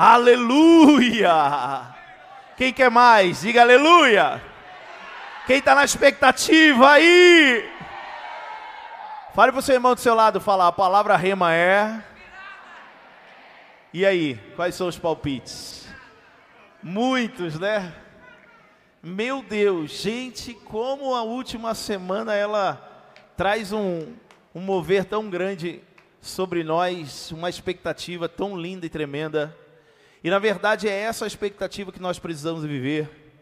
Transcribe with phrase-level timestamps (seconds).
[0.00, 1.92] Aleluia!
[2.56, 3.40] Quem quer mais?
[3.40, 4.40] Diga aleluia!
[5.44, 7.68] Quem está na expectativa aí?
[9.34, 12.00] Fale para o seu irmão do seu lado falar, a palavra rema é.
[13.92, 15.88] E aí, quais são os palpites?
[16.80, 17.92] Muitos, né?
[19.02, 22.80] Meu Deus, gente, como a última semana ela
[23.36, 24.12] traz um,
[24.54, 25.82] um mover tão grande
[26.20, 29.58] sobre nós, uma expectativa tão linda e tremenda.
[30.28, 33.32] E na verdade é essa a expectativa que nós precisamos viver.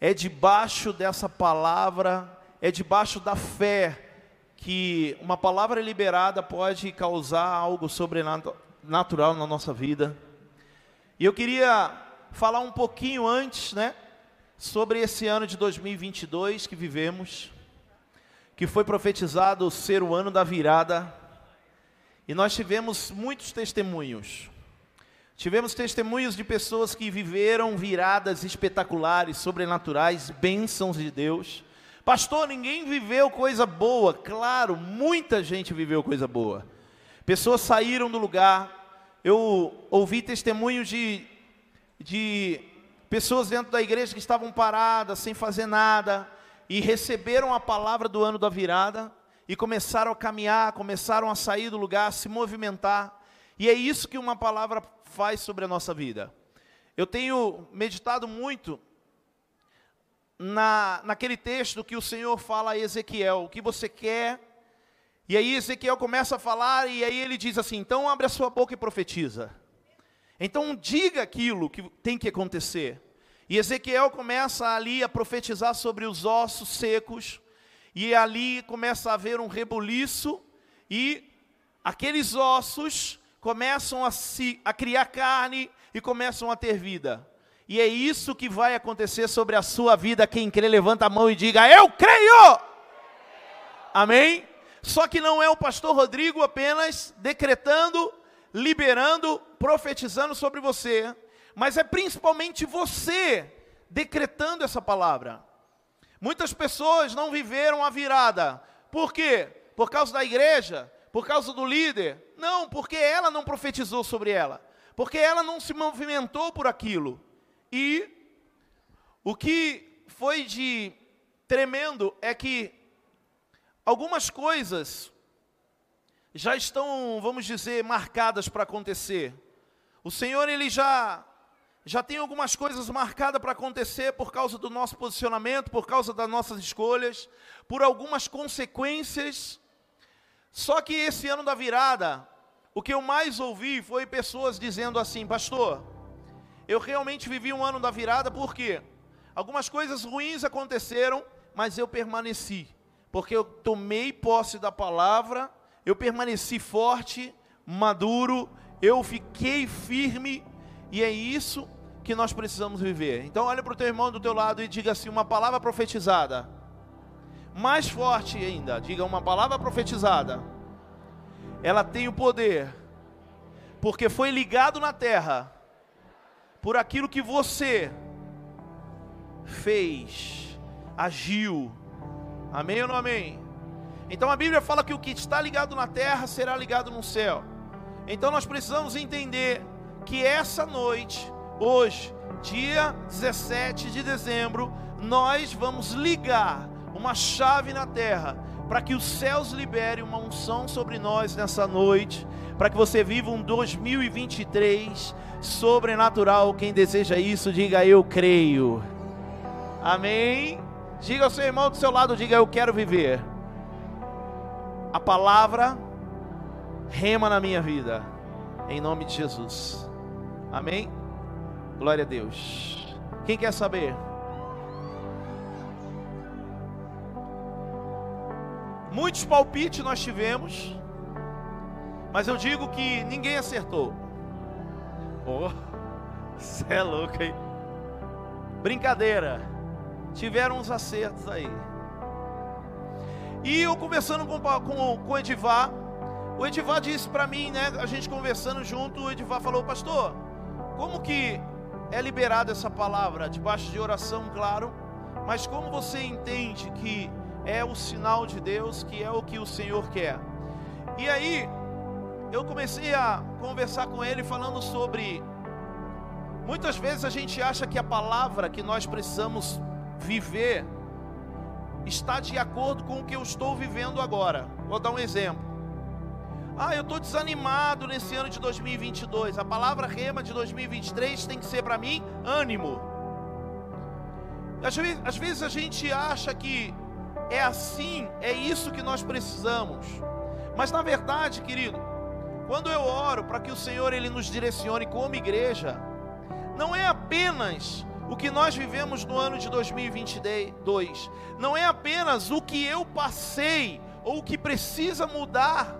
[0.00, 2.26] É debaixo dessa palavra,
[2.58, 4.14] é debaixo da fé
[4.56, 10.16] que uma palavra liberada pode causar algo sobrenatural na nossa vida.
[11.20, 11.94] E eu queria
[12.32, 13.94] falar um pouquinho antes, né,
[14.56, 17.52] sobre esse ano de 2022 que vivemos,
[18.56, 21.12] que foi profetizado ser o ano da virada.
[22.26, 24.48] E nós tivemos muitos testemunhos.
[25.36, 31.62] Tivemos testemunhos de pessoas que viveram viradas espetaculares, sobrenaturais, bênçãos de Deus.
[32.06, 34.14] Pastor, ninguém viveu coisa boa.
[34.14, 36.66] Claro, muita gente viveu coisa boa.
[37.26, 39.20] Pessoas saíram do lugar.
[39.22, 41.26] Eu ouvi testemunhos de,
[42.00, 42.58] de
[43.10, 46.26] pessoas dentro da igreja que estavam paradas, sem fazer nada,
[46.66, 49.12] e receberam a palavra do ano da virada,
[49.46, 53.20] e começaram a caminhar, começaram a sair do lugar, a se movimentar.
[53.58, 54.82] E é isso que uma palavra
[55.16, 56.30] faz sobre a nossa vida.
[56.94, 58.78] Eu tenho meditado muito
[60.38, 64.38] na, naquele texto que o Senhor fala a Ezequiel, o que você quer.
[65.26, 68.50] E aí Ezequiel começa a falar, e aí ele diz assim: então abre a sua
[68.50, 69.50] boca e profetiza.
[70.38, 73.00] Então diga aquilo que tem que acontecer.
[73.48, 77.40] E Ezequiel começa ali a profetizar sobre os ossos secos,
[77.94, 80.42] e ali começa a haver um rebuliço,
[80.90, 81.24] e
[81.82, 87.24] aqueles ossos começam a, se, a criar carne e começam a ter vida.
[87.68, 90.26] E é isso que vai acontecer sobre a sua vida.
[90.26, 92.58] Quem crê, levanta a mão e diga: Eu creio!
[93.94, 94.44] Amém?
[94.82, 98.12] Só que não é o pastor Rodrigo apenas decretando,
[98.52, 101.14] liberando, profetizando sobre você,
[101.54, 103.48] mas é principalmente você
[103.88, 105.40] decretando essa palavra.
[106.20, 108.60] Muitas pessoas não viveram a virada.
[108.90, 109.46] Por quê?
[109.76, 114.60] Por causa da igreja, por causa do líder, não, porque ela não profetizou sobre ela,
[114.94, 117.18] porque ela não se movimentou por aquilo.
[117.72, 118.06] E
[119.24, 120.92] o que foi de
[121.48, 122.70] tremendo é que
[123.82, 125.10] algumas coisas
[126.34, 129.32] já estão, vamos dizer, marcadas para acontecer.
[130.04, 131.24] O Senhor ele já
[131.82, 136.28] já tem algumas coisas marcadas para acontecer por causa do nosso posicionamento, por causa das
[136.28, 137.26] nossas escolhas,
[137.66, 139.58] por algumas consequências
[140.56, 142.26] só que esse ano da virada,
[142.74, 145.82] o que eu mais ouvi foi pessoas dizendo assim: Pastor,
[146.66, 148.80] eu realmente vivi um ano da virada porque
[149.34, 151.22] algumas coisas ruins aconteceram,
[151.54, 152.74] mas eu permaneci,
[153.12, 155.50] porque eu tomei posse da palavra,
[155.84, 157.34] eu permaneci forte,
[157.66, 158.48] maduro,
[158.80, 160.42] eu fiquei firme,
[160.90, 161.68] e é isso
[162.02, 163.26] que nós precisamos viver.
[163.26, 166.55] Então, olha para o teu irmão do teu lado e diga assim: uma palavra profetizada
[167.56, 170.42] mais forte ainda, diga uma palavra profetizada.
[171.62, 172.68] Ela tem o poder,
[173.80, 175.50] porque foi ligado na terra
[176.60, 177.90] por aquilo que você
[179.44, 180.58] fez,
[180.98, 181.72] agiu.
[182.52, 183.40] Amém ou não amém?
[184.10, 187.42] Então a Bíblia fala que o que está ligado na terra será ligado no céu.
[188.06, 189.64] Então nós precisamos entender
[190.04, 198.36] que essa noite, hoje, dia 17 de dezembro, nós vamos ligar uma chave na terra,
[198.68, 202.26] para que os céus liberem uma unção sobre nós nessa noite,
[202.58, 206.54] para que você viva um 2023 sobrenatural.
[206.54, 208.82] Quem deseja isso, diga eu creio.
[209.82, 210.58] Amém.
[211.00, 213.22] Diga ao seu irmão do seu lado, diga eu quero viver.
[214.92, 215.76] A palavra
[216.88, 218.02] rema na minha vida,
[218.68, 219.88] em nome de Jesus.
[220.50, 220.90] Amém.
[221.78, 222.96] Glória a Deus.
[223.26, 223.94] Quem quer saber?
[228.96, 230.74] Muitos palpites nós tivemos,
[232.14, 233.92] mas eu digo que ninguém acertou.
[235.26, 235.50] Oh,
[236.40, 237.34] você é louco, hein?
[238.62, 239.46] Brincadeira.
[240.14, 241.46] Tiveram uns acertos aí.
[243.44, 245.70] E eu conversando com, com, com o Edivar,
[246.38, 247.70] o Edivar disse para mim, né?
[247.78, 250.16] A gente conversando junto, o Edivar falou, pastor,
[250.78, 251.38] como que
[251.92, 253.28] é liberada essa palavra?
[253.28, 254.72] Debaixo de oração, claro.
[255.26, 257.10] Mas como você entende que
[257.46, 260.18] é o sinal de Deus, que é o que o Senhor quer.
[260.98, 261.48] E aí,
[262.30, 265.22] eu comecei a conversar com ele falando sobre
[266.46, 269.60] Muitas vezes a gente acha que a palavra que nós precisamos
[269.98, 270.64] viver
[271.84, 274.46] está de acordo com o que eu estou vivendo agora.
[274.68, 275.44] Vou dar um exemplo.
[276.56, 279.38] Ah, eu estou desanimado nesse ano de 2022.
[279.38, 282.80] A palavra rema de 2023 tem que ser para mim ânimo.
[284.62, 286.72] Às vezes, às vezes a gente acha que
[287.30, 289.86] é assim, é isso que nós precisamos.
[290.56, 291.78] Mas na verdade, querido,
[292.46, 295.78] quando eu oro para que o Senhor ele nos direcione como igreja,
[296.56, 302.40] não é apenas o que nós vivemos no ano de 2022, não é apenas o
[302.40, 305.76] que eu passei ou o que precisa mudar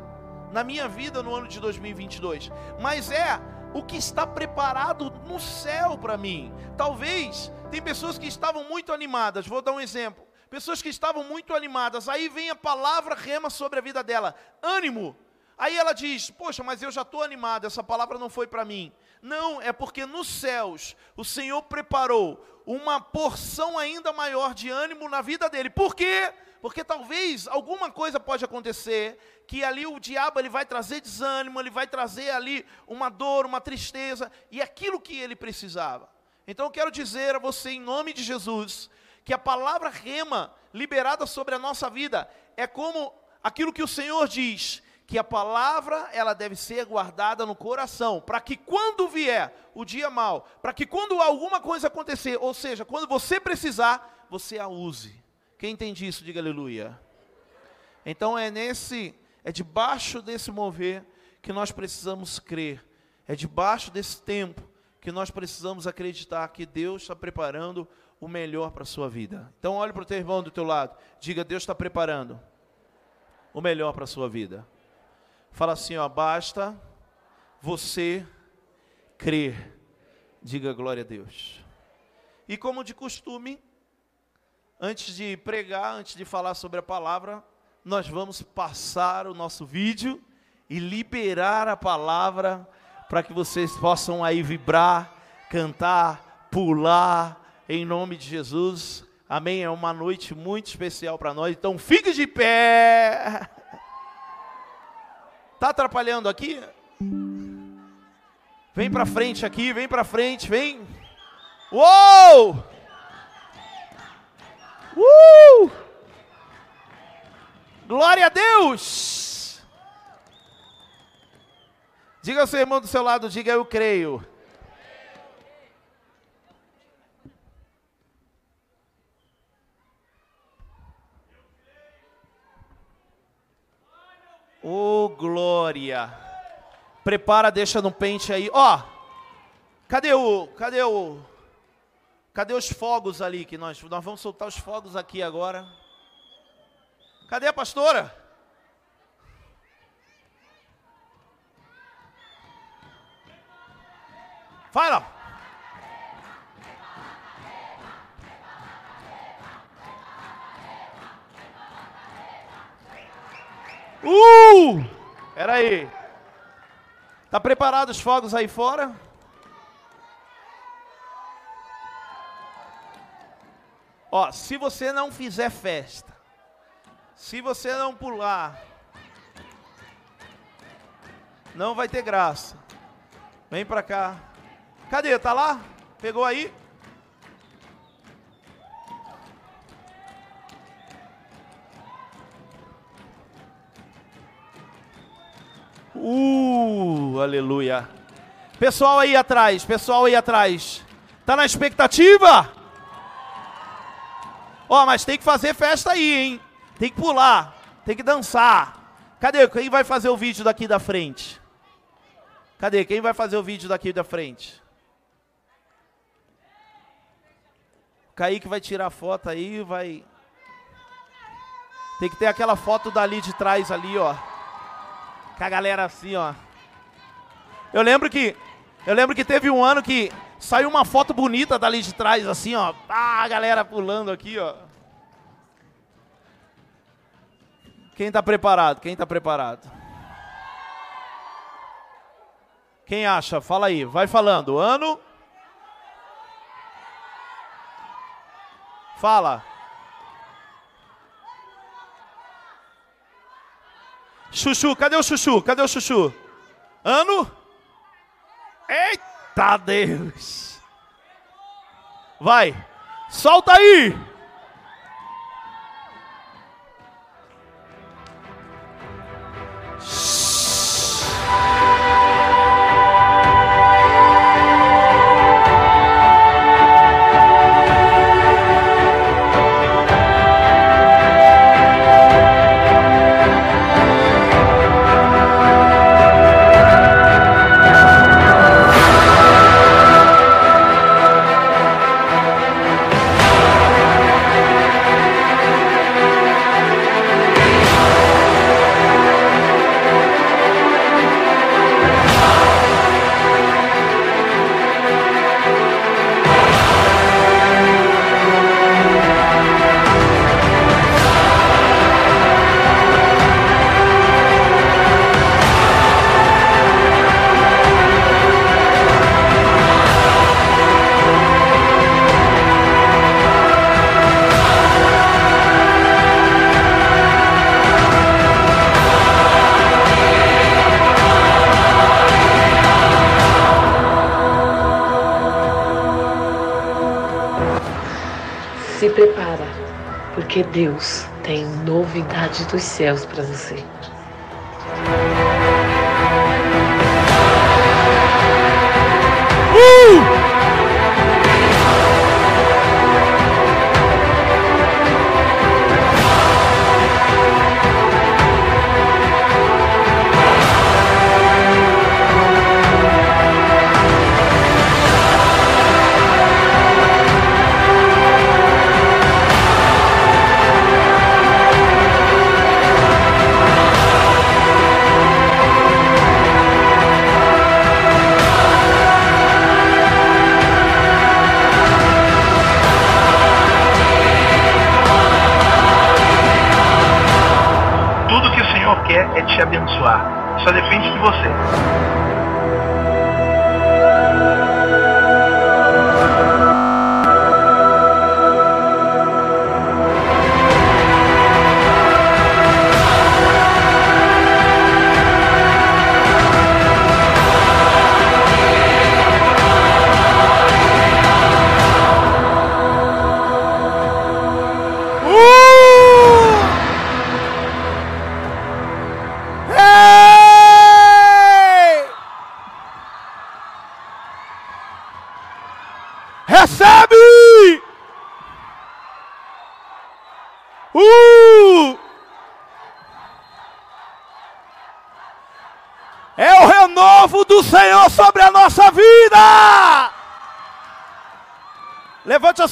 [0.52, 2.50] na minha vida no ano de 2022,
[2.80, 3.40] mas é
[3.72, 6.52] o que está preparado no céu para mim.
[6.76, 10.25] Talvez tem pessoas que estavam muito animadas, vou dar um exemplo.
[10.48, 15.16] Pessoas que estavam muito animadas, aí vem a palavra rema sobre a vida dela, ânimo.
[15.58, 18.92] Aí ela diz: Poxa, mas eu já estou animada, essa palavra não foi para mim.
[19.20, 25.20] Não, é porque nos céus o Senhor preparou uma porção ainda maior de ânimo na
[25.20, 25.70] vida dele.
[25.70, 26.32] Por quê?
[26.60, 31.70] Porque talvez alguma coisa pode acontecer que ali o diabo ele vai trazer desânimo, ele
[31.70, 36.08] vai trazer ali uma dor, uma tristeza e aquilo que ele precisava.
[36.46, 38.90] Então eu quero dizer a você em nome de Jesus
[39.26, 43.12] que a palavra rema liberada sobre a nossa vida é como
[43.42, 48.40] aquilo que o Senhor diz: que a palavra ela deve ser guardada no coração, para
[48.40, 53.08] que quando vier o dia mal, para que quando alguma coisa acontecer, ou seja, quando
[53.08, 55.20] você precisar, você a use.
[55.58, 56.96] Quem entende isso, diga aleluia.
[58.04, 59.12] Então é nesse,
[59.42, 61.04] é debaixo desse mover
[61.42, 62.84] que nós precisamos crer.
[63.26, 64.62] É debaixo desse tempo
[65.00, 67.88] que nós precisamos acreditar que Deus está preparando
[68.20, 69.52] o melhor para a sua vida.
[69.58, 72.40] Então olhe para o teu irmão do teu lado, diga Deus está preparando
[73.52, 74.66] o melhor para a sua vida.
[75.50, 76.78] Fala assim, ó, basta
[77.60, 78.26] você
[79.16, 79.74] crer.
[80.42, 81.64] Diga glória a Deus.
[82.46, 83.58] E como de costume,
[84.78, 87.42] antes de pregar, antes de falar sobre a palavra,
[87.84, 90.22] nós vamos passar o nosso vídeo
[90.68, 92.68] e liberar a palavra
[93.08, 99.04] para que vocês possam aí vibrar, cantar, pular em nome de Jesus.
[99.28, 99.62] Amém.
[99.62, 101.56] É uma noite muito especial para nós.
[101.56, 103.48] Então fique de pé.
[105.58, 106.62] Tá atrapalhando aqui?
[108.74, 110.86] Vem para frente aqui, vem para frente, vem.
[111.72, 112.62] Uou!
[114.94, 115.70] Uh!
[117.88, 119.62] Glória a Deus!
[122.20, 124.22] Diga ao seu irmão do seu lado, diga eu creio.
[134.68, 136.12] Oh, glória.
[137.04, 138.50] Prepara, deixa no pente aí.
[138.52, 138.82] Ó,
[139.86, 141.20] cadê o, cadê o,
[142.34, 145.64] cadê os fogos ali que nós, nós vamos soltar os fogos aqui agora.
[147.28, 148.12] Cadê a pastora?
[154.72, 155.15] Fala.
[164.02, 164.84] Uh!
[165.34, 165.88] Pera aí.
[167.30, 168.94] Tá preparado os fogos aí fora?
[174.10, 176.16] Ó, se você não fizer festa,
[177.14, 178.62] se você não pular,
[181.54, 182.56] não vai ter graça.
[183.50, 184.16] Vem pra cá.
[184.90, 185.18] Cadê?
[185.18, 185.60] Tá lá?
[185.98, 186.52] Pegou aí?
[195.98, 197.88] Uh, aleluia.
[198.58, 200.84] Pessoal aí atrás, pessoal aí atrás.
[201.24, 202.52] Tá na expectativa?
[204.68, 206.40] Ó, oh, mas tem que fazer festa aí, hein?
[206.78, 208.76] Tem que pular, tem que dançar.
[209.20, 209.48] Cadê?
[209.48, 211.40] Quem vai fazer o vídeo daqui da frente?
[212.58, 212.84] Cadê?
[212.84, 214.62] Quem vai fazer o vídeo daqui da frente?
[218.14, 220.04] Kaique vai tirar a foto aí, vai.
[221.98, 224.14] Tem que ter aquela foto dali de trás ali, ó.
[225.36, 226.34] Com a galera assim, ó.
[227.72, 228.36] Eu lembro que.
[228.86, 232.54] Eu lembro que teve um ano que saiu uma foto bonita dali de trás, assim,
[232.54, 232.72] ó.
[232.88, 234.54] Ah, a galera pulando aqui, ó.
[237.96, 238.80] Quem está preparado?
[238.80, 239.70] Quem está preparado?
[242.86, 243.40] Quem acha?
[243.40, 244.58] Fala aí, vai falando.
[244.58, 245.00] Ano.
[248.98, 249.42] Fala.
[254.36, 255.40] Chuchu, cadê o Chuchu?
[255.40, 256.12] Cadê o Chuchu?
[256.84, 257.30] Ano?
[258.68, 260.60] Eita Deus!
[262.20, 262.54] Vai,
[263.08, 263.96] solta aí!
[340.56, 343.70] Deus tem novidade dos céus para você.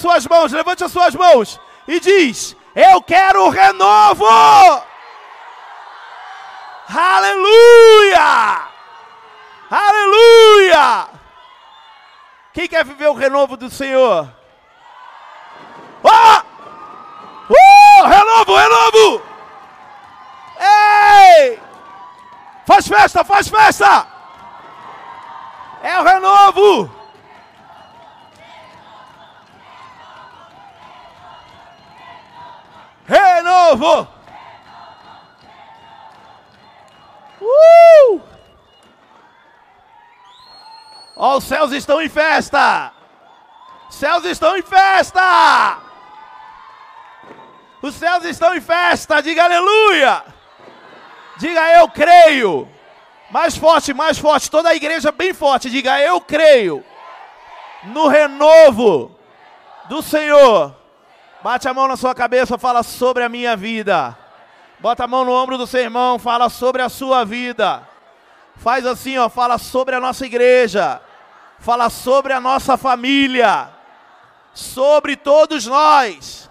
[0.05, 1.59] Suas mãos, levante as suas mãos
[1.89, 4.27] e diz: Eu quero o renovo!
[6.95, 8.69] Aleluia!
[9.71, 11.09] Aleluia!
[12.53, 14.31] Quem quer viver o renovo do Senhor?
[16.05, 16.45] Ah!
[17.49, 18.07] Uh!
[18.07, 19.23] Renovo, renovo!
[20.61, 21.59] Ei!
[22.67, 24.07] Faz festa, faz festa!
[25.83, 26.94] É o renovo!
[33.75, 34.09] Renovo!
[37.41, 38.21] Uh!
[41.17, 42.93] Ó, os céus estão em festa!
[43.91, 45.79] Céus estão em festa!
[47.83, 49.21] Os céus estão em festa!
[49.21, 50.25] Diga aleluia!
[51.39, 52.69] Diga eu creio!
[53.31, 55.71] Mais forte, mais forte, toda a igreja bem forte.
[55.71, 56.85] Diga eu creio
[57.85, 59.11] no renovo
[59.89, 60.84] do Senhor.
[61.45, 64.17] Bate a mão na sua cabeça, fala sobre a minha vida.
[64.81, 67.87] Bota a mão no ombro do seu irmão, fala sobre a sua vida.
[68.57, 71.03] Faz assim, ó, fala sobre a nossa igreja.
[71.59, 73.69] Fala sobre a nossa família.
[74.55, 76.49] Sobre todos nós.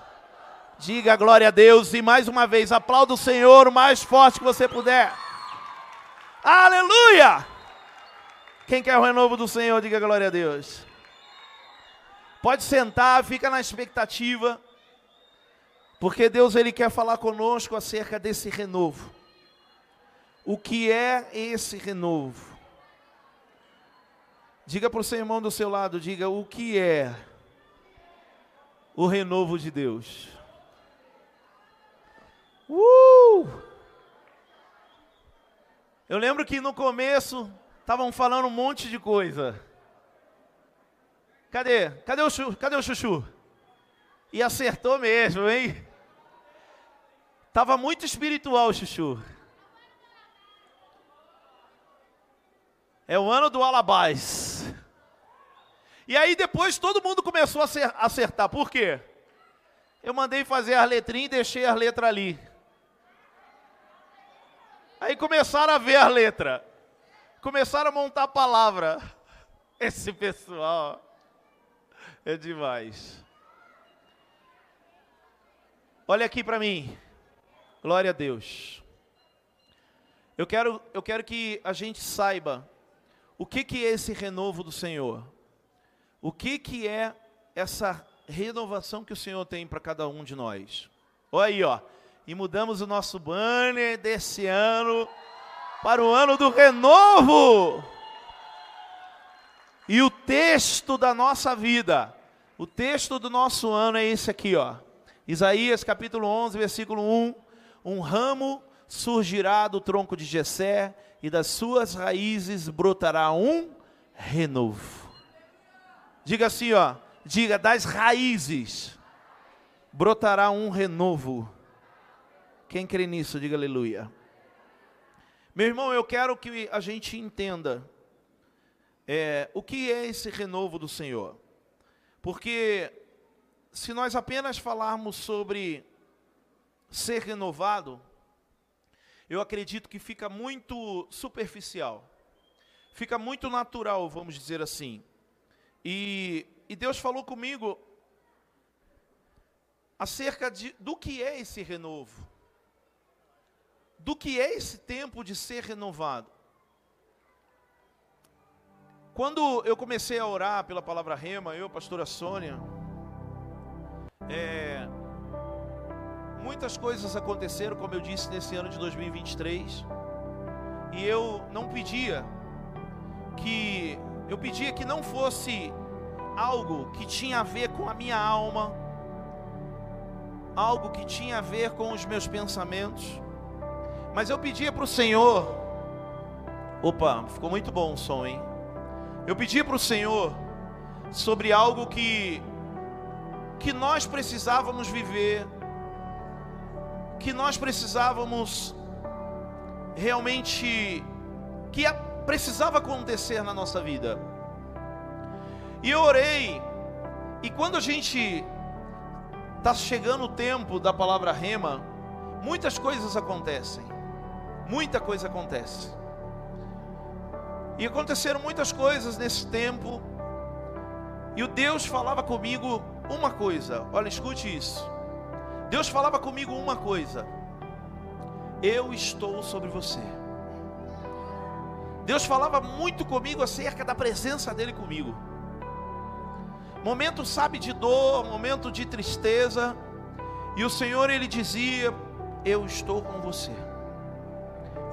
[0.77, 4.45] Diga glória a Deus e mais uma vez aplauda o Senhor o mais forte que
[4.45, 5.12] você puder.
[6.43, 7.43] Aleluia!
[8.67, 10.81] Quem quer o renovo do Senhor, diga glória a Deus.
[12.43, 14.62] Pode sentar, fica na expectativa.
[16.03, 19.10] Porque Deus ele quer falar conosco acerca desse renovo.
[20.43, 22.45] O que é esse renovo?
[24.65, 27.15] Diga para o seu irmão do seu lado, diga o que é
[28.93, 30.27] o renovo de Deus.
[32.67, 33.48] Uh!
[36.10, 39.57] Eu lembro que no começo estavam falando um monte de coisa.
[41.50, 41.91] Cadê?
[42.05, 42.53] Cadê o, chu...
[42.57, 43.24] Cadê o chuchu?
[44.33, 45.92] E acertou mesmo, hein?
[47.53, 49.24] Tava muito espiritual chuchu.
[53.07, 54.65] É o ano do alabás.
[56.07, 57.65] E aí depois todo mundo começou a
[57.98, 58.50] acertar.
[58.50, 59.00] Por quê?
[60.01, 62.39] Eu mandei fazer as letrinhas e deixei as letras ali.
[65.00, 66.65] Aí começaram a ver a letra.
[67.39, 69.00] Começaram a montar a palavra.
[69.79, 71.00] Esse pessoal
[72.25, 73.24] é demais.
[76.07, 76.98] Olha aqui para mim.
[77.83, 78.81] Glória a Deus.
[80.37, 82.65] Eu quero, eu quero que a gente saiba
[83.37, 85.21] o que, que é esse renovo do Senhor.
[86.21, 87.13] O que, que é
[87.53, 90.89] essa renovação que o Senhor tem para cada um de nós.
[91.29, 91.81] Olha aí, ó.
[92.25, 95.05] E mudamos o nosso banner desse ano
[95.83, 97.83] para o ano do renovo.
[99.89, 102.15] E o texto da nossa vida,
[102.57, 104.77] o texto do nosso ano é esse aqui, ó.
[105.27, 107.42] Isaías capítulo 11, versículo 1.
[107.83, 113.71] Um ramo surgirá do tronco de Jessé e das suas raízes brotará um
[114.13, 115.11] renovo.
[116.25, 118.99] Diga assim, ó, Diga, das raízes
[119.93, 121.49] brotará um renovo.
[122.67, 124.11] Quem crê nisso, diga aleluia.
[125.55, 127.89] Meu irmão, eu quero que a gente entenda
[129.07, 131.39] é, o que é esse renovo do Senhor.
[132.21, 132.91] Porque
[133.71, 135.85] se nós apenas falarmos sobre
[136.93, 138.01] ser renovado,
[139.29, 142.09] eu acredito que fica muito superficial,
[142.93, 145.03] fica muito natural, vamos dizer assim.
[145.83, 147.79] E e Deus falou comigo
[149.99, 152.27] acerca de, do que é esse renovo,
[153.99, 156.32] do que é esse tempo de ser renovado.
[159.13, 162.58] Quando eu comecei a orar pela palavra rema, eu, pastora Sônia,
[164.27, 164.88] é,
[166.43, 169.86] muitas coisas aconteceram, como eu disse, nesse ano de 2023,
[170.91, 172.23] e eu não pedia
[173.38, 173.97] que,
[174.29, 175.73] eu pedia que não fosse
[176.36, 178.73] algo que tinha a ver com a minha alma,
[180.56, 183.21] algo que tinha a ver com os meus pensamentos.
[184.13, 185.47] Mas eu pedia para o Senhor,
[186.84, 188.39] opa, ficou muito bom o som, hein?
[189.25, 190.34] Eu pedia para o Senhor
[191.12, 192.41] sobre algo que
[193.60, 195.47] que nós precisávamos viver,
[197.23, 198.75] que nós precisávamos
[199.95, 201.01] realmente
[201.71, 201.86] que
[202.25, 204.19] precisava acontecer na nossa vida.
[205.81, 206.62] E eu orei.
[207.41, 208.43] E quando a gente
[209.57, 211.81] está chegando o tempo da palavra rema,
[212.43, 213.86] muitas coisas acontecem.
[214.67, 215.89] Muita coisa acontece.
[217.77, 220.01] E aconteceram muitas coisas nesse tempo.
[221.38, 223.88] E o Deus falava comigo uma coisa.
[223.93, 224.92] Olha, escute isso.
[225.69, 227.26] Deus falava comigo uma coisa.
[228.62, 229.99] Eu estou sobre você.
[232.06, 235.15] Deus falava muito comigo acerca da presença dele comigo
[236.84, 239.76] momento, sabe, de dor, momento de tristeza,
[240.56, 241.93] e o Senhor ele dizia:
[242.43, 243.56] Eu estou com você,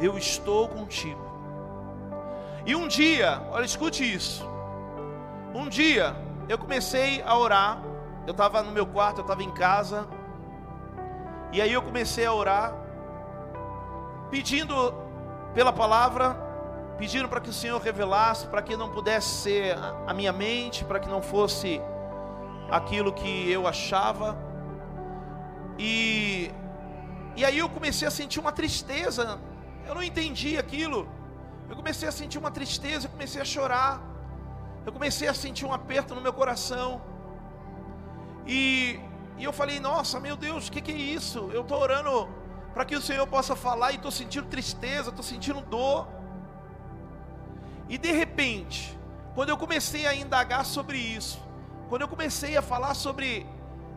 [0.00, 1.28] eu estou contigo.
[2.64, 4.48] E um dia, olha, escute isso.
[5.52, 6.14] Um dia
[6.48, 7.82] eu comecei a orar,
[8.26, 10.06] eu estava no meu quarto, eu estava em casa,
[11.52, 12.74] e aí eu comecei a orar,
[14.30, 14.94] pedindo
[15.54, 16.36] pela palavra,
[16.96, 21.00] pedindo para que o Senhor revelasse, para que não pudesse ser a minha mente, para
[21.00, 21.80] que não fosse
[22.70, 24.38] aquilo que eu achava.
[25.78, 26.52] E,
[27.36, 29.40] e aí eu comecei a sentir uma tristeza,
[29.86, 31.08] eu não entendi aquilo.
[31.68, 34.00] Eu comecei a sentir uma tristeza, eu comecei a chorar,
[34.84, 37.00] eu comecei a sentir um aperto no meu coração.
[38.46, 39.00] E,
[39.40, 41.48] e eu falei, nossa, meu Deus, o que, que é isso?
[41.50, 42.28] Eu estou orando
[42.74, 46.06] para que o Senhor possa falar e estou sentindo tristeza, estou sentindo dor.
[47.88, 48.98] E de repente,
[49.34, 51.42] quando eu comecei a indagar sobre isso,
[51.88, 53.46] quando eu comecei a falar sobre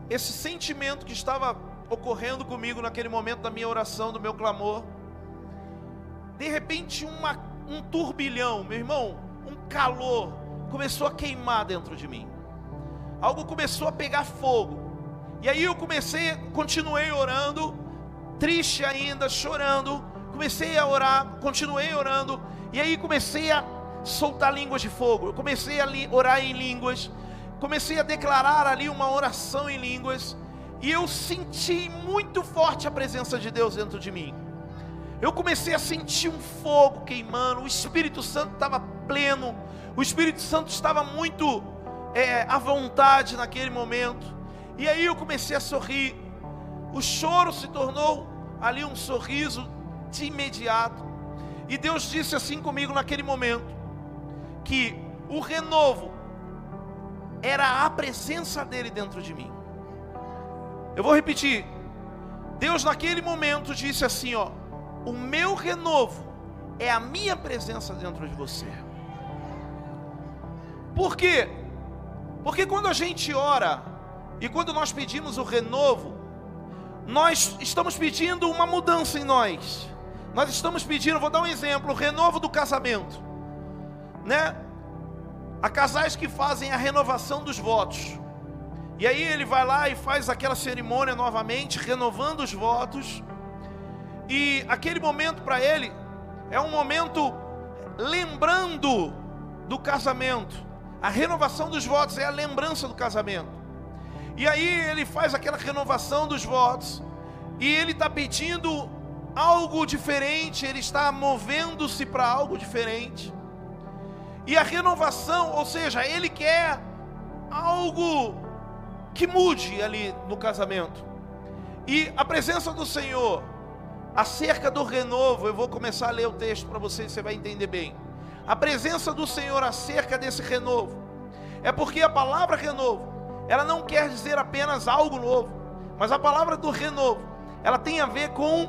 [0.09, 1.57] esse sentimento que estava
[1.89, 4.81] ocorrendo comigo naquele momento da minha oração, do meu clamor,
[6.37, 10.31] de repente uma, um turbilhão, meu irmão, um calor
[10.71, 12.29] começou a queimar dentro de mim.
[13.19, 14.82] Algo começou a pegar fogo.
[15.43, 17.77] E aí eu comecei, continuei orando,
[18.39, 20.01] triste ainda, chorando.
[20.31, 22.41] Comecei a orar, continuei orando.
[22.71, 23.61] E aí comecei a
[24.05, 25.27] soltar línguas de fogo.
[25.27, 27.11] Eu comecei a orar em línguas,
[27.59, 30.37] comecei a declarar ali uma oração em línguas,
[30.81, 34.33] e eu senti muito forte a presença de Deus dentro de mim.
[35.21, 39.53] Eu comecei a sentir um fogo queimando, o Espírito Santo estava pleno,
[39.93, 41.61] o Espírito Santo estava muito
[42.13, 44.32] é, à vontade naquele momento.
[44.77, 46.15] E aí eu comecei a sorrir.
[46.93, 48.27] O choro se tornou
[48.61, 49.67] ali um sorriso
[50.11, 51.03] de imediato.
[51.67, 53.65] E Deus disse assim comigo naquele momento:
[54.63, 54.95] que
[55.29, 56.11] o renovo
[57.41, 59.51] era a presença dele dentro de mim.
[60.95, 61.65] Eu vou repetir.
[62.59, 64.51] Deus naquele momento disse assim, ó:
[65.05, 66.23] "O meu renovo
[66.79, 68.67] é a minha presença dentro de você".
[70.95, 71.49] Por quê?
[72.43, 73.92] Porque quando a gente ora
[74.43, 76.17] e quando nós pedimos o renovo,
[77.07, 79.89] nós estamos pedindo uma mudança em nós.
[80.33, 83.23] Nós estamos pedindo, vou dar um exemplo, o renovo do casamento,
[84.25, 84.53] né?
[85.61, 88.19] Há casais que fazem a renovação dos votos.
[88.99, 93.23] E aí ele vai lá e faz aquela cerimônia novamente, renovando os votos.
[94.27, 95.89] E aquele momento para ele
[96.51, 97.33] é um momento
[97.97, 99.13] lembrando
[99.69, 100.53] do casamento.
[101.01, 103.62] A renovação dos votos é a lembrança do casamento.
[104.35, 107.01] E aí ele faz aquela renovação dos votos.
[107.59, 108.89] E ele está pedindo
[109.35, 113.33] algo diferente, ele está movendo-se para algo diferente.
[114.45, 116.79] E a renovação, ou seja, ele quer
[117.49, 118.35] algo
[119.13, 121.03] que mude ali no casamento.
[121.87, 123.43] E a presença do Senhor,
[124.15, 127.67] acerca do renovo, eu vou começar a ler o texto para você, você vai entender
[127.67, 127.95] bem.
[128.45, 131.01] A presença do Senhor acerca desse renovo,
[131.61, 133.12] é porque a palavra renovo,
[133.47, 135.49] ela não quer dizer apenas algo novo,
[135.97, 137.21] mas a palavra do renovo,
[137.63, 138.67] ela tem a ver com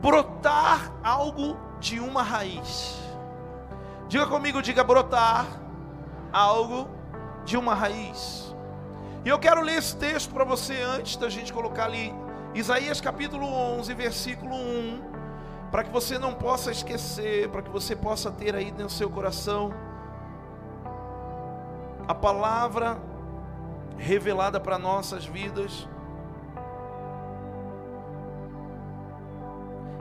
[0.00, 2.98] brotar algo de uma raiz.
[4.08, 5.46] Diga comigo, diga brotar
[6.32, 6.88] algo
[7.44, 8.54] de uma raiz.
[9.24, 12.14] E eu quero ler esse texto para você antes da gente colocar ali
[12.54, 15.02] Isaías capítulo 11, versículo 1,
[15.70, 19.72] para que você não possa esquecer, para que você possa ter aí no seu coração
[22.06, 22.98] a palavra
[23.98, 25.88] revelada para nossas vidas.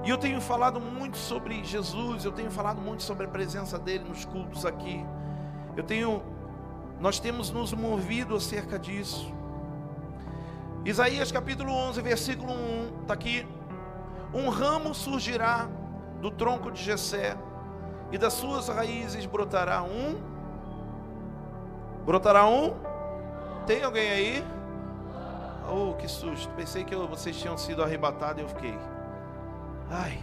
[0.03, 4.05] E eu tenho falado muito sobre Jesus, eu tenho falado muito sobre a presença dele
[4.07, 5.03] nos cultos aqui.
[5.75, 6.21] Eu tenho
[6.99, 9.33] nós temos nos movido acerca disso.
[10.85, 13.45] Isaías capítulo 11, versículo 1, está aqui.
[14.33, 15.67] Um ramo surgirá
[16.21, 17.35] do tronco de Jessé,
[18.11, 20.15] e das suas raízes brotará um.
[22.05, 22.73] Brotará um?
[23.65, 24.43] Tem alguém aí?
[25.69, 26.49] Oh, que susto.
[26.55, 28.77] Pensei que vocês tinham sido arrebatados e eu fiquei.
[29.89, 30.19] Ai.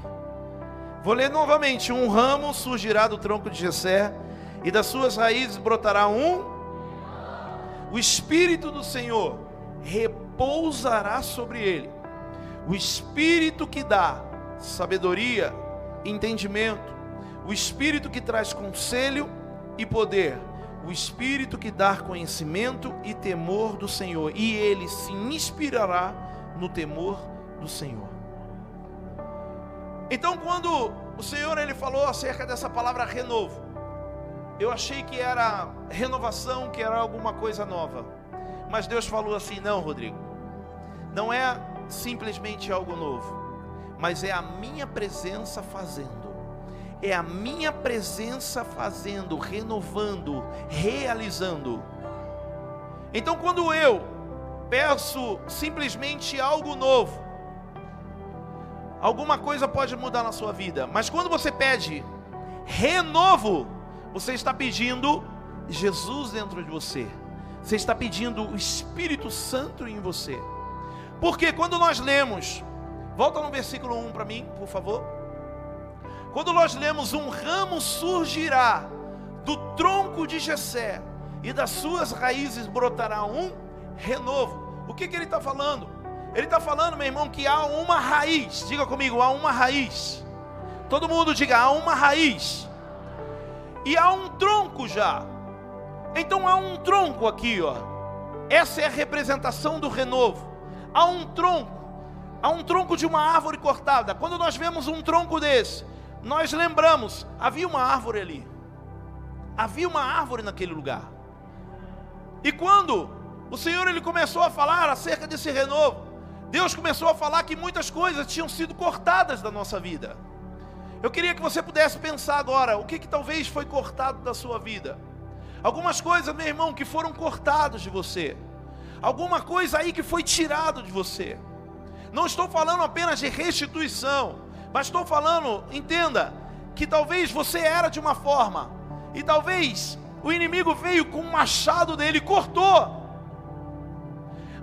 [1.02, 1.92] Vou ler novamente.
[1.92, 4.12] Um ramo surgirá do tronco de Jessé,
[4.64, 6.52] e das suas raízes brotará um
[7.92, 9.38] o Espírito do Senhor
[9.82, 11.90] repousará sobre ele.
[12.66, 14.18] O Espírito que dá
[14.58, 15.52] sabedoria,
[16.02, 16.90] entendimento,
[17.46, 19.28] o Espírito que traz conselho
[19.76, 20.38] e poder,
[20.84, 26.12] o Espírito que dá conhecimento e temor do Senhor, e ele se inspirará
[26.58, 27.18] no temor
[27.60, 28.08] do Senhor.
[30.10, 33.62] Então, quando o Senhor ele falou acerca dessa palavra renovo,
[34.58, 38.04] eu achei que era renovação, que era alguma coisa nova.
[38.70, 40.18] Mas Deus falou assim: não, Rodrigo,
[41.14, 43.34] não é simplesmente algo novo,
[43.98, 46.31] mas é a minha presença fazendo.
[47.02, 51.82] É a minha presença fazendo, renovando, realizando.
[53.12, 54.00] Então, quando eu
[54.70, 57.20] peço simplesmente algo novo,
[59.00, 62.04] alguma coisa pode mudar na sua vida, mas quando você pede
[62.64, 63.66] renovo,
[64.12, 65.24] você está pedindo
[65.68, 67.06] Jesus dentro de você.
[67.62, 70.38] Você está pedindo o Espírito Santo em você.
[71.20, 72.64] Porque quando nós lemos,
[73.16, 75.21] volta no versículo 1 para mim, por favor.
[76.32, 78.84] Quando nós lemos um ramo surgirá
[79.44, 81.02] do tronco de Jessé
[81.42, 83.52] e das suas raízes brotará um
[83.96, 84.84] renovo.
[84.88, 85.88] O que, que ele está falando?
[86.34, 88.66] Ele está falando, meu irmão, que há uma raiz.
[88.68, 90.24] Diga comigo, há uma raiz.
[90.88, 92.68] Todo mundo diga, há uma raiz
[93.84, 95.24] e há um tronco já.
[96.14, 97.74] Então há um tronco aqui, ó.
[98.48, 100.50] Essa é a representação do renovo.
[100.92, 101.72] Há um tronco,
[102.42, 104.14] há um tronco de uma árvore cortada.
[104.14, 105.84] Quando nós vemos um tronco desse,
[106.22, 108.46] nós lembramos, havia uma árvore ali.
[109.56, 111.10] Havia uma árvore naquele lugar.
[112.44, 113.10] E quando
[113.50, 116.12] o Senhor ele começou a falar acerca desse renovo,
[116.50, 120.16] Deus começou a falar que muitas coisas tinham sido cortadas da nossa vida.
[121.02, 124.58] Eu queria que você pudesse pensar agora, o que, que talvez foi cortado da sua
[124.58, 124.98] vida?
[125.62, 128.36] Algumas coisas, meu irmão, que foram cortadas de você.
[129.00, 131.38] Alguma coisa aí que foi tirado de você.
[132.12, 134.38] Não estou falando apenas de restituição,
[134.72, 136.32] mas estou falando, entenda,
[136.74, 138.70] que talvez você era de uma forma,
[139.14, 143.02] e talvez O inimigo veio com o machado dele, cortou.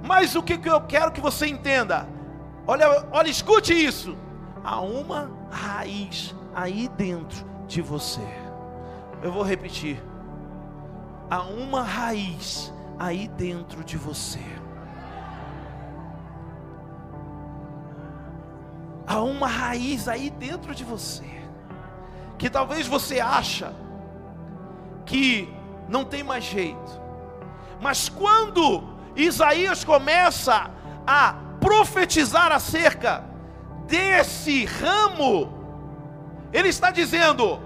[0.01, 2.07] Mas o que eu quero que você entenda?
[2.65, 4.17] Olha, olha, escute isso.
[4.63, 8.25] Há uma raiz aí dentro de você.
[9.21, 10.01] Eu vou repetir.
[11.29, 14.39] Há uma raiz aí dentro de você.
[19.09, 21.25] Há uma raiz aí dentro de você.
[22.37, 23.73] Que talvez você acha
[25.03, 25.51] que
[25.87, 27.01] não tem mais jeito.
[27.81, 28.83] Mas quando
[29.15, 30.69] Isaías começa
[31.07, 33.23] a profetizar acerca
[33.87, 35.51] desse ramo,
[36.53, 37.59] ele está dizendo: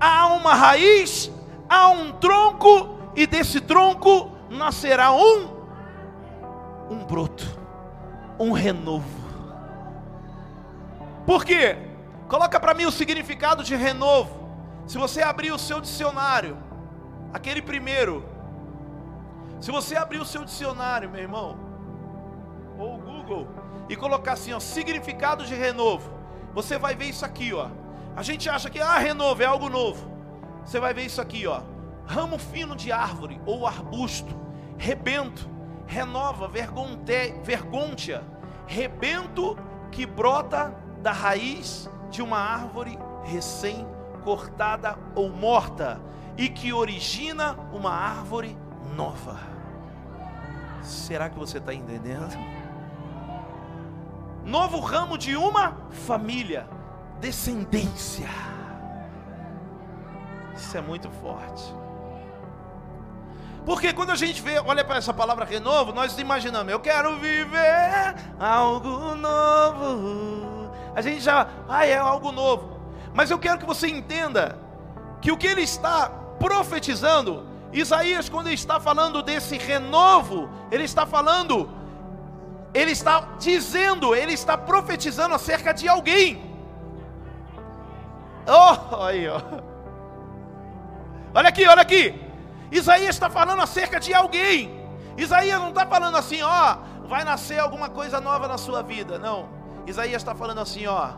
[0.00, 1.30] há uma raiz,
[1.68, 5.54] há um tronco, e desse tronco nascerá um
[6.88, 7.44] um broto,
[8.38, 9.15] um renovo.
[11.26, 11.76] Por quê?
[12.28, 14.46] Coloca para mim o significado de renovo.
[14.86, 16.56] Se você abrir o seu dicionário,
[17.32, 18.24] aquele primeiro,
[19.60, 21.58] se você abrir o seu dicionário, meu irmão,
[22.78, 23.48] ou o Google,
[23.88, 26.08] e colocar assim, ó, significado de renovo,
[26.54, 27.68] você vai ver isso aqui, ó.
[28.14, 30.08] A gente acha que ah, renovo é algo novo.
[30.64, 31.62] Você vai ver isso aqui, ó.
[32.06, 34.32] Ramo fino de árvore ou arbusto,
[34.78, 35.50] rebento,
[35.86, 38.22] renova, vergonte, vergôntia,
[38.66, 39.58] rebento
[39.90, 43.86] que brota da raiz de uma árvore recém
[44.24, 46.00] cortada ou morta
[46.36, 48.58] e que origina uma árvore
[48.96, 49.38] nova.
[50.82, 52.36] Será que você está entendendo?
[54.44, 56.68] Novo ramo de uma família,
[57.20, 58.28] descendência.
[60.56, 61.72] Isso é muito forte.
[63.64, 68.16] Porque quando a gente vê, olha para essa palavra renovo, nós imaginamos, eu quero viver
[68.40, 70.55] algo novo.
[70.96, 72.80] A gente já, ah, é algo novo.
[73.14, 74.58] Mas eu quero que você entenda
[75.20, 81.04] que o que ele está profetizando Isaías, quando ele está falando desse renovo, ele está
[81.04, 81.68] falando,
[82.72, 86.42] ele está dizendo, ele está profetizando acerca de alguém.
[88.46, 89.40] Oh, aí, ó.
[91.34, 92.18] Olha aqui, olha aqui.
[92.70, 94.88] Isaías está falando acerca de alguém.
[95.18, 99.18] Isaías não está falando assim, ó, vai nascer alguma coisa nova na sua vida.
[99.18, 99.55] Não.
[99.86, 101.12] Isaías está falando assim, ó,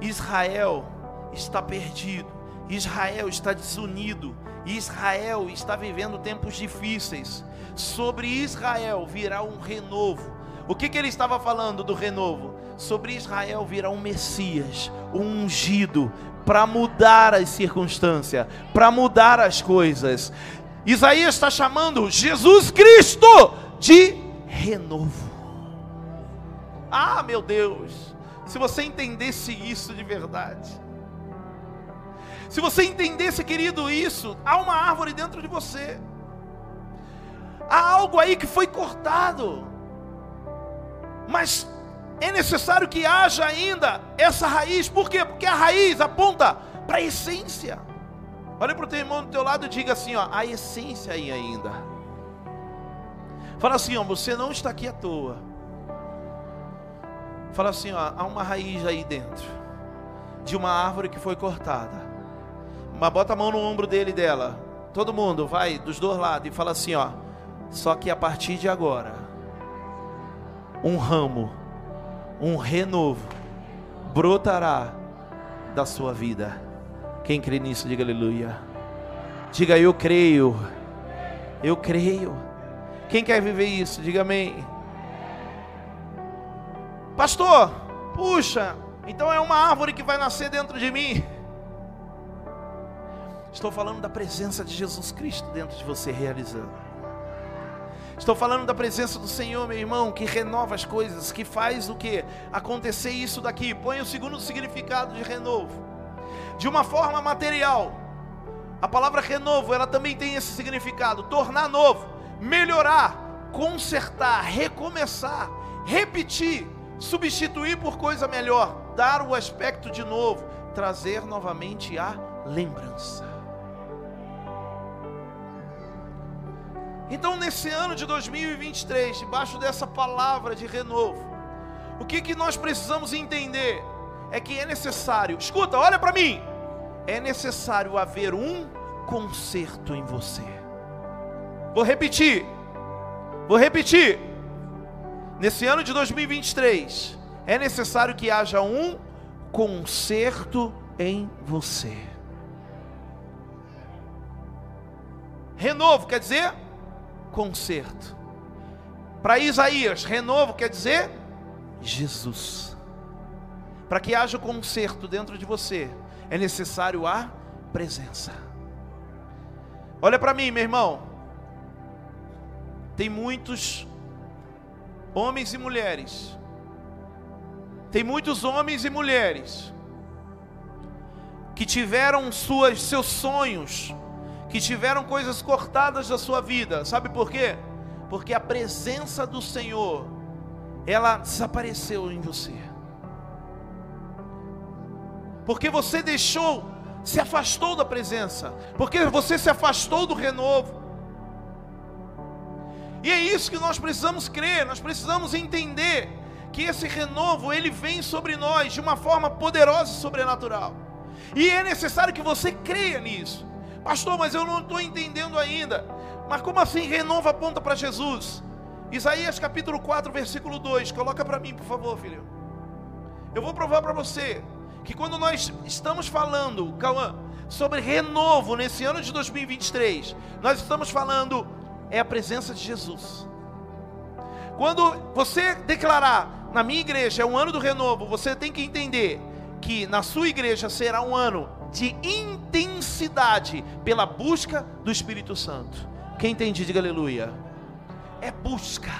[0.00, 0.84] Israel
[1.32, 2.38] está perdido.
[2.68, 7.44] Israel está desunido, Israel está vivendo tempos difíceis.
[7.74, 10.36] Sobre Israel virá um renovo.
[10.66, 12.54] O que, que ele estava falando do renovo?
[12.76, 16.12] Sobre Israel virá um Messias, um ungido,
[16.44, 20.32] para mudar as circunstâncias, para mudar as coisas.
[20.84, 23.26] Isaías está chamando Jesus Cristo
[23.80, 24.14] de
[24.46, 25.27] renovo.
[26.90, 28.14] Ah, meu Deus,
[28.46, 30.70] se você entendesse isso de verdade.
[32.48, 36.00] Se você entendesse, querido, isso, há uma árvore dentro de você.
[37.68, 39.66] Há algo aí que foi cortado.
[41.28, 41.68] Mas
[42.20, 44.88] é necessário que haja ainda essa raiz.
[44.88, 45.24] Por quê?
[45.24, 46.54] Porque a raiz aponta
[46.86, 47.78] para a essência.
[48.58, 51.30] Olha para o teu irmão do teu lado e diga assim: ó, a essência aí
[51.30, 51.70] ainda.
[53.58, 55.42] Fala assim, ó, você não está aqui à toa.
[57.52, 59.46] Fala assim, ó, há uma raiz aí dentro
[60.44, 62.08] de uma árvore que foi cortada.
[62.98, 64.58] Mas bota a mão no ombro dele e dela.
[64.92, 67.10] Todo mundo, vai dos dois lados e fala assim, ó.
[67.70, 69.14] Só que a partir de agora,
[70.82, 71.52] um ramo,
[72.40, 73.28] um renovo
[74.14, 74.92] brotará
[75.74, 76.60] da sua vida.
[77.24, 78.56] Quem crê nisso, diga aleluia.
[79.52, 80.56] Diga eu creio.
[81.62, 82.34] Eu creio.
[83.08, 84.64] Quem quer viver isso, diga amém.
[87.18, 87.72] Pastor,
[88.14, 91.26] puxa, então é uma árvore que vai nascer dentro de mim.
[93.52, 96.70] Estou falando da presença de Jesus Cristo dentro de você realizando.
[98.16, 101.96] Estou falando da presença do Senhor, meu irmão, que renova as coisas, que faz o
[101.96, 102.24] que?
[102.52, 103.74] Acontecer isso daqui.
[103.74, 105.74] Põe o segundo significado de renovo.
[106.56, 107.98] De uma forma material.
[108.80, 112.06] A palavra renovo, ela também tem esse significado: tornar novo,
[112.40, 115.50] melhorar, consertar, recomeçar,
[115.84, 122.14] repetir, substituir por coisa melhor, dar o aspecto de novo, trazer novamente a
[122.46, 123.24] lembrança.
[127.10, 131.26] Então, nesse ano de 2023, debaixo dessa palavra de renovo,
[131.98, 133.82] o que, que nós precisamos entender
[134.30, 136.40] é que é necessário, escuta, olha para mim,
[137.06, 138.68] é necessário haver um
[139.06, 140.44] conserto em você.
[141.74, 142.44] Vou repetir,
[143.48, 144.27] vou repetir.
[145.38, 148.98] Nesse ano de 2023, é necessário que haja um
[149.52, 151.96] conserto em você.
[155.56, 156.52] Renovo quer dizer
[157.30, 158.16] conserto.
[159.22, 161.10] Para Isaías, renovo quer dizer
[161.80, 162.76] Jesus.
[163.88, 165.90] Para que haja conserto dentro de você,
[166.30, 167.30] é necessário a
[167.72, 168.32] presença.
[170.02, 171.02] Olha para mim, meu irmão.
[172.96, 173.86] Tem muitos
[175.14, 176.38] homens e mulheres.
[177.90, 179.72] Tem muitos homens e mulheres
[181.54, 183.94] que tiveram suas, seus sonhos,
[184.48, 186.84] que tiveram coisas cortadas da sua vida.
[186.84, 187.56] Sabe por quê?
[188.08, 190.06] Porque a presença do Senhor,
[190.86, 192.54] ela desapareceu em você.
[195.44, 196.70] Porque você deixou,
[197.02, 200.87] se afastou da presença, porque você se afastou do renovo.
[203.02, 206.08] E é isso que nós precisamos crer, nós precisamos entender
[206.52, 210.74] que esse renovo ele vem sobre nós de uma forma poderosa e sobrenatural.
[211.34, 213.46] E é necessário que você creia nisso.
[213.84, 215.84] Pastor, mas eu não estou entendendo ainda.
[216.28, 218.42] Mas como assim renova aponta para Jesus?
[218.90, 220.92] Isaías capítulo 4, versículo 2.
[220.92, 222.26] Coloca para mim, por favor, filho.
[223.34, 224.42] Eu vou provar para você
[224.84, 227.14] que quando nós estamos falando, Cauã,
[227.48, 231.46] sobre renovo nesse ano de 2023, nós estamos falando
[231.90, 233.26] é a presença de Jesus.
[234.56, 239.20] Quando você declarar na minha igreja é um ano do renovo, você tem que entender
[239.60, 245.88] que na sua igreja será um ano de intensidade pela busca do Espírito Santo.
[246.18, 247.32] Quem entende, diga aleluia.
[248.20, 248.90] É busca,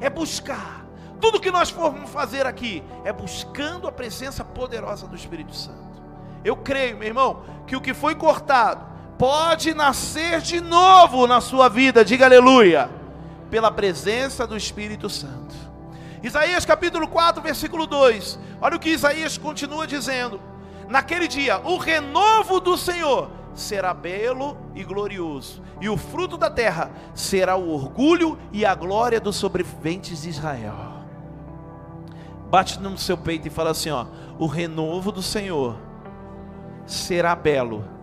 [0.00, 0.86] é buscar.
[1.20, 6.02] Tudo que nós formos fazer aqui é buscando a presença poderosa do Espírito Santo.
[6.44, 8.91] Eu creio, meu irmão, que o que foi cortado
[9.22, 12.90] pode nascer de novo na sua vida, diga aleluia,
[13.48, 15.54] pela presença do Espírito Santo.
[16.24, 18.36] Isaías capítulo 4, versículo 2.
[18.60, 20.40] Olha o que Isaías continua dizendo:
[20.88, 26.90] Naquele dia, o renovo do Senhor será belo e glorioso, e o fruto da terra
[27.14, 30.74] será o orgulho e a glória dos sobreviventes de Israel.
[32.50, 34.04] Bate no seu peito e fala assim: ó,
[34.36, 35.76] o renovo do Senhor
[36.84, 38.01] será belo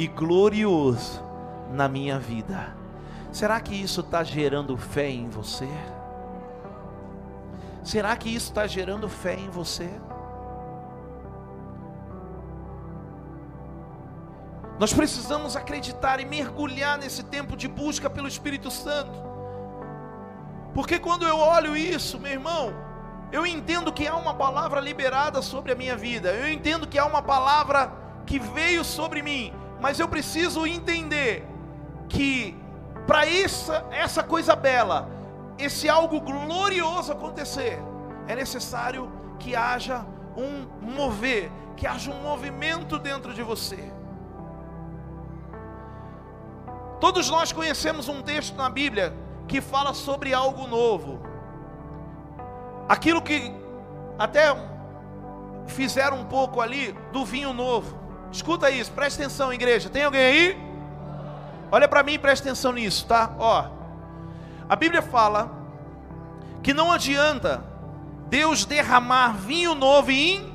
[0.00, 1.22] e glorioso
[1.70, 2.74] na minha vida.
[3.30, 5.68] Será que isso está gerando fé em você?
[7.84, 9.90] Será que isso está gerando fé em você?
[14.78, 19.22] Nós precisamos acreditar e mergulhar nesse tempo de busca pelo Espírito Santo.
[20.72, 22.72] Porque quando eu olho isso, meu irmão,
[23.30, 26.30] eu entendo que há uma palavra liberada sobre a minha vida.
[26.30, 27.92] Eu entendo que há uma palavra
[28.24, 31.46] que veio sobre mim, mas eu preciso entender
[32.08, 32.56] que
[33.06, 35.10] para essa essa coisa bela,
[35.58, 37.82] esse algo glorioso acontecer,
[38.26, 40.04] é necessário que haja
[40.36, 43.92] um mover, que haja um movimento dentro de você.
[47.00, 49.14] Todos nós conhecemos um texto na Bíblia
[49.48, 51.20] que fala sobre algo novo.
[52.86, 53.52] Aquilo que
[54.18, 54.54] até
[55.66, 57.99] fizeram um pouco ali do vinho novo.
[58.32, 59.88] Escuta isso, presta atenção, igreja.
[59.88, 60.70] Tem alguém aí?
[61.72, 63.34] Olha para mim e presta atenção nisso, tá?
[63.38, 63.64] Ó.
[64.68, 65.50] A Bíblia fala
[66.62, 67.64] que não adianta
[68.28, 70.50] Deus derramar vinho novo em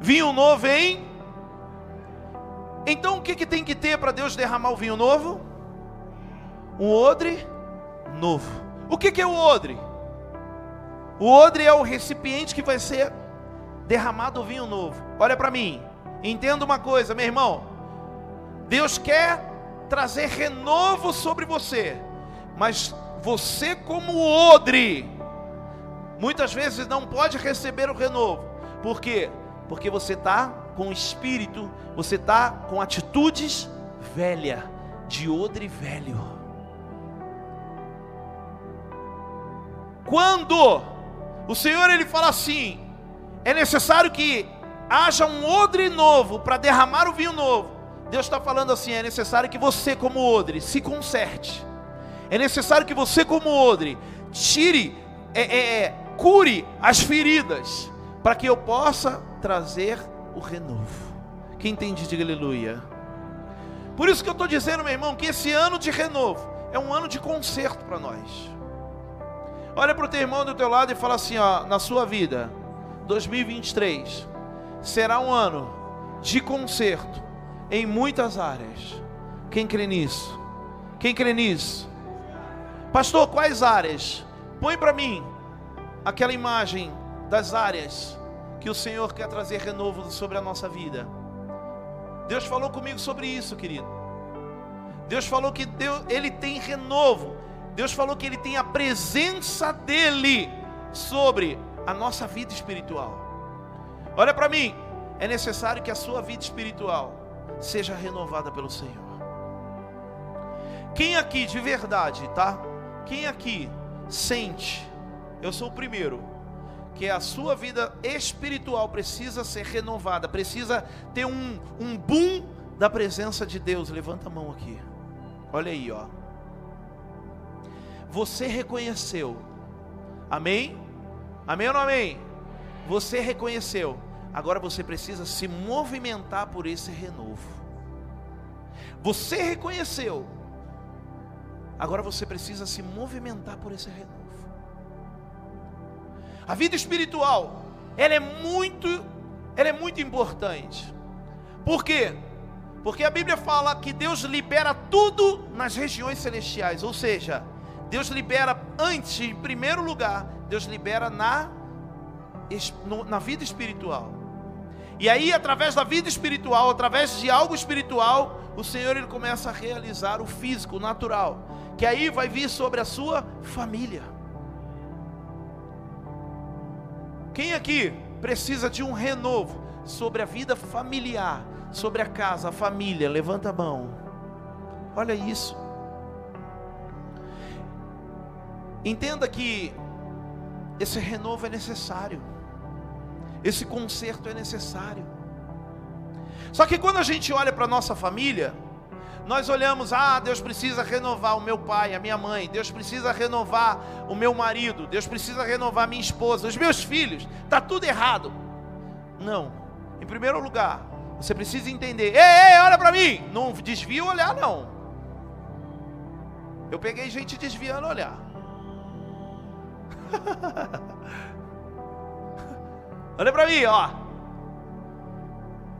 [0.00, 1.02] vinho novo em
[2.86, 5.40] Então o que, que tem que ter para Deus derramar o vinho novo?
[6.78, 7.46] Um odre
[8.20, 8.48] novo.
[8.88, 9.78] O que, que é o odre?
[11.18, 13.12] O odre é o recipiente que vai ser
[13.86, 15.02] derramado o vinho novo.
[15.18, 15.82] Olha para mim,
[16.24, 17.64] entenda uma coisa, meu irmão.
[18.68, 19.52] Deus quer
[19.88, 21.96] trazer renovo sobre você,
[22.56, 25.08] mas você, como odre,
[26.18, 28.42] muitas vezes não pode receber o renovo,
[28.82, 29.30] por quê?
[29.68, 33.68] Porque você está com espírito, você está com atitudes
[34.14, 34.64] velha,
[35.06, 36.34] de odre velho.
[40.04, 40.82] Quando
[41.48, 42.80] o Senhor ele fala assim,
[43.44, 44.46] é necessário que
[44.88, 47.70] haja um odre novo para derramar o vinho novo.
[48.10, 51.64] Deus está falando assim: é necessário que você, como odre, se conserte.
[52.30, 53.98] É necessário que você, como odre,
[54.32, 54.96] tire,
[55.34, 57.90] é, é, é, cure as feridas,
[58.22, 59.98] para que eu possa trazer
[60.34, 61.12] o renovo.
[61.58, 62.82] Quem entende, diga aleluia.
[63.96, 66.92] Por isso que eu estou dizendo, meu irmão, que esse ano de renovo é um
[66.92, 68.50] ano de conserto para nós.
[69.76, 72.50] Olha para o teu irmão do teu lado e fala assim: ó, na sua vida,
[73.06, 74.33] 2023
[74.84, 75.72] será um ano
[76.20, 77.22] de conserto
[77.70, 79.02] em muitas áreas.
[79.50, 80.38] Quem crê nisso?
[81.00, 81.88] Quem crê nisso?
[82.92, 84.24] Pastor, quais áreas?
[84.60, 85.24] Põe para mim
[86.04, 86.92] aquela imagem
[87.28, 88.16] das áreas
[88.60, 91.08] que o Senhor quer trazer renovo sobre a nossa vida.
[92.28, 93.86] Deus falou comigo sobre isso, querido.
[95.08, 97.36] Deus falou que Deus, ele tem renovo.
[97.74, 100.48] Deus falou que ele tem a presença dele
[100.92, 103.23] sobre a nossa vida espiritual.
[104.16, 104.74] Olha para mim,
[105.18, 107.14] é necessário que a sua vida espiritual
[107.60, 109.04] seja renovada pelo Senhor.
[110.94, 112.58] Quem aqui de verdade, tá?
[113.06, 113.68] Quem aqui
[114.08, 114.88] sente,
[115.42, 116.22] eu sou o primeiro,
[116.94, 122.46] que a sua vida espiritual precisa ser renovada, precisa ter um, um boom
[122.78, 123.90] da presença de Deus.
[123.90, 124.78] Levanta a mão aqui.
[125.52, 126.06] Olha aí, ó.
[128.10, 129.36] Você reconheceu.
[130.30, 130.78] Amém?
[131.46, 132.18] Amém ou não amém?
[132.88, 133.98] Você reconheceu.
[134.34, 137.48] Agora você precisa se movimentar por esse renovo.
[139.00, 140.26] Você reconheceu.
[141.78, 144.24] Agora você precisa se movimentar por esse renovo.
[146.48, 147.64] A vida espiritual,
[147.96, 148.88] ela é muito,
[149.54, 150.92] ela é muito importante.
[151.64, 152.16] Por quê?
[152.82, 157.44] Porque a Bíblia fala que Deus libera tudo nas regiões celestiais, ou seja,
[157.88, 161.50] Deus libera antes, em primeiro lugar, Deus libera na,
[163.06, 164.23] na vida espiritual.
[164.98, 169.52] E aí, através da vida espiritual, através de algo espiritual, o Senhor ele começa a
[169.52, 174.02] realizar o físico, o natural, que aí vai vir sobre a sua família.
[177.32, 181.44] Quem aqui precisa de um renovo sobre a vida familiar?
[181.74, 183.90] sobre a casa, a família, levanta a mão.
[184.96, 185.56] Olha isso.
[188.84, 189.74] Entenda que
[190.78, 192.22] esse renovo é necessário.
[193.44, 195.04] Esse conserto é necessário.
[196.52, 198.54] Só que quando a gente olha para a nossa família,
[199.26, 203.78] nós olhamos, ah, Deus precisa renovar o meu pai, a minha mãe, Deus precisa renovar
[204.08, 208.32] o meu marido, Deus precisa renovar minha esposa, os meus filhos, está tudo errado.
[209.20, 209.52] Não,
[210.00, 210.86] em primeiro lugar,
[211.20, 212.14] você precisa entender.
[212.14, 213.22] Ei, ei, olha para mim.
[213.32, 214.68] Não desvia o olhar, não.
[216.70, 218.18] Eu peguei gente desviando o olhar.
[223.18, 223.90] olha para mim, ó.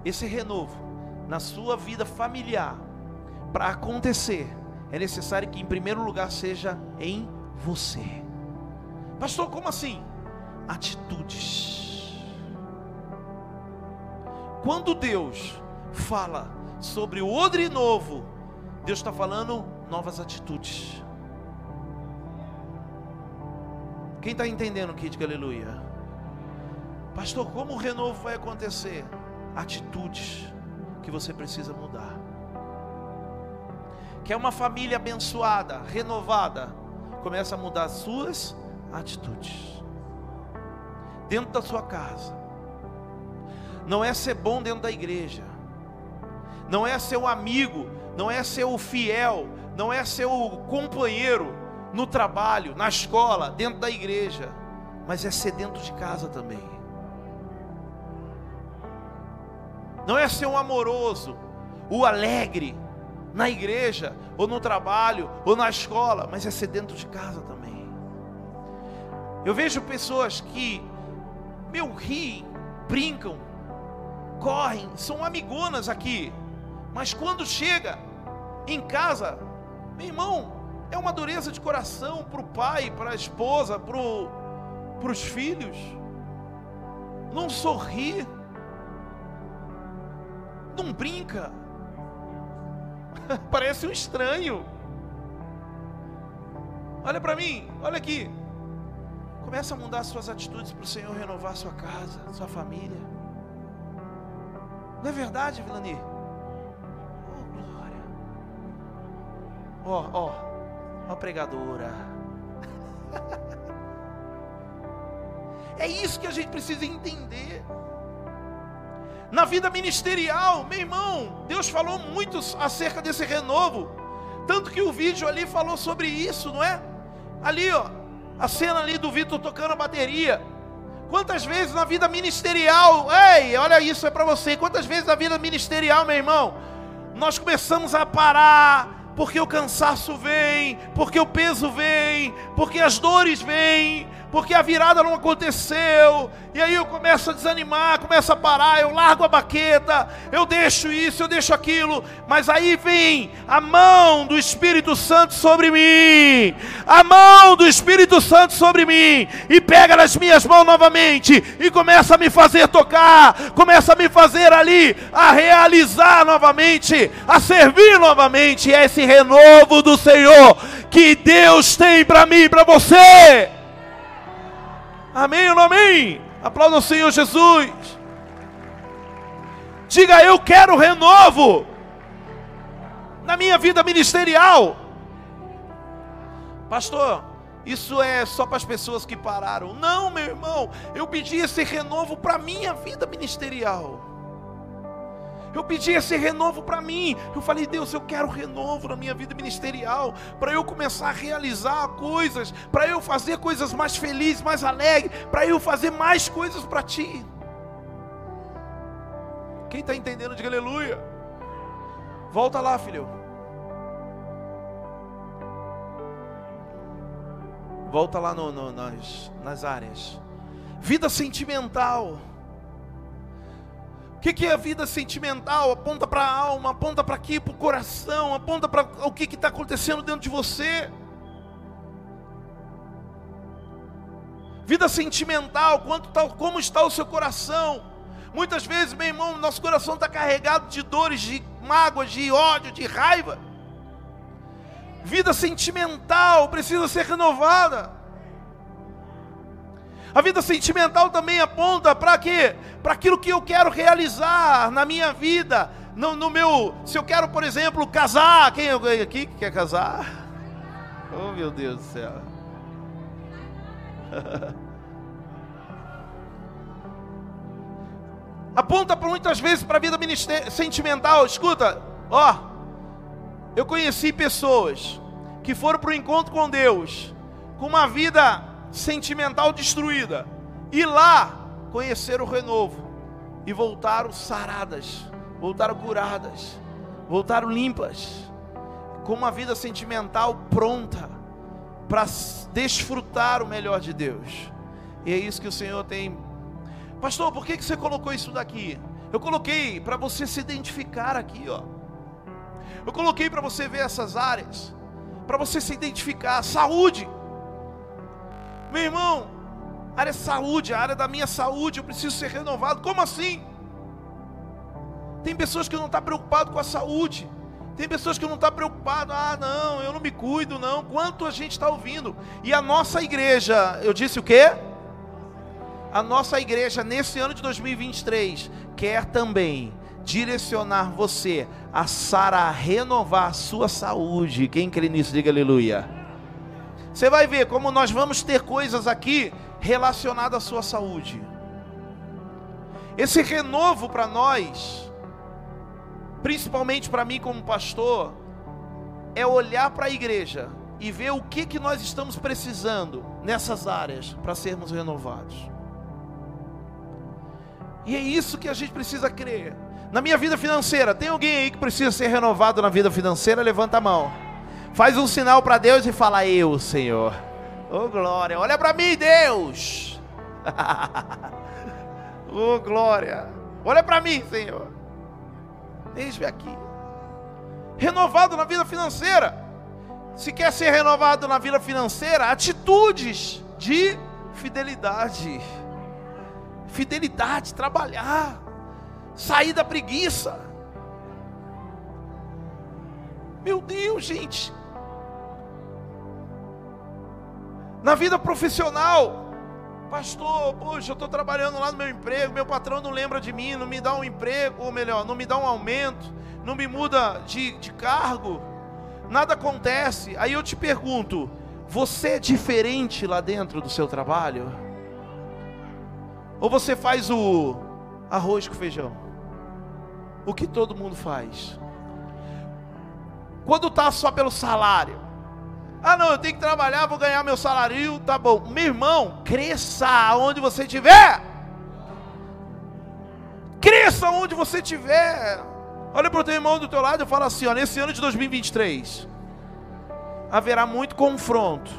[0.05, 0.77] Esse renovo
[1.29, 2.77] na sua vida familiar,
[3.53, 4.47] para acontecer,
[4.93, 8.23] é necessário que, em primeiro lugar, seja em você.
[9.19, 10.03] Pastor, como assim?
[10.69, 11.85] Atitudes
[14.65, 15.61] quando Deus
[15.93, 18.25] fala sobre o odre novo,
[18.87, 21.05] Deus está falando novas atitudes.
[24.23, 25.94] Quem está entendendo aqui, diga aleluia.
[27.15, 29.05] Pastor, como o renovo vai acontecer?
[29.55, 30.53] Atitudes
[31.03, 32.19] que você precisa mudar.
[34.25, 36.75] Quer uma família abençoada, renovada?
[37.23, 38.57] Começa a mudar as suas
[38.93, 39.83] atitudes.
[41.29, 42.35] Dentro da sua casa
[43.87, 45.45] não é ser bom dentro da igreja,
[46.69, 47.87] não é ser o amigo,
[48.17, 49.47] não é ser o fiel,
[49.77, 51.55] não é ser o companheiro
[51.93, 54.51] no trabalho, na escola, dentro da igreja,
[55.07, 56.75] mas é ser dentro de casa também.
[60.07, 61.37] Não é ser um amoroso,
[61.91, 62.77] o alegre
[63.33, 67.89] na igreja, ou no trabalho, ou na escola, mas é ser dentro de casa também.
[69.45, 70.83] Eu vejo pessoas que,
[71.73, 72.47] meu, riem,
[72.89, 73.37] brincam,
[74.41, 76.33] correm, são amigonas aqui,
[76.93, 77.99] mas quando chega
[78.67, 79.39] em casa,
[79.97, 80.53] meu irmão,
[80.91, 83.99] é uma dureza de coração para o pai, para a esposa, para
[85.11, 85.77] os filhos.
[87.33, 88.27] Não sorri,
[90.75, 91.53] não brinca,
[93.51, 94.65] parece um estranho.
[97.05, 98.31] Olha para mim, olha aqui.
[99.45, 102.99] Começa a mudar suas atitudes para o Senhor renovar sua casa, sua família.
[105.03, 105.99] Não é verdade, Vilani?
[107.29, 108.03] Oh, glória.
[109.85, 110.33] Ó, ó,
[111.13, 111.93] a pregadora.
[115.79, 117.63] é isso que a gente precisa entender.
[119.35, 123.91] Na vida ministerial, meu irmão, Deus falou muito acerca desse renovo.
[124.47, 126.81] Tanto que o vídeo ali falou sobre isso, não é?
[127.43, 127.87] Ali, ó,
[128.39, 130.41] a cena ali do Vitor tocando a bateria.
[131.11, 134.57] Quantas vezes na vida ministerial, ei, olha isso, é para você.
[134.57, 136.55] Quantas vezes na vida ministerial, meu irmão,
[137.17, 143.43] nós começamos a parar, porque o cansaço vem, porque o peso vem, porque as dores
[143.43, 148.81] vêm, porque a virada não aconteceu, e aí eu começo a desanimar, começo a parar,
[148.81, 154.27] eu largo a baqueta, eu deixo isso, eu deixo aquilo, mas aí vem a mão
[154.27, 156.53] do Espírito Santo sobre mim,
[156.85, 162.17] a mão do Espírito Santo sobre mim, e pega nas minhas mãos novamente, e começa
[162.17, 168.75] a me fazer tocar, começa a me fazer ali, a realizar novamente, a servir novamente,
[168.75, 170.57] é esse renovo do Senhor
[170.91, 173.63] que Deus tem para mim e para você.
[175.15, 176.21] Amém ou não amém?
[176.43, 177.71] Aplauda o Senhor Jesus.
[179.89, 181.67] Diga, eu quero renovo
[183.25, 184.77] na minha vida ministerial.
[186.69, 187.25] Pastor,
[187.65, 189.73] isso é só para as pessoas que pararam.
[189.75, 194.14] Não, meu irmão, eu pedi esse renovo para a minha vida ministerial.
[195.55, 197.17] Eu pedi esse renovo para mim.
[197.35, 201.89] Eu falei, Deus, eu quero renovo na minha vida ministerial, para eu começar a realizar
[201.89, 206.83] coisas, para eu fazer coisas mais felizes, mais alegres, para eu fazer mais coisas para
[206.83, 207.25] Ti.
[209.71, 210.99] Quem está entendendo, diga aleluia.
[212.31, 213.09] Volta lá, filho.
[217.91, 220.21] Volta lá no, no, nas, nas áreas.
[220.81, 222.19] Vida sentimental
[224.25, 225.71] que, que é a vida sentimental?
[225.71, 229.49] Aponta para a alma, aponta para aqui, para o coração, aponta para o que está
[229.49, 230.91] acontecendo dentro de você.
[234.65, 237.85] Vida sentimental, quanto tá, como está o seu coração?
[238.33, 242.87] Muitas vezes, meu irmão, nosso coração está carregado de dores, de mágoas, de ódio, de
[242.87, 243.39] raiva.
[245.05, 247.93] Vida sentimental precisa ser renovada.
[250.15, 252.55] A vida sentimental também aponta para quê?
[252.83, 257.29] Para aquilo que eu quero realizar na minha vida, no, no, meu, se eu quero,
[257.29, 260.07] por exemplo, casar, quem aqui que quer casar?
[261.13, 262.13] Oh meu Deus do céu.
[268.55, 269.99] Aponta por muitas vezes para a vida
[270.49, 271.27] sentimental.
[271.27, 272.37] Escuta, ó,
[273.57, 275.01] eu conheci pessoas
[275.43, 277.13] que foram para o encontro com Deus
[277.59, 280.27] com uma vida sentimental destruída,
[280.73, 282.85] e lá conhecer o renovo
[283.47, 285.07] e voltaram saradas,
[285.41, 286.59] voltaram curadas,
[287.09, 288.31] voltaram limpas,
[289.05, 291.09] com uma vida sentimental pronta
[291.89, 292.05] para
[292.53, 294.51] desfrutar o melhor de Deus.
[295.07, 296.17] E é isso que o Senhor tem.
[297.01, 298.81] Pastor, por que, que você colocou isso daqui?
[299.13, 301.63] Eu coloquei para você se identificar aqui, ó.
[302.85, 304.75] Eu coloquei para você ver essas áreas,
[305.27, 306.43] para você se identificar.
[306.43, 307.09] Saúde.
[308.75, 309.29] Meu irmão,
[309.97, 312.81] área de saúde, a área da minha saúde, eu preciso ser renovado.
[312.81, 313.41] Como assim?
[315.23, 317.31] Tem pessoas que não estão tá preocupadas com a saúde.
[317.77, 320.83] Tem pessoas que não estão tá preocupadas, ah, não, eu não me cuido, não.
[320.83, 322.17] Quanto a gente está ouvindo?
[322.43, 324.53] E a nossa igreja, eu disse o quê?
[325.93, 329.73] A nossa igreja, nesse ano de 2023, quer também
[330.03, 334.49] direcionar você a Sara renovar a sua saúde.
[334.49, 336.04] Quem crê nisso, diga aleluia.
[336.95, 341.21] Você vai ver como nós vamos ter coisas aqui relacionadas à sua saúde.
[342.97, 344.89] Esse renovo para nós,
[346.23, 348.15] principalmente para mim como pastor,
[349.17, 354.17] é olhar para a igreja e ver o que, que nós estamos precisando nessas áreas
[354.23, 355.51] para sermos renovados.
[357.85, 359.57] E é isso que a gente precisa crer.
[359.91, 363.43] Na minha vida financeira, tem alguém aí que precisa ser renovado na vida financeira?
[363.43, 364.13] Levanta a mão.
[364.75, 367.15] Faz um sinal para Deus e fala: Eu, Senhor.
[367.71, 368.39] Oh, glória.
[368.39, 370.01] Olha para mim, Deus.
[372.29, 373.29] oh, glória.
[373.65, 374.67] Olha para mim, Senhor.
[375.95, 376.59] Eis-me aqui.
[377.79, 379.45] Renovado na vida financeira.
[380.17, 383.97] Se quer ser renovado na vida financeira, atitudes de
[384.35, 385.41] fidelidade.
[386.67, 388.43] Fidelidade, trabalhar.
[389.15, 390.41] Sair da preguiça.
[393.45, 394.53] Meu Deus, gente.
[397.85, 399.27] Na vida profissional,
[399.91, 403.57] pastor, poxa, eu estou trabalhando lá no meu emprego, meu patrão não lembra de mim,
[403.57, 406.11] não me dá um emprego, ou melhor, não me dá um aumento,
[406.43, 408.41] não me muda de, de cargo,
[409.11, 410.17] nada acontece.
[410.17, 411.31] Aí eu te pergunto:
[411.69, 414.51] você é diferente lá dentro do seu trabalho?
[416.41, 417.55] Ou você faz o
[418.11, 418.97] arroz com feijão?
[420.25, 421.61] O que todo mundo faz?
[423.45, 425.04] Quando está só pelo salário,
[425.87, 428.41] ah, não, eu tenho que trabalhar, vou ganhar meu salário, tá bom.
[428.49, 431.21] Meu irmão, cresça onde você estiver.
[433.61, 435.41] Cresça onde você estiver.
[435.93, 438.01] Olha para o teu irmão do teu lado e fala assim: ó, nesse ano de
[438.01, 439.07] 2023,
[440.33, 441.71] haverá muito confronto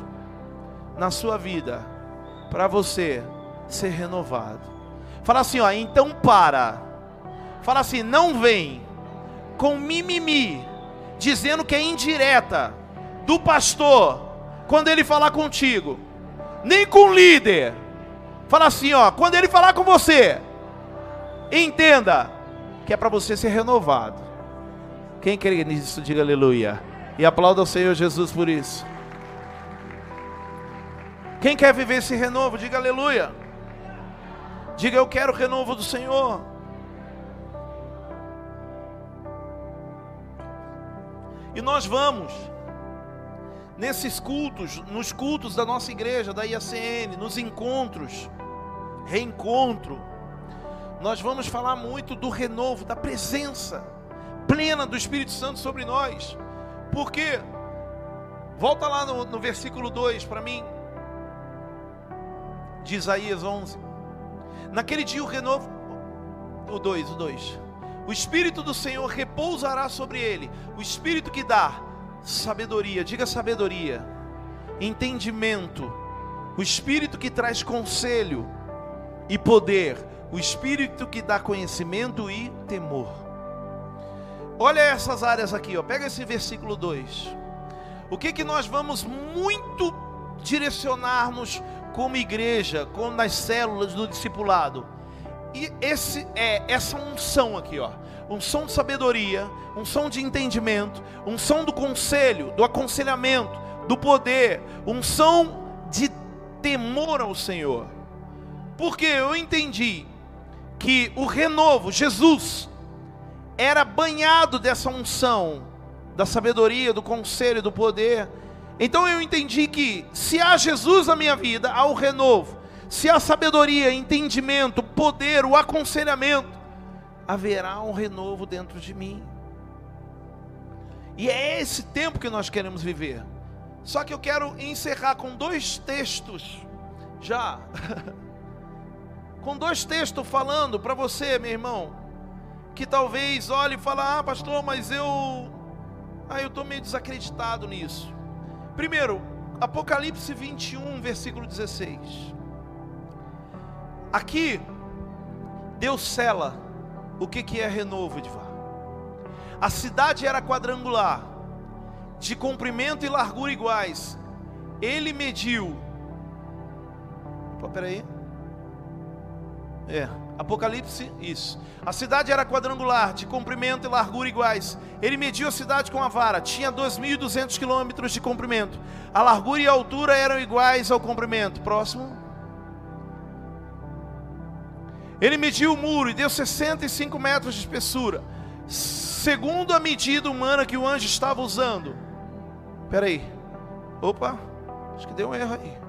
[0.96, 1.84] na sua vida
[2.52, 3.24] para você
[3.68, 4.62] ser renovado.
[5.24, 6.80] Fala assim, ó, então para.
[7.64, 8.86] Fala assim, não vem
[9.58, 10.64] com mimimi,
[11.18, 12.85] dizendo que é indireta
[13.26, 14.22] do pastor
[14.68, 16.00] quando ele falar contigo,
[16.64, 17.74] nem com o líder.
[18.48, 20.40] Fala assim, ó, quando ele falar com você,
[21.52, 22.30] entenda
[22.86, 24.24] que é para você ser renovado.
[25.22, 26.82] Quem crê nisso, diga aleluia.
[27.18, 28.86] E aplauda o Senhor Jesus por isso.
[31.42, 33.32] Quem quer viver esse renovo, diga aleluia.
[34.78, 36.42] Diga eu quero o renovo do Senhor.
[41.56, 42.32] E nós vamos
[43.78, 48.30] nesses cultos, nos cultos da nossa igreja, da IACN, nos encontros,
[49.06, 50.02] reencontro,
[51.02, 53.84] nós vamos falar muito do renovo, da presença
[54.48, 56.38] plena do Espírito Santo sobre nós.
[56.92, 57.40] Porque,
[58.58, 60.64] volta lá no, no versículo 2 para mim,
[62.84, 63.78] de Isaías 11.
[64.72, 65.70] Naquele dia o renovo,
[66.72, 67.60] o 2, o 2.
[68.08, 71.82] O Espírito do Senhor repousará sobre ele, o Espírito que dá
[72.26, 74.04] sabedoria, diga sabedoria,
[74.82, 75.92] entendimento,
[76.58, 78.46] o Espírito que traz conselho
[79.30, 79.98] e poder,
[80.32, 83.08] o Espírito que dá conhecimento e temor.
[84.58, 85.84] Olha essas áreas aqui, ó.
[85.84, 87.36] pega esse versículo 2.
[88.10, 89.94] O que, que nós vamos muito
[90.42, 91.62] direcionarmos
[91.94, 94.86] como igreja, como nas células do discipulado?
[95.54, 97.92] E esse é essa unção aqui, ó.
[98.30, 103.52] Unção de sabedoria, unção de entendimento, unção do conselho, do aconselhamento,
[103.88, 106.10] do poder, unção de
[106.62, 107.88] temor ao Senhor.
[108.78, 110.06] Porque eu entendi
[110.80, 112.70] que o renovo, Jesus,
[113.58, 115.64] era banhado dessa unção,
[116.16, 118.28] da sabedoria, do conselho, do poder.
[118.80, 122.58] Então eu entendi que se há Jesus na minha vida, há o renovo.
[122.90, 126.55] Se há sabedoria, entendimento, poder, o aconselhamento,
[127.28, 129.24] haverá um renovo dentro de mim.
[131.18, 133.24] E é esse tempo que nós queremos viver.
[133.84, 136.66] Só que eu quero encerrar com dois textos
[137.22, 137.60] já.
[139.42, 141.96] com dois textos falando para você, meu irmão,
[142.74, 145.52] que talvez olhe e fale: "Ah, pastor, mas eu
[146.28, 148.14] ah, eu estou meio desacreditado nisso".
[148.76, 149.22] Primeiro,
[149.62, 152.34] Apocalipse 21, versículo 16.
[154.12, 154.60] Aqui,
[155.80, 156.65] Deus cela
[157.20, 158.46] o que, que é renovo, Edvar.
[159.60, 161.24] A cidade era quadrangular,
[162.20, 164.18] de comprimento e largura iguais.
[164.82, 165.76] Ele mediu.
[167.60, 168.04] Pô, peraí.
[169.88, 171.60] É, Apocalipse, isso.
[171.86, 174.78] A cidade era quadrangular, de comprimento e largura iguais.
[175.02, 178.78] Ele mediu a cidade com a vara, tinha 2.200 quilômetros de comprimento.
[179.14, 181.62] A largura e a altura eram iguais ao comprimento.
[181.62, 182.25] Próximo.
[185.22, 188.22] Ele mediu o muro e deu 65 metros de espessura,
[188.68, 191.96] segundo a medida humana que o anjo estava usando.
[192.84, 193.24] Espera aí.
[194.02, 194.38] Opa,
[194.96, 195.86] acho que deu um erro aí.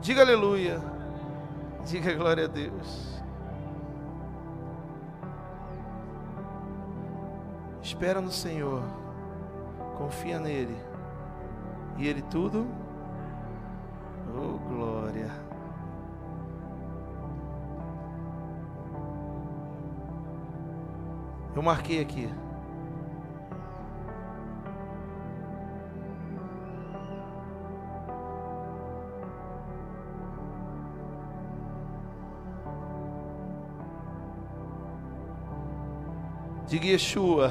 [0.00, 0.80] Diga aleluia.
[1.84, 3.22] Diga glória a Deus.
[7.82, 8.82] Espera no Senhor.
[9.96, 10.87] Confia nele.
[11.98, 12.64] E ele tudo.
[14.32, 15.30] Oh, glória.
[21.56, 22.30] Eu marquei aqui.
[36.68, 37.50] Diga Yeshua.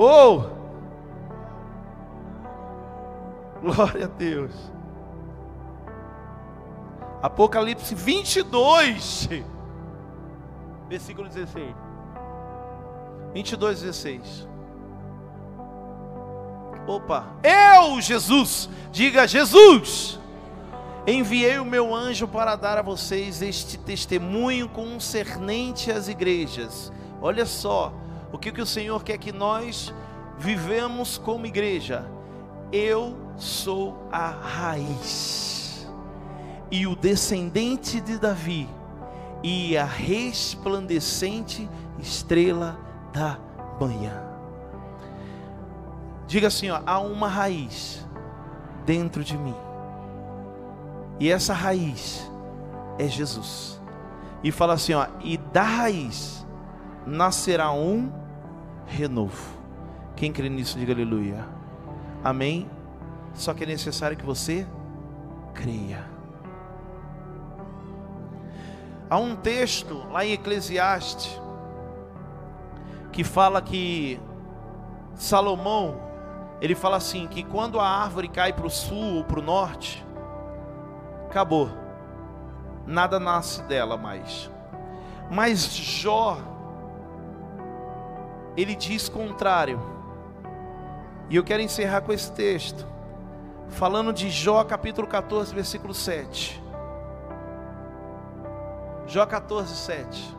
[0.00, 0.44] Oh!
[3.60, 4.52] Glória a Deus.
[7.20, 9.28] Apocalipse 22,
[10.88, 11.74] versículo 16.
[13.34, 14.48] 22, 16.
[16.86, 20.18] Opa, eu, Jesus, diga Jesus,
[21.06, 26.92] enviei o meu anjo para dar a vocês este testemunho concernente às igrejas.
[27.20, 27.92] Olha só,
[28.32, 29.92] o que, que o Senhor quer que nós
[30.38, 32.04] vivemos como igreja?
[32.70, 35.88] Eu sou a raiz
[36.70, 38.68] e o descendente de Davi
[39.42, 41.68] e a resplandecente
[41.98, 42.78] estrela
[43.12, 43.38] da
[43.80, 44.22] manhã.
[46.26, 48.06] Diga assim, ó, há uma raiz
[48.84, 49.54] dentro de mim.
[51.18, 52.30] E essa raiz
[52.98, 53.80] é Jesus.
[54.44, 56.46] E fala assim, ó, e da raiz
[57.06, 58.12] nascerá um
[58.88, 59.56] renovo.
[60.16, 61.46] Quem crê nisso, diga aleluia.
[62.24, 62.68] Amém.
[63.34, 64.66] Só que é necessário que você
[65.54, 66.04] creia.
[69.08, 71.40] Há um texto lá em Eclesiastes
[73.12, 74.20] que fala que
[75.14, 76.00] Salomão,
[76.60, 80.04] ele fala assim: que quando a árvore cai para o sul ou para o norte,
[81.26, 81.70] acabou,
[82.86, 84.50] nada nasce dela mais.
[85.30, 86.38] Mas Jó,
[88.56, 89.80] ele diz contrário,
[91.30, 92.86] e eu quero encerrar com esse texto,
[93.68, 96.62] falando de Jó capítulo 14, versículo 7.
[99.06, 100.36] Jó 14, 7.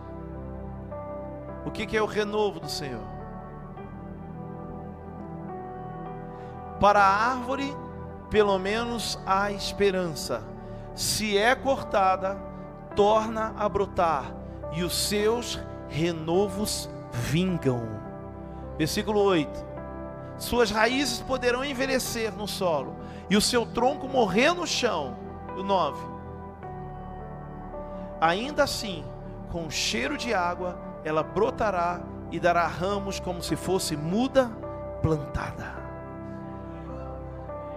[1.66, 3.03] O que, que é o renovo do Senhor?
[6.80, 7.76] Para a árvore,
[8.30, 10.43] pelo menos há esperança.
[10.95, 12.38] Se é cortada,
[12.95, 14.34] torna a brotar,
[14.74, 17.88] e os seus renovos vingam.
[18.78, 19.66] Versículo 8:
[20.38, 22.95] Suas raízes poderão envelhecer no solo,
[23.30, 25.18] e o seu tronco morrer no chão.
[25.57, 26.01] O 9:
[28.22, 29.03] Ainda assim,
[29.51, 32.01] com cheiro de água, ela brotará
[32.32, 34.51] e dará ramos como se fosse muda
[35.01, 35.76] plantada.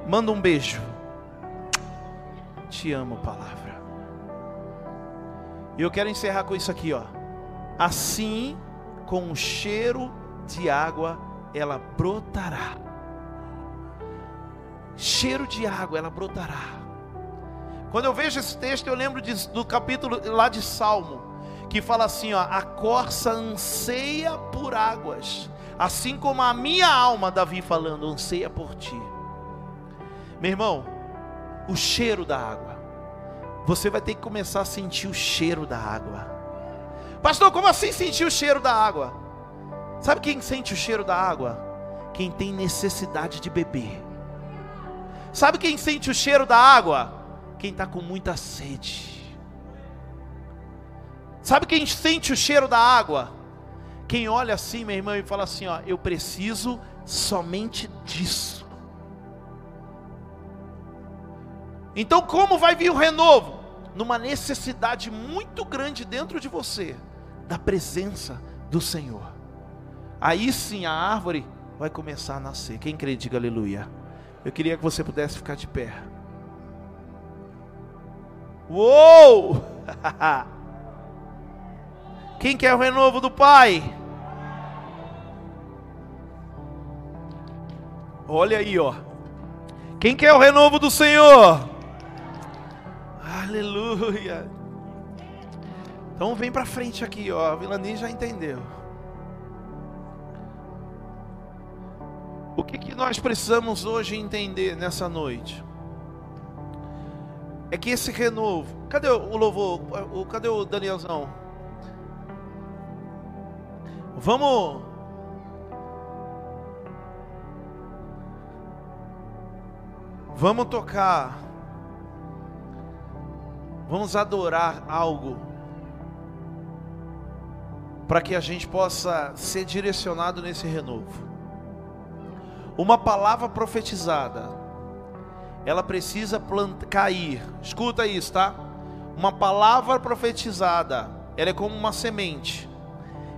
[0.07, 0.81] Manda um beijo.
[2.69, 3.81] Te amo, palavra.
[5.79, 7.05] E eu quero encerrar com isso aqui, ó.
[7.79, 8.57] Assim,
[9.13, 10.11] com o cheiro
[10.47, 11.19] de água,
[11.53, 12.79] ela brotará.
[14.97, 16.81] Cheiro de água, ela brotará.
[17.91, 21.21] Quando eu vejo esse texto, eu lembro de, do capítulo lá de Salmo,
[21.69, 27.61] que fala assim: ó, a corça anseia por águas, assim como a minha alma, Davi
[27.61, 28.99] falando, anseia por ti.
[30.41, 30.87] Meu irmão,
[31.69, 32.79] o cheiro da água,
[33.67, 36.32] você vai ter que começar a sentir o cheiro da água.
[37.23, 39.15] Pastor, como assim sentir o cheiro da água?
[40.01, 41.57] Sabe quem sente o cheiro da água?
[42.13, 44.03] Quem tem necessidade de beber.
[45.33, 47.23] Sabe quem sente o cheiro da água?
[47.59, 49.33] Quem está com muita sede.
[51.41, 53.33] Sabe quem sente o cheiro da água?
[54.09, 58.67] Quem olha assim, meu irmão, e fala assim: ó, eu preciso somente disso.
[61.95, 63.61] Então, como vai vir o renovo?
[63.95, 66.97] Numa necessidade muito grande dentro de você,
[67.49, 68.41] da presença
[68.71, 69.33] do Senhor.
[70.21, 71.45] Aí sim a árvore
[71.79, 72.79] vai começar a nascer.
[72.79, 73.89] Quem crê, diga aleluia.
[74.45, 75.93] Eu queria que você pudesse ficar de pé.
[78.69, 79.65] Uou!
[82.39, 83.83] Quem quer o renovo do Pai?
[88.27, 88.95] Olha aí, ó.
[90.01, 91.69] Quem quer o renovo do Senhor?
[93.43, 94.47] Aleluia.
[96.15, 97.53] Então vem para frente aqui, ó.
[97.53, 98.59] A Vilani já entendeu.
[102.57, 105.65] O que, que nós precisamos hoje entender nessa noite?
[107.73, 108.87] é que esse renovo.
[108.91, 109.81] Cadê o louvor?
[110.13, 111.27] O, cadê o Danielzão?
[114.15, 114.83] Vamos.
[120.37, 121.39] Vamos tocar.
[123.89, 125.39] Vamos adorar algo.
[128.07, 131.31] Para que a gente possa ser direcionado nesse renovo.
[132.77, 134.63] Uma palavra profetizada
[135.65, 136.85] ela precisa plant...
[136.89, 137.43] cair.
[137.63, 138.55] Escuta isso, tá?
[139.17, 142.69] Uma palavra profetizada, ela é como uma semente.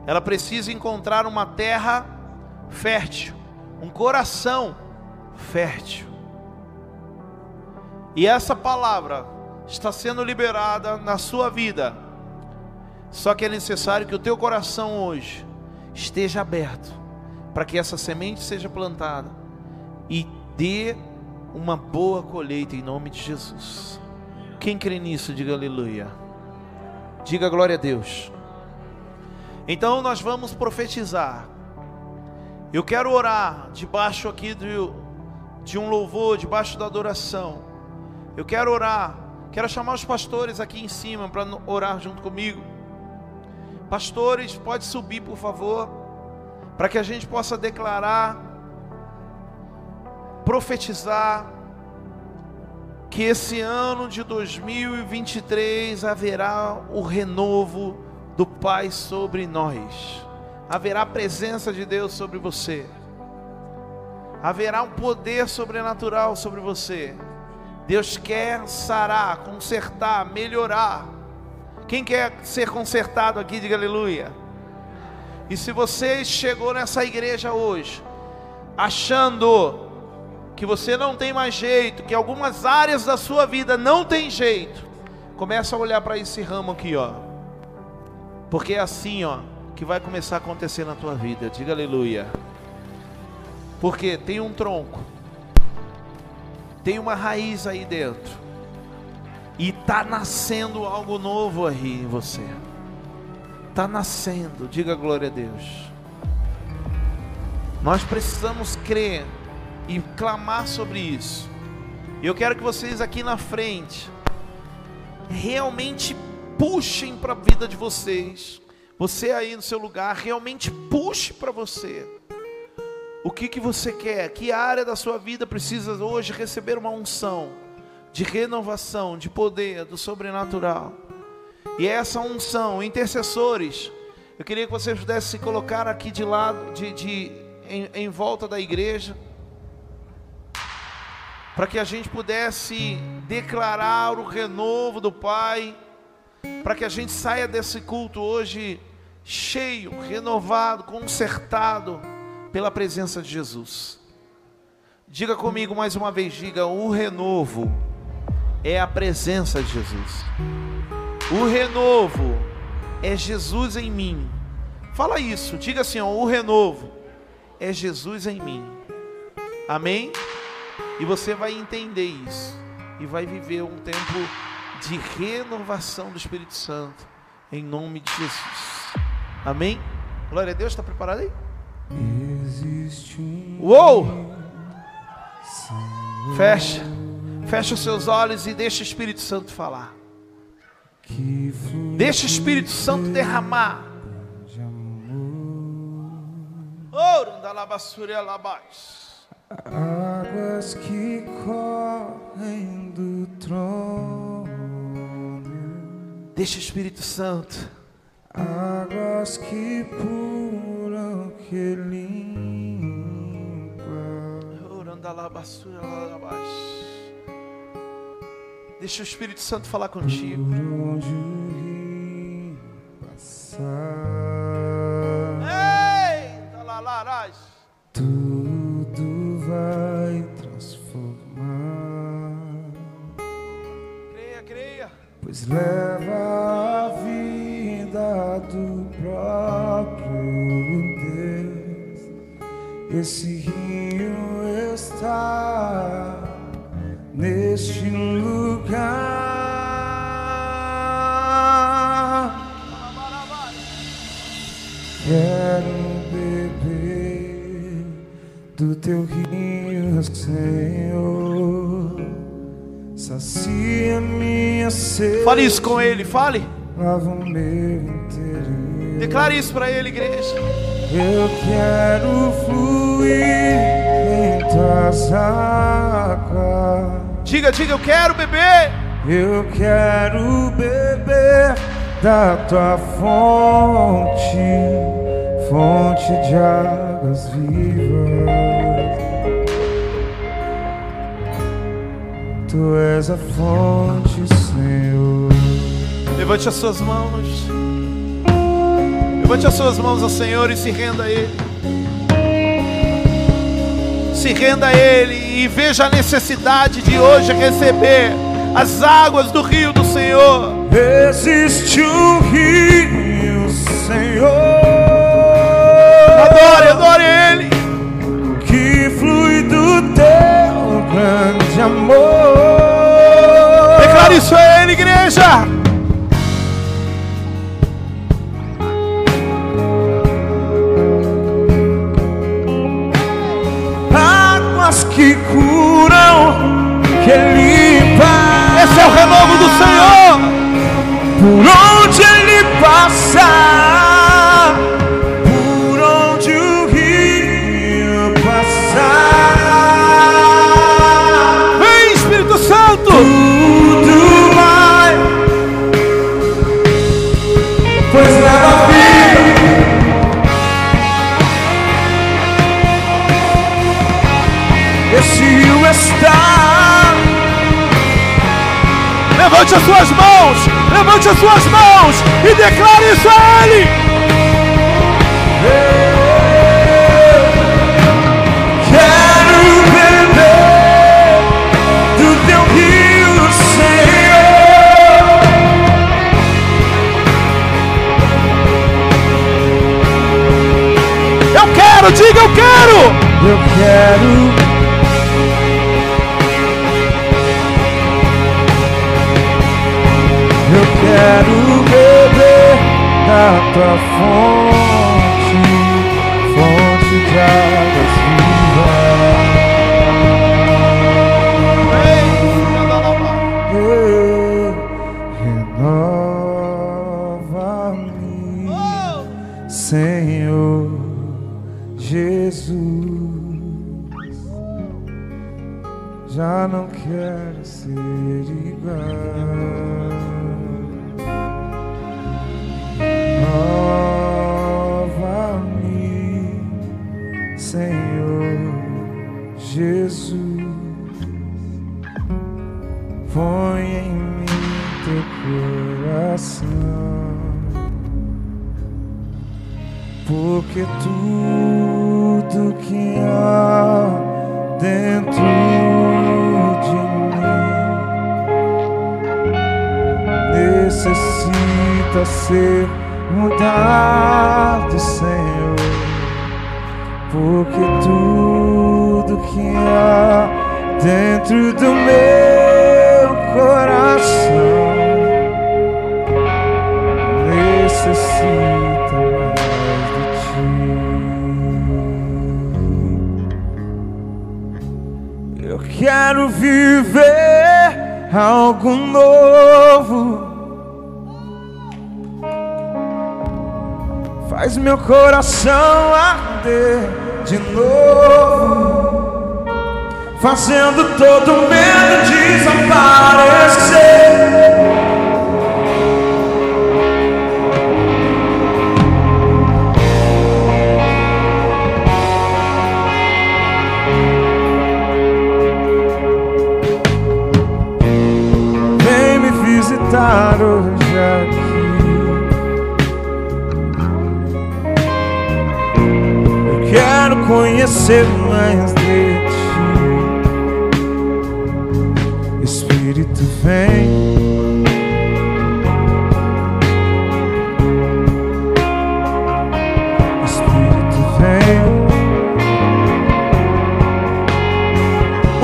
[0.06, 2.06] Ela precisa encontrar uma terra
[2.68, 3.34] fértil,
[3.82, 4.76] um coração
[5.34, 6.06] fértil.
[8.16, 9.26] E essa palavra
[9.66, 11.96] está sendo liberada na sua vida.
[13.14, 15.46] Só que é necessário que o teu coração hoje
[15.94, 16.92] esteja aberto
[17.54, 19.30] para que essa semente seja plantada
[20.10, 20.96] e dê
[21.54, 24.00] uma boa colheita em nome de Jesus.
[24.58, 26.08] Quem crê nisso, diga aleluia.
[27.24, 28.32] Diga glória a Deus.
[29.68, 31.46] Então nós vamos profetizar.
[32.72, 34.66] Eu quero orar debaixo aqui de,
[35.62, 37.62] de um louvor, debaixo da adoração.
[38.36, 39.16] Eu quero orar.
[39.52, 42.73] Quero chamar os pastores aqui em cima para orar junto comigo.
[43.88, 45.88] Pastores, pode subir, por favor,
[46.76, 48.52] para que a gente possa declarar
[50.44, 51.46] profetizar
[53.08, 57.96] que esse ano de 2023 haverá o renovo
[58.36, 60.26] do Pai sobre nós,
[60.68, 62.86] haverá a presença de Deus sobre você,
[64.42, 67.14] haverá um poder sobrenatural sobre você,
[67.86, 71.13] Deus quer sarar, consertar, melhorar.
[71.86, 74.32] Quem quer ser consertado aqui, diga aleluia.
[75.48, 78.02] E se você chegou nessa igreja hoje,
[78.76, 79.80] achando
[80.56, 84.82] que você não tem mais jeito, que algumas áreas da sua vida não tem jeito,
[85.36, 87.12] começa a olhar para esse ramo aqui, ó.
[88.50, 89.40] Porque é assim, ó,
[89.76, 91.50] que vai começar a acontecer na tua vida.
[91.50, 92.26] Diga aleluia.
[93.80, 95.00] Porque tem um tronco,
[96.82, 98.32] tem uma raiz aí dentro,
[99.58, 102.46] e tá nascendo algo novo aí em você.
[103.74, 105.64] Tá nascendo, diga glória a Deus.
[107.82, 109.24] Nós precisamos crer
[109.88, 111.48] e clamar sobre isso.
[112.22, 114.10] Eu quero que vocês aqui na frente
[115.28, 116.16] realmente
[116.58, 118.60] puxem para a vida de vocês.
[118.98, 122.06] Você aí no seu lugar, realmente puxe para você.
[123.24, 124.28] O que que você quer?
[124.30, 127.64] Que área da sua vida precisa hoje receber uma unção
[128.14, 130.94] de renovação, de poder, do sobrenatural?
[131.78, 133.92] E essa unção, intercessores,
[134.38, 137.32] eu queria que vocês pudessem se colocar aqui de lado, de, de
[137.68, 139.14] em, em volta da igreja
[141.54, 142.96] para que a gente pudesse
[143.28, 145.76] declarar o renovo do Pai,
[146.62, 148.80] para que a gente saia desse culto hoje
[149.22, 152.00] cheio, renovado, consertado
[152.52, 154.00] pela presença de Jesus.
[155.06, 157.72] Diga comigo mais uma vez, diga: o renovo
[158.64, 160.24] é a presença de Jesus.
[161.30, 162.36] O renovo
[163.02, 164.28] é Jesus em mim.
[164.94, 166.90] Fala isso, diga assim: ó, o renovo
[167.60, 168.64] é Jesus em mim.
[169.68, 170.10] Amém?
[170.98, 172.58] E você vai entender isso
[173.00, 174.28] e vai viver um tempo
[174.80, 177.06] de renovação do Espírito Santo
[177.50, 178.94] em nome de Jesus.
[179.44, 179.80] Amém?
[180.30, 181.32] Glória a Deus, está preparado aí?
[183.60, 184.34] Uou!
[186.36, 186.82] Fecha,
[187.46, 189.94] fecha os seus olhos e deixa o Espírito Santo falar.
[191.96, 193.84] Deixa o Espírito Santo derramar.
[196.90, 199.04] Ouro da labassura labate.
[199.50, 204.44] Águas que correm do trono.
[206.34, 207.68] Deixa o Espírito Santo.
[208.32, 213.04] Águas que puram, que limpa.
[214.70, 216.83] Orando a labassura labate.
[218.84, 220.44] Deixa o Espírito Santo falar contigo.
[220.44, 222.58] Por onde o
[223.06, 223.64] passar.
[225.40, 227.34] Eita, lalarás.
[227.94, 231.16] Tudo vai transformar.
[234.12, 234.92] Creia, creia.
[235.22, 240.04] Pois leva a vida do próprio
[242.90, 243.00] Deus.
[243.00, 246.13] Esse rio está
[247.54, 248.74] neste lugar.
[255.06, 255.76] Quero
[256.10, 257.86] beber
[258.56, 261.94] do teu rio, Senhor.
[262.96, 265.22] Sacia minha sede.
[265.22, 266.44] Fale isso com ele, fale.
[266.76, 268.98] Lava o meu interior.
[268.98, 270.34] Declare isso para ele, igreja.
[270.92, 277.03] Eu quero fluir em tuas águas.
[277.24, 278.70] Diga, diga, eu quero beber.
[279.08, 281.54] Eu quero beber
[282.02, 284.36] da tua fonte,
[285.48, 288.44] fonte de águas vivas.
[292.46, 295.30] Tu és a fonte, Senhor.
[296.18, 297.46] Levante as suas mãos.
[299.22, 301.53] Levante as suas mãos ao Senhor e se renda a Ele.
[304.24, 308.10] Se renda a Ele e veja a necessidade de hoje receber
[308.54, 310.66] as águas do rio do Senhor.
[311.10, 313.50] Existe um rio,
[313.86, 314.30] Senhor.
[316.24, 317.50] Adore, adore Ele.
[318.46, 321.98] que flui do teu grande amor.
[323.78, 325.43] Declare isso a Ele, igreja.
[338.74, 340.18] Esse é o renovo do Senhor.
[341.20, 341.73] Por onde
[369.44, 370.38] Levante as suas mãos,
[370.72, 373.68] levante as suas mãos e declare isso a Ele.
[378.70, 381.20] Quero beber
[381.98, 384.24] do teu rio, Senhor.
[391.34, 392.78] Eu quero, diga eu quero.
[393.28, 394.33] Eu quero.
[401.04, 402.56] Quero beber
[403.06, 404.63] da tua fonte,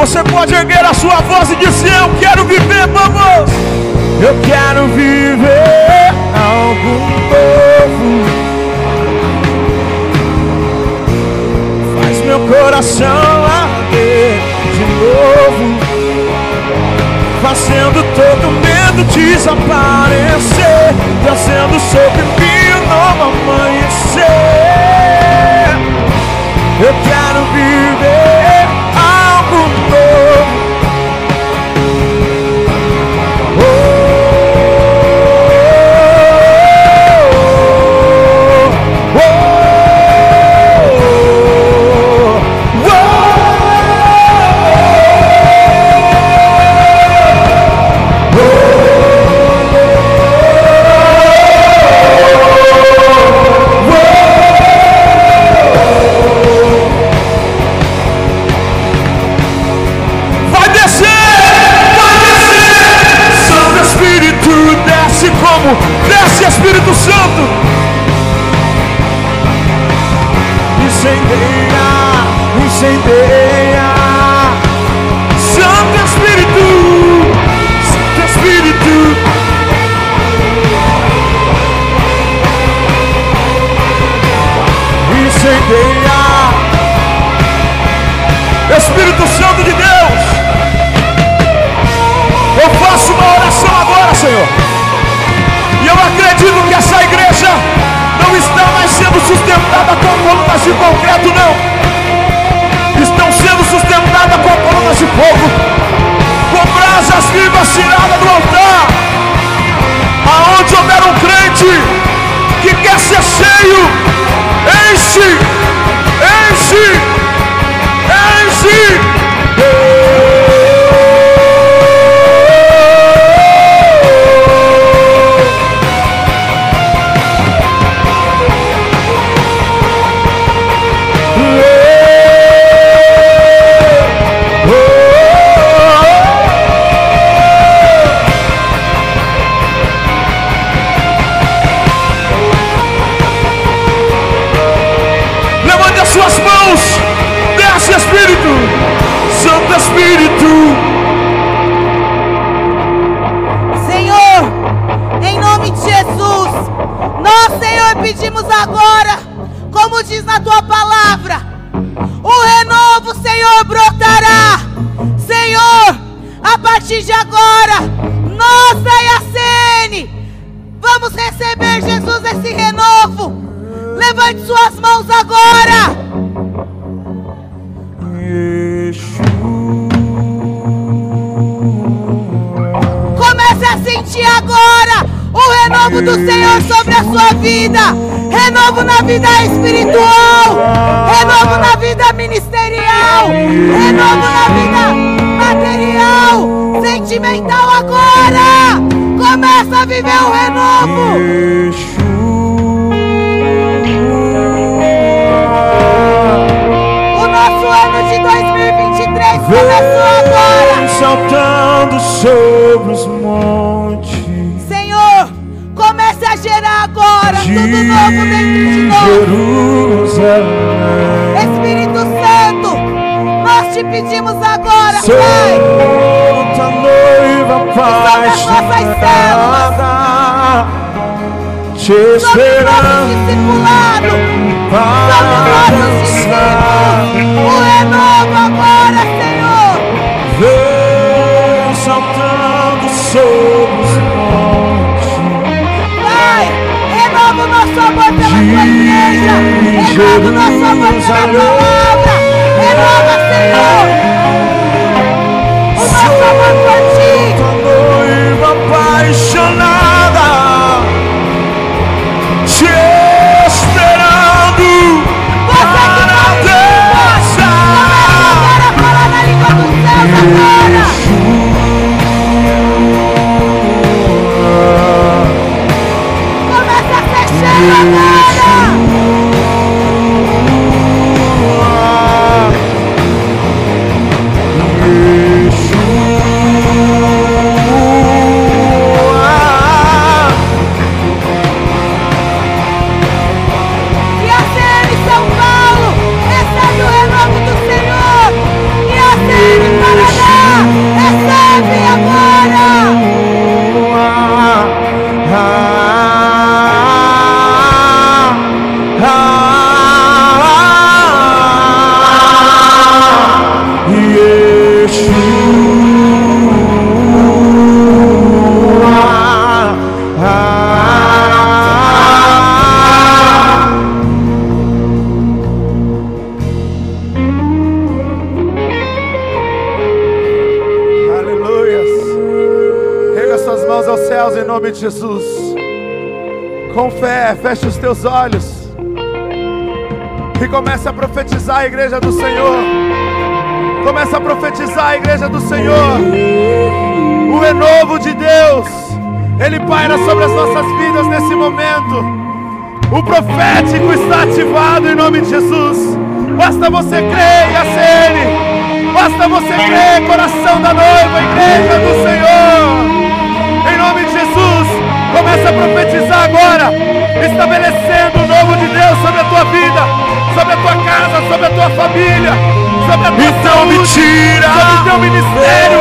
[0.00, 3.52] Você pode erguer a sua voz e dizer: Eu quero viver, vamos!
[4.18, 6.92] Eu quero viver algo
[7.28, 8.24] novo.
[12.00, 14.40] Faz meu coração arder
[14.72, 15.78] de novo
[17.42, 24.24] fazendo todo medo desaparecer, trazendo sobre mim um novo amanhecer.
[26.80, 28.19] Eu quero viver
[66.60, 67.42] Espírito Santo.
[70.86, 71.88] Incendeia,
[72.66, 73.88] incendeia.
[75.38, 76.64] Santo Espírito,
[77.90, 78.94] Santo Espírito.
[85.26, 86.20] Incendeia.
[88.76, 90.22] Espírito Santo de Deus,
[92.62, 94.69] eu faço uma oração agora, Senhor.
[99.70, 103.02] Sustentada com colunas de concreto, não.
[103.02, 105.50] Estão sendo sustentada com colunas de fogo,
[106.50, 108.86] com brasas vivas tiradas do altar.
[110.26, 111.80] Aonde houver um crente
[112.62, 113.90] que quer ser cheio,
[114.92, 115.38] enche,
[175.12, 175.96] agora.
[183.16, 187.80] Comece a sentir agora o renovo do Senhor sobre a sua vida.
[188.30, 190.56] Renovo na vida espiritual.
[191.18, 193.28] Renovo na vida ministerial.
[193.28, 194.94] Renovo na vida
[195.38, 196.82] material.
[196.82, 198.80] Sentimental agora.
[199.18, 201.59] Começa a viver o renovo.
[211.30, 214.10] Saltando sobre os montes
[214.66, 215.28] Senhor,
[215.76, 219.04] comece a gerar agora de tudo novo dentro de nós.
[220.08, 220.48] Jerusalém.
[221.38, 222.70] Espírito Santo,
[223.44, 225.60] nós te pedimos agora, Pai,
[226.26, 228.90] Santa noiva nossas apaixonada
[231.76, 234.10] Te sobre o nosso esperando discipulado,
[234.70, 237.46] sobre nossos dançar discípulos.
[237.46, 238.19] O renovo
[248.30, 249.34] tua igreja.
[249.94, 251.12] Renova o nosso amor pela
[251.60, 252.14] palavra.
[252.60, 253.84] Renova, Senhor,
[255.76, 257.10] o nosso amor por ti.
[257.62, 260.28] Noiva apaixonada
[262.46, 262.72] Te
[263.46, 264.62] esperando
[265.46, 267.60] Você que não para Começa dançar
[268.30, 270.84] agora a falar na língua dos céus agora.
[276.48, 277.02] Começa a
[277.80, 278.19] agora.
[334.80, 335.24] Jesus.
[336.74, 338.70] Com fé, feche os teus olhos.
[340.42, 342.56] E comece a profetizar a igreja do Senhor.
[343.84, 346.00] Comece a profetizar a igreja do Senhor.
[347.34, 348.66] O renovo de Deus.
[349.44, 352.04] Ele paira sobre as nossas vidas nesse momento.
[352.90, 355.96] O profético está ativado em nome de Jesus.
[356.36, 358.92] Basta você crer, Yacene.
[358.92, 362.90] Basta você crer, coração da noiva, igreja do Senhor.
[363.72, 364.12] Em nome de
[365.12, 366.72] começa a profetizar agora,
[367.24, 369.80] estabelecendo o novo de Deus sobre a tua vida,
[370.34, 372.32] sobre a tua casa, sobre a tua família,
[372.86, 375.80] sobre a tua Então me saúde, tira sobre o teu ministério.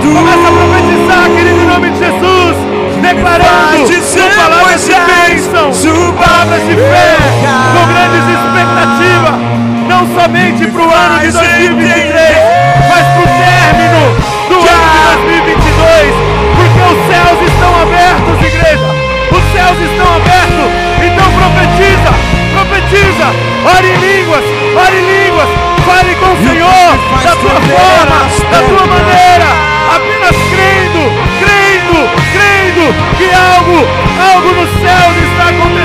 [0.00, 2.56] Começa a profetizar, querido, em nome de Jesus,
[3.00, 3.80] declarando
[4.12, 7.16] com palavras de bênção, suba palavras de fé,
[7.72, 9.36] com grandes expectativas,
[9.88, 13.79] não somente para o ano de Faz 2023, mas para o término
[19.70, 22.10] céus estão abertos, então profetiza,
[22.54, 23.26] profetiza,
[23.76, 24.44] ore em línguas,
[24.74, 25.48] ore em línguas,
[25.86, 26.90] fale com o Senhor,
[27.22, 28.18] da tua tremer forma,
[28.50, 28.88] da tua pedras.
[28.88, 29.46] maneira,
[29.94, 31.02] apenas crendo,
[31.38, 32.00] crendo,
[32.32, 32.84] crendo
[33.16, 33.86] que algo,
[34.18, 35.79] algo nos céus está acontecendo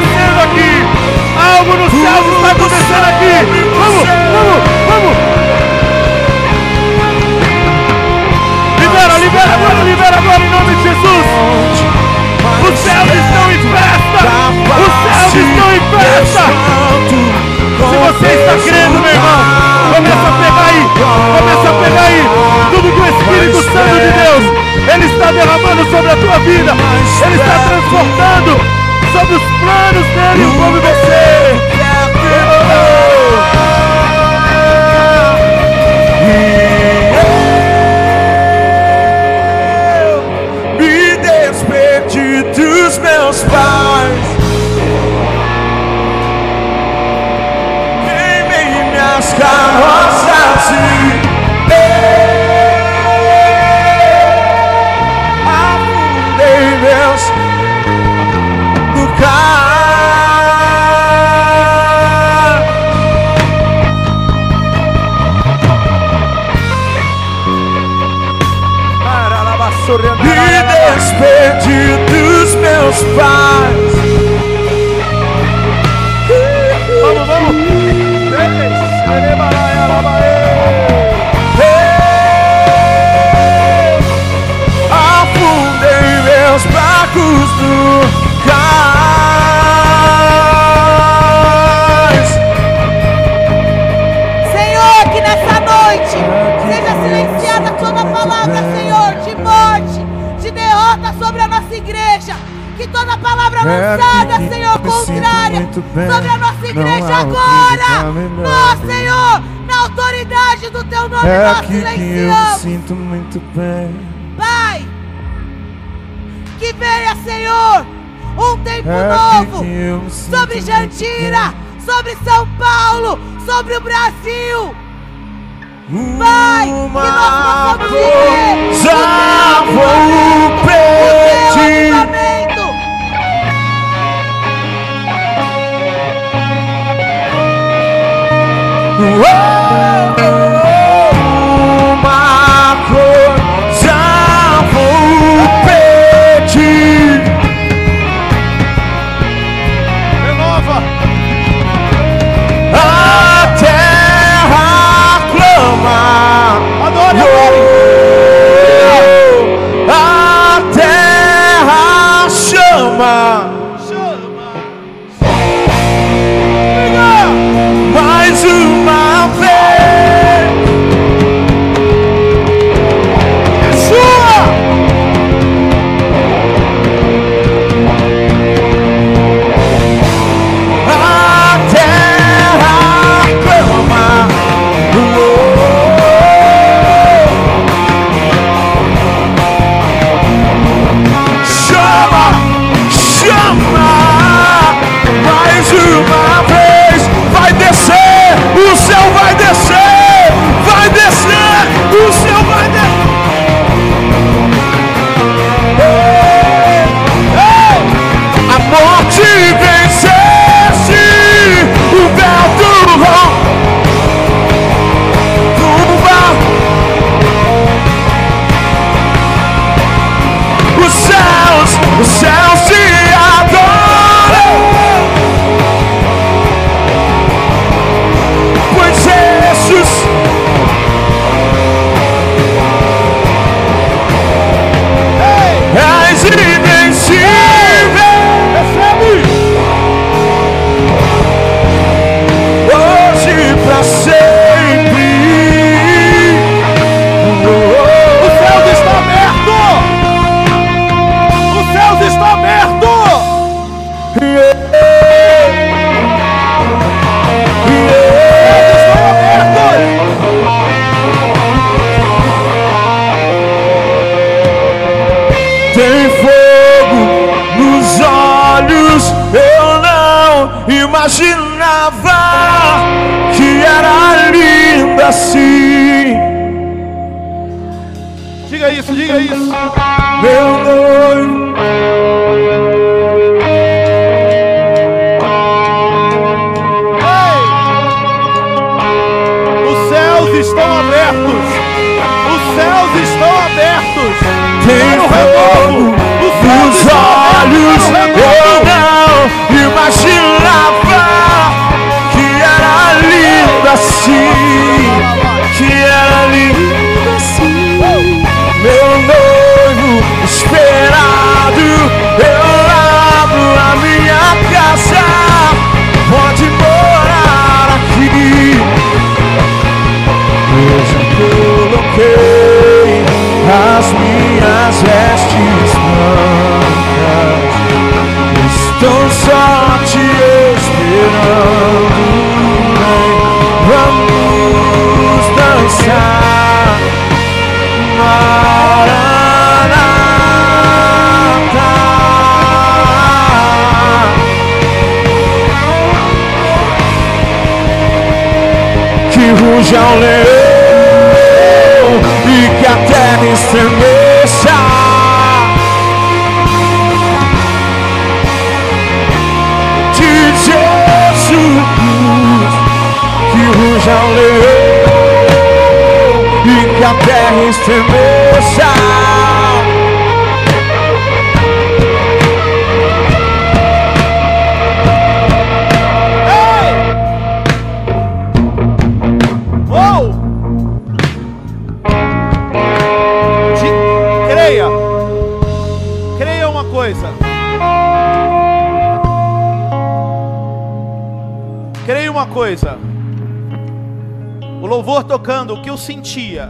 [395.76, 396.50] eu sentia?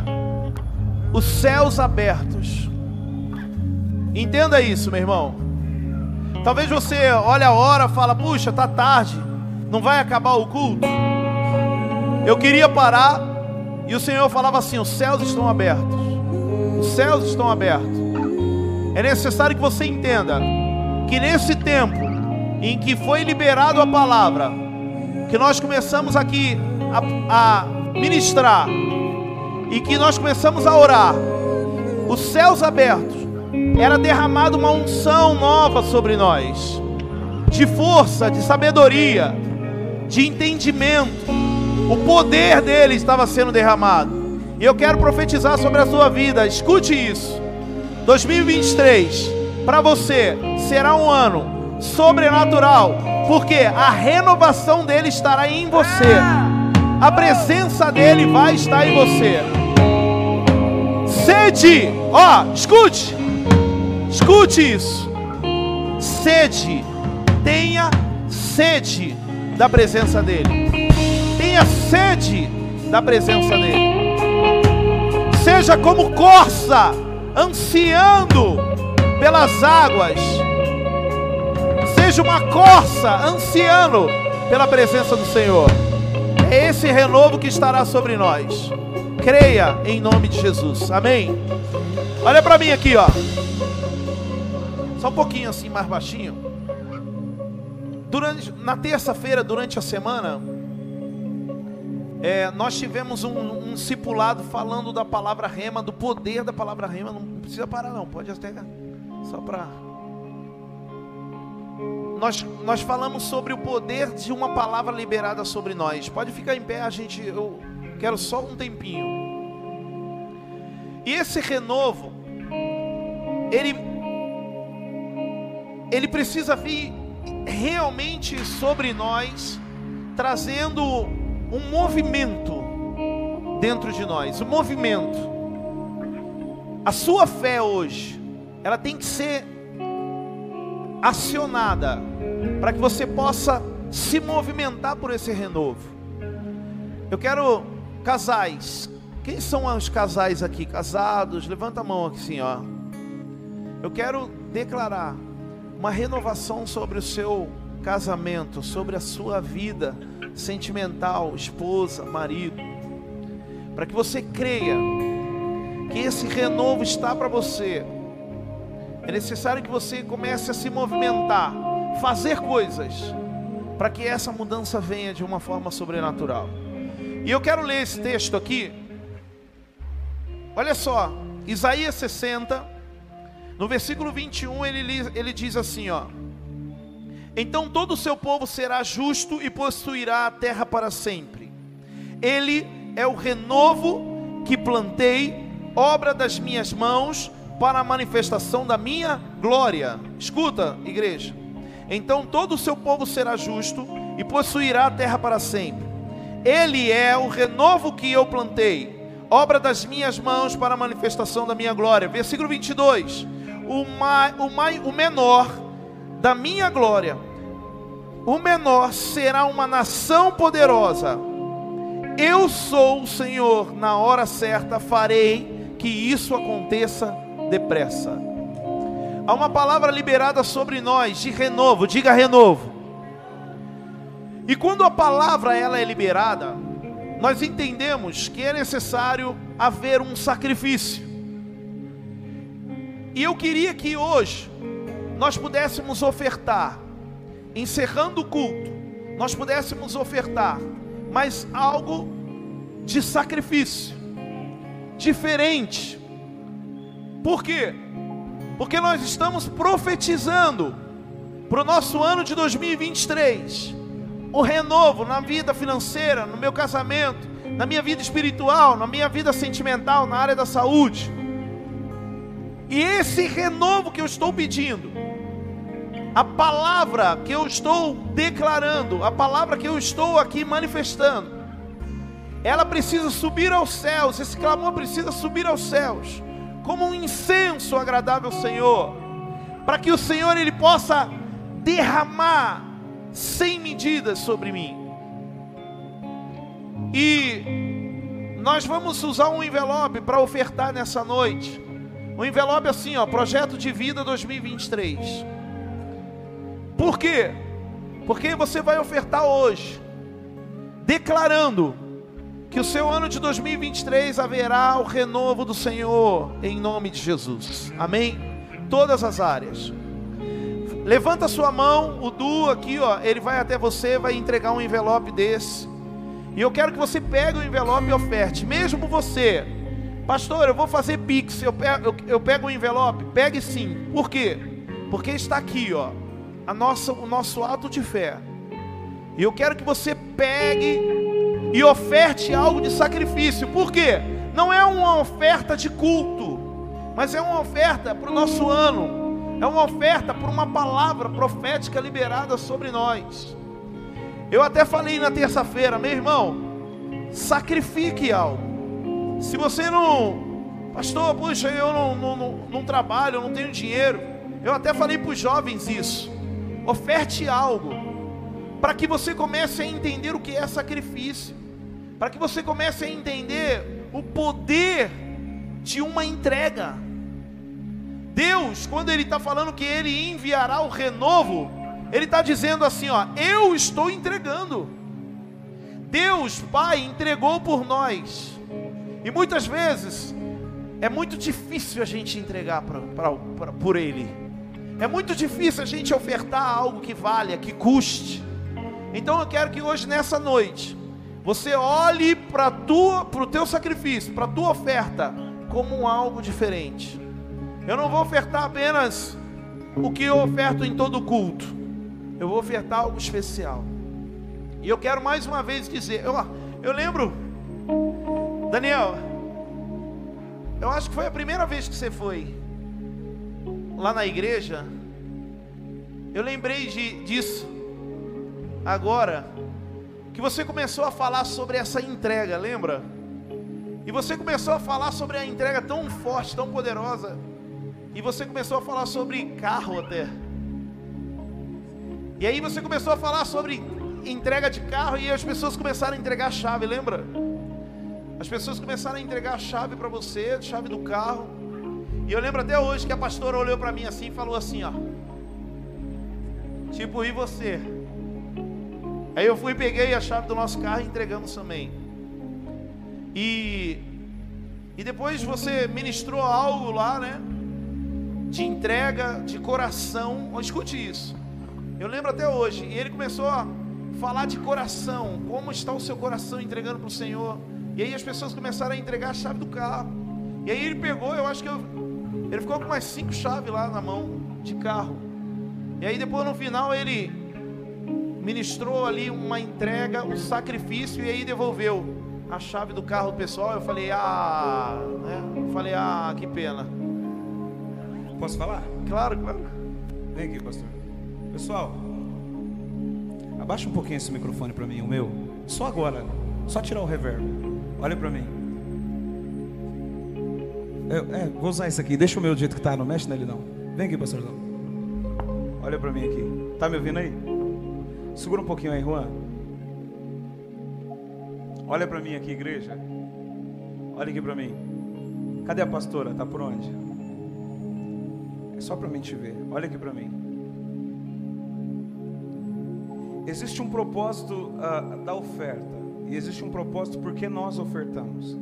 [1.11, 2.69] Os céus abertos.
[4.13, 5.33] Entenda isso, meu irmão.
[6.43, 9.19] Talvez você olhe a hora, fala: "Puxa, tá tarde.
[9.71, 10.87] Não vai acabar o culto?"
[12.23, 13.19] Eu queria parar
[13.87, 15.95] e o Senhor falava assim: "Os céus estão abertos.
[16.79, 17.97] Os céus estão abertos."
[18.93, 20.39] É necessário que você entenda
[21.09, 21.99] que nesse tempo
[22.61, 24.51] em que foi liberado a palavra,
[25.29, 26.57] que nós começamos aqui
[27.29, 27.65] a, a
[27.99, 28.67] ministrar
[29.71, 31.15] e que nós começamos a orar,
[32.07, 33.15] os céus abertos,
[33.79, 36.81] era derramada uma unção nova sobre nós,
[37.49, 39.35] de força, de sabedoria,
[40.07, 41.31] de entendimento.
[41.89, 44.39] O poder dele estava sendo derramado.
[44.59, 46.47] E eu quero profetizar sobre a sua vida.
[46.47, 47.41] Escute isso.
[48.05, 50.37] 2023 para você
[50.69, 52.95] será um ano sobrenatural,
[53.27, 56.15] porque a renovação dele estará em você.
[57.01, 59.54] A presença dele vai estar em você.
[61.45, 63.15] Sede, ó, escute.
[64.09, 65.07] Escute isso.
[65.99, 66.83] Sede,
[67.43, 67.91] tenha
[68.27, 69.15] sede
[69.55, 70.71] da presença dele.
[71.37, 72.49] Tenha sede
[72.89, 74.17] da presença dele.
[75.43, 76.91] Seja como corça,
[77.37, 78.57] ansiando
[79.19, 80.19] pelas águas.
[81.93, 84.07] Seja uma corça, ansiando
[84.49, 85.69] pela presença do Senhor.
[86.49, 88.71] É esse renovo que estará sobre nós.
[89.25, 90.91] Creia em nome de Jesus.
[90.91, 91.31] Amém.
[92.23, 93.07] Olha para mim aqui, ó.
[94.99, 96.37] Só um pouquinho assim mais baixinho.
[98.07, 100.39] Durante, na terça-feira, durante a semana,
[102.21, 107.11] é, nós tivemos um, um discipulado falando da palavra rema, do poder da palavra rema.
[107.11, 108.53] Não precisa parar, não, pode até
[109.31, 109.67] só para.
[112.19, 116.07] Nós, nós falamos sobre o poder de uma palavra liberada sobre nós.
[116.09, 117.25] Pode ficar em pé, a gente.
[117.25, 117.59] Eu
[117.95, 119.05] quero só um tempinho.
[121.05, 122.11] E esse renovo,
[123.51, 123.75] ele,
[125.91, 126.91] ele precisa vir
[127.45, 129.59] realmente sobre nós,
[130.15, 132.63] trazendo um movimento
[133.61, 135.35] dentro de nós, um movimento.
[136.83, 138.19] A sua fé hoje,
[138.63, 139.45] ela tem que ser
[141.01, 142.01] acionada
[142.59, 143.61] para que você possa
[143.91, 145.87] se movimentar por esse renovo.
[147.11, 147.74] Eu quero
[148.05, 148.87] casais.
[149.23, 150.63] Quem são os casais aqui?
[150.63, 151.47] Casados?
[151.47, 152.59] Levanta a mão aqui, ó.
[153.81, 155.15] Eu quero declarar
[155.77, 157.49] uma renovação sobre o seu
[157.81, 159.95] casamento, sobre a sua vida
[160.35, 162.61] sentimental, esposa, marido,
[163.73, 164.75] para que você creia
[165.91, 167.83] que esse renovo está para você.
[169.01, 171.53] É necessário que você comece a se movimentar,
[171.99, 172.93] fazer coisas,
[173.79, 176.47] para que essa mudança venha de uma forma sobrenatural.
[177.25, 178.71] E eu quero ler esse texto aqui.
[180.55, 181.11] Olha só,
[181.47, 182.63] Isaías 60,
[183.57, 186.03] no versículo 21, ele, ele diz assim: ó.
[187.35, 191.51] Então todo o seu povo será justo e possuirá a terra para sempre.
[192.21, 199.19] Ele é o renovo que plantei, obra das minhas mãos, para a manifestação da minha
[199.41, 199.99] glória.
[200.19, 201.35] Escuta, igreja.
[201.89, 205.84] Então todo o seu povo será justo e possuirá a terra para sempre.
[206.45, 211.55] Ele é o renovo que eu plantei, obra das minhas mãos para a manifestação da
[211.55, 212.07] minha glória.
[212.07, 213.25] Versículo 22.
[213.67, 215.49] O, o, o menor
[216.21, 217.17] da minha glória,
[218.27, 221.17] o menor será uma nação poderosa.
[222.15, 227.15] Eu sou o Senhor, na hora certa farei que isso aconteça
[227.49, 228.17] depressa.
[229.25, 232.74] Há uma palavra liberada sobre nós de renovo, diga renovo.
[234.47, 236.55] E quando a palavra ela é liberada,
[237.19, 241.03] nós entendemos que é necessário haver um sacrifício.
[243.15, 244.51] E eu queria que hoje
[245.17, 246.77] nós pudéssemos ofertar,
[247.55, 248.71] encerrando o culto,
[249.17, 250.59] nós pudéssemos ofertar,
[251.11, 252.07] mas algo
[252.83, 253.95] de sacrifício,
[254.97, 255.99] diferente.
[257.23, 257.73] Por quê?
[258.57, 260.75] Porque nós estamos profetizando
[261.49, 263.84] para o nosso ano de 2023
[264.35, 269.31] o renovo na vida financeira, no meu casamento, na minha vida espiritual, na minha vida
[269.31, 271.09] sentimental, na área da saúde.
[272.67, 274.91] E esse renovo que eu estou pedindo,
[276.13, 281.31] a palavra que eu estou declarando, a palavra que eu estou aqui manifestando,
[282.43, 286.21] ela precisa subir aos céus, esse clamor precisa subir aos céus,
[286.65, 288.97] como um incenso agradável ao Senhor,
[289.65, 291.09] para que o Senhor ele possa
[291.63, 292.74] derramar
[293.15, 294.75] sem medidas sobre mim.
[296.93, 301.61] E nós vamos usar um envelope para ofertar nessa noite.
[302.17, 305.25] Um envelope assim, ó, projeto de vida 2023.
[306.77, 307.31] Por quê?
[308.05, 309.81] Porque você vai ofertar hoje,
[310.85, 311.73] declarando
[312.49, 317.73] que o seu ano de 2023 haverá o renovo do Senhor, em nome de Jesus.
[317.79, 318.19] Amém?
[318.69, 319.73] Todas as áreas.
[320.85, 325.11] Levanta sua mão, o Du aqui, ó, ele vai até você, vai entregar um envelope
[325.11, 325.67] desse.
[326.35, 329.43] E eu quero que você pegue o envelope e oferte, mesmo você.
[330.05, 333.87] Pastor, eu vou fazer pix, eu pego, eu, eu pego o envelope, pegue sim.
[333.91, 334.37] Por quê?
[334.91, 335.89] Porque está aqui, ó,
[336.45, 338.19] a nossa, o nosso ato de fé.
[339.17, 340.79] E eu quero que você pegue
[341.51, 343.47] e oferte algo de sacrifício.
[343.47, 343.99] Por quê?
[344.35, 346.37] Não é uma oferta de culto,
[346.95, 349.04] mas é uma oferta para o nosso ano.
[349.39, 353.35] É uma oferta por uma palavra profética liberada sobre nós.
[354.31, 356.35] Eu até falei na terça-feira, meu irmão,
[357.11, 359.19] sacrifique algo.
[359.21, 363.99] Se você não, pastor, puxa, eu não, não, não, não trabalho, eu não tenho dinheiro.
[364.43, 366.11] Eu até falei para os jovens isso.
[366.65, 367.71] Oferte algo,
[368.61, 371.35] para que você comece a entender o que é sacrifício,
[371.99, 374.89] para que você comece a entender o poder
[375.61, 376.84] de uma entrega.
[378.15, 381.51] Deus, quando Ele está falando que Ele enviará o renovo,
[381.91, 384.69] Ele está dizendo assim: ó, eu estou entregando.
[385.89, 388.31] Deus, Pai, entregou por nós.
[389.03, 390.15] E muitas vezes
[390.79, 394.07] é muito difícil a gente entregar pra, pra, pra, por Ele.
[394.79, 398.23] É muito difícil a gente ofertar algo que valha, que custe.
[398.93, 400.75] Então eu quero que hoje, nessa noite,
[401.21, 405.13] você olhe para o teu sacrifício, para a tua oferta,
[405.49, 407.04] como algo diferente.
[407.67, 409.17] Eu não vou ofertar apenas
[409.75, 411.45] o que eu oferto em todo culto.
[412.19, 413.63] Eu vou ofertar algo especial.
[414.61, 416.13] E eu quero mais uma vez dizer, eu,
[416.61, 417.11] eu lembro,
[418.51, 418.95] Daniel,
[420.61, 422.35] eu acho que foi a primeira vez que você foi
[423.75, 424.63] lá na igreja.
[426.13, 427.47] Eu lembrei de, disso
[428.63, 429.25] agora
[430.13, 432.81] que você começou a falar sobre essa entrega, lembra?
[433.85, 437.17] E você começou a falar sobre a entrega tão forte, tão poderosa.
[437.95, 440.05] E você começou a falar sobre carro até.
[442.19, 443.63] E aí você começou a falar sobre
[444.05, 447.05] entrega de carro e as pessoas começaram a entregar a chave, lembra?
[448.19, 451.25] As pessoas começaram a entregar a chave para você, a chave do carro.
[452.05, 454.61] E eu lembro até hoje que a pastora olhou para mim assim e falou assim,
[454.63, 454.73] ó.
[456.73, 457.61] Tipo, e você?
[459.15, 461.71] Aí eu fui e peguei a chave do nosso carro e entregamos também.
[463.15, 463.79] E
[464.77, 467.21] e depois você ministrou algo lá, né?
[468.29, 470.31] De entrega de coração.
[470.39, 471.15] Escute isso.
[471.79, 472.65] Eu lembro até hoje.
[472.65, 473.47] E ele começou a
[473.99, 475.21] falar de coração.
[475.27, 477.37] Como está o seu coração entregando para o Senhor?
[477.75, 479.91] E aí as pessoas começaram a entregar a chave do carro.
[480.45, 481.59] E aí ele pegou, eu acho que eu,
[482.31, 484.97] ele ficou com mais cinco chaves lá na mão de carro.
[485.81, 487.11] E aí depois no final ele
[488.21, 491.85] ministrou ali uma entrega, um sacrifício e aí devolveu
[492.29, 493.53] a chave do carro pessoal.
[493.53, 495.23] Eu falei, ah, né?
[495.35, 496.84] Eu falei, ah, que pena.
[498.19, 498.63] Posso falar?
[498.87, 499.39] Claro, claro.
[500.15, 500.67] Vem aqui, pastor.
[501.33, 501.73] Pessoal,
[503.39, 505.11] abaixa um pouquinho esse microfone para mim, o meu.
[505.47, 506.05] Só agora,
[506.47, 507.21] só tirar o reverb.
[507.81, 508.23] Olha para mim.
[510.89, 511.97] É, é, vou usar isso aqui.
[511.97, 513.39] Deixa o meu do jeito que tá, não mexe nele não.
[513.75, 514.33] Vem aqui, pastorzão.
[515.61, 516.57] Olha para mim aqui.
[516.59, 517.11] Tá me ouvindo aí?
[518.15, 519.07] Segura um pouquinho aí, Juan.
[521.67, 522.77] Olha para mim aqui, igreja.
[523.95, 525.43] Olha aqui para mim.
[525.45, 526.13] Cadê a pastora?
[526.13, 526.84] Tá por onde?
[528.57, 529.35] É só para mim te ver.
[529.51, 530.25] Olha aqui para mim.
[533.27, 535.75] Existe um propósito uh, da oferta.
[536.07, 538.37] E existe um propósito porque nós ofertamos.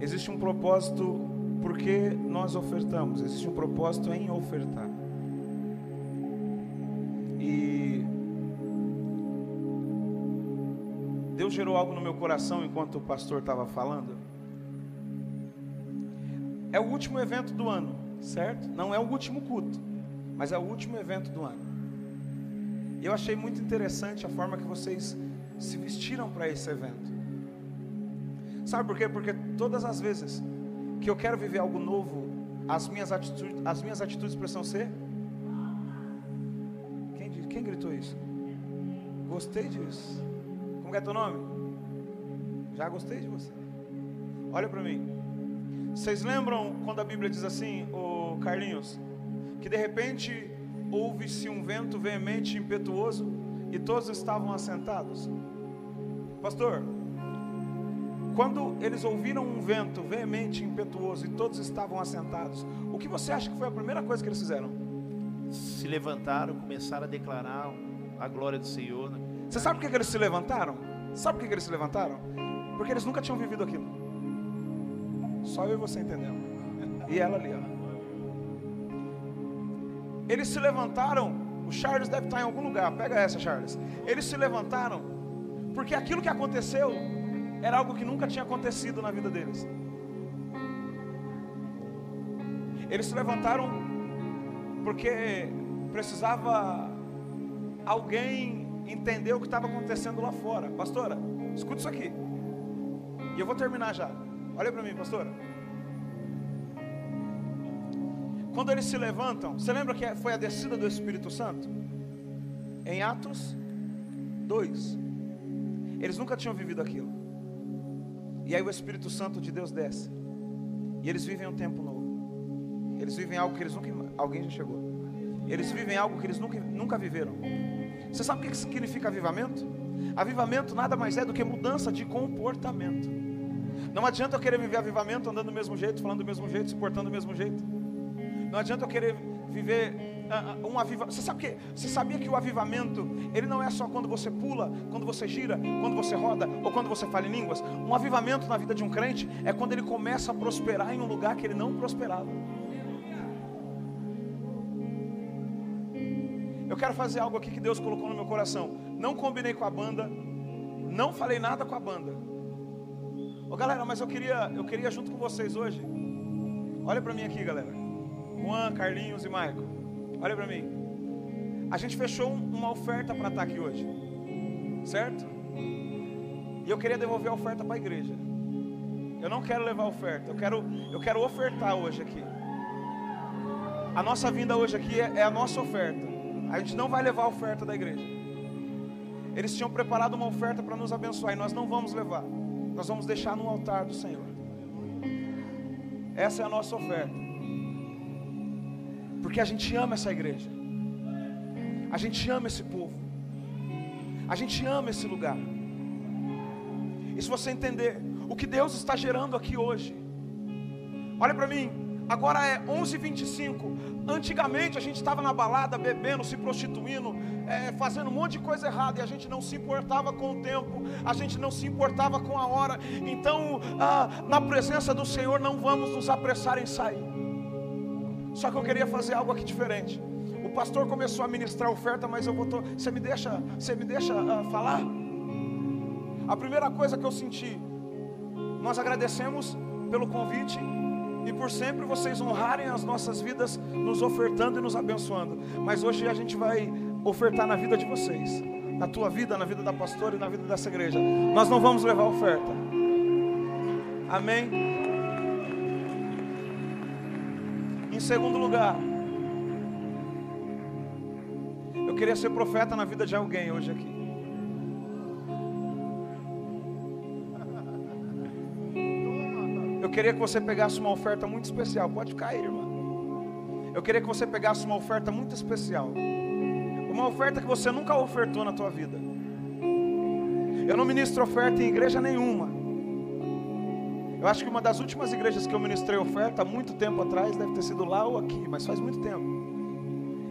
[0.00, 1.28] Existe um propósito
[1.60, 3.20] porque nós ofertamos.
[3.20, 4.88] Existe um propósito em ofertar.
[7.40, 8.04] E
[11.34, 14.27] Deus gerou algo no meu coração enquanto o pastor estava falando.
[16.72, 18.68] É o último evento do ano, certo?
[18.68, 19.80] Não é o último culto,
[20.36, 21.68] mas é o último evento do ano.
[23.02, 25.16] Eu achei muito interessante a forma que vocês
[25.58, 27.18] se vestiram para esse evento.
[28.66, 29.08] Sabe por quê?
[29.08, 30.42] Porque todas as vezes
[31.00, 32.28] que eu quero viver algo novo,
[32.68, 34.88] as minhas atitudes, as minhas atitudes precisam ser.
[37.16, 38.16] Quem, quem gritou isso?
[39.28, 40.22] Gostei disso.
[40.82, 41.38] Como é teu nome?
[42.74, 43.52] Já gostei de você.
[44.52, 45.17] Olha para mim.
[45.94, 49.00] Vocês lembram quando a Bíblia diz assim, o Carlinhos,
[49.60, 50.50] que de repente
[50.90, 53.30] houve-se um vento veemente e impetuoso
[53.70, 55.28] e todos estavam assentados?
[56.40, 56.82] Pastor,
[58.36, 63.32] quando eles ouviram um vento veemente e impetuoso e todos estavam assentados, o que você
[63.32, 64.70] acha que foi a primeira coisa que eles fizeram?
[65.50, 67.72] Se levantaram, começaram a declarar
[68.20, 69.10] a glória do Senhor.
[69.10, 69.18] né?
[69.50, 70.76] Você sabe por que eles se levantaram?
[71.14, 72.20] Sabe por que que eles se levantaram?
[72.76, 74.07] Porque eles nunca tinham vivido aquilo.
[75.42, 76.38] Só eu e você entendendo.
[77.08, 77.78] E ela ali, ó.
[80.28, 81.48] Eles se levantaram.
[81.66, 82.90] O Charles deve estar em algum lugar.
[82.92, 83.78] Pega essa, Charles.
[84.06, 85.02] Eles se levantaram
[85.74, 86.92] porque aquilo que aconteceu
[87.62, 89.66] era algo que nunca tinha acontecido na vida deles.
[92.90, 93.68] Eles se levantaram
[94.84, 95.48] porque
[95.92, 96.90] precisava
[97.84, 100.70] alguém entender o que estava acontecendo lá fora.
[100.70, 101.18] Pastora,
[101.54, 102.12] escuta isso aqui.
[103.36, 104.10] E eu vou terminar já.
[104.58, 105.30] Olha para mim, pastora.
[108.52, 111.68] Quando eles se levantam, você lembra que foi a descida do Espírito Santo?
[112.84, 113.56] Em Atos
[114.46, 114.98] 2.
[116.00, 117.08] Eles nunca tinham vivido aquilo.
[118.44, 120.10] E aí o Espírito Santo de Deus desce.
[121.04, 122.98] E eles vivem um tempo novo.
[123.00, 124.12] Eles vivem algo que eles nunca.
[124.16, 124.82] Alguém já chegou.
[125.46, 127.34] Eles vivem algo que eles nunca, nunca viveram.
[128.12, 129.64] Você sabe o que significa avivamento?
[130.16, 133.17] Avivamento nada mais é do que mudança de comportamento.
[133.92, 136.76] Não adianta eu querer viver avivamento andando do mesmo jeito, falando do mesmo jeito, se
[136.76, 137.62] portando do mesmo jeito.
[138.50, 139.16] Não adianta eu querer
[139.50, 139.94] viver
[140.28, 141.14] uh, um avivamento.
[141.14, 144.72] Você sabe que você sabia que o avivamento ele não é só quando você pula,
[144.90, 147.60] quando você gira, quando você roda ou quando você fala em línguas.
[147.60, 151.06] Um avivamento na vida de um crente é quando ele começa a prosperar em um
[151.06, 152.30] lugar que ele não prosperava.
[156.68, 158.76] Eu quero fazer algo aqui que Deus colocou no meu coração.
[158.98, 162.37] Não combinei com a banda, não falei nada com a banda.
[163.50, 165.80] Ô galera, mas eu queria, eu queria junto com vocês hoje.
[166.84, 167.72] Olha para mim aqui, galera.
[168.36, 169.62] Juan, Carlinhos e Maico.
[170.20, 171.68] Olha para mim.
[171.70, 173.86] A gente fechou uma oferta para estar aqui hoje.
[174.84, 175.24] Certo?
[176.66, 178.14] E eu queria devolver a oferta para a igreja.
[179.22, 182.22] Eu não quero levar oferta, eu quero, eu quero ofertar hoje aqui.
[183.94, 185.98] A nossa vinda hoje aqui é, é a nossa oferta.
[186.50, 188.04] A gente não vai levar a oferta da igreja.
[189.34, 192.22] Eles tinham preparado uma oferta para nos abençoar e nós não vamos levar.
[192.78, 194.22] Nós vamos deixar no altar do Senhor.
[196.14, 197.12] Essa é a nossa oferta.
[199.20, 200.48] Porque a gente ama essa igreja.
[201.90, 202.94] A gente ama esse povo.
[204.28, 205.36] A gente ama esse lugar.
[207.16, 209.92] E se você entender o que Deus está gerando aqui hoje,
[211.18, 211.72] olha para mim,
[212.08, 213.97] agora é 11h25.
[214.08, 217.14] Antigamente a gente estava na balada, bebendo, se prostituindo,
[217.46, 220.42] é, fazendo um monte de coisa errada e a gente não se importava com o
[220.42, 222.78] tempo, a gente não se importava com a hora.
[223.06, 227.04] Então, ah, na presença do Senhor, não vamos nos apressar em sair.
[228.32, 230.00] Só que eu queria fazer algo aqui diferente.
[230.42, 232.46] O pastor começou a ministrar oferta, mas eu vou.
[232.46, 234.80] Você me deixa, você me deixa ah, falar?
[236.26, 237.60] A primeira coisa que eu senti,
[238.62, 239.56] nós agradecemos
[239.90, 240.58] pelo convite
[241.28, 245.38] e por sempre vocês honrarem as nossas vidas, nos ofertando e nos abençoando.
[245.60, 246.72] Mas hoje a gente vai
[247.04, 248.42] ofertar na vida de vocês,
[248.78, 250.98] na tua vida, na vida da pastora e na vida dessa igreja.
[250.98, 252.50] Nós não vamos levar oferta.
[254.08, 254.48] Amém?
[257.92, 258.76] Em segundo lugar,
[261.86, 263.97] eu queria ser profeta na vida de alguém hoje aqui.
[269.88, 271.88] Eu queria que você pegasse uma oferta muito especial.
[271.88, 272.62] Pode ficar aí, irmã.
[273.74, 275.90] Eu queria que você pegasse uma oferta muito especial.
[276.92, 278.98] Uma oferta que você nunca ofertou na tua vida.
[280.68, 282.50] Eu não ministro oferta em igreja nenhuma.
[284.20, 287.34] Eu acho que uma das últimas igrejas que eu ministrei oferta, há muito tempo atrás,
[287.34, 289.24] deve ter sido lá ou aqui, mas faz muito tempo.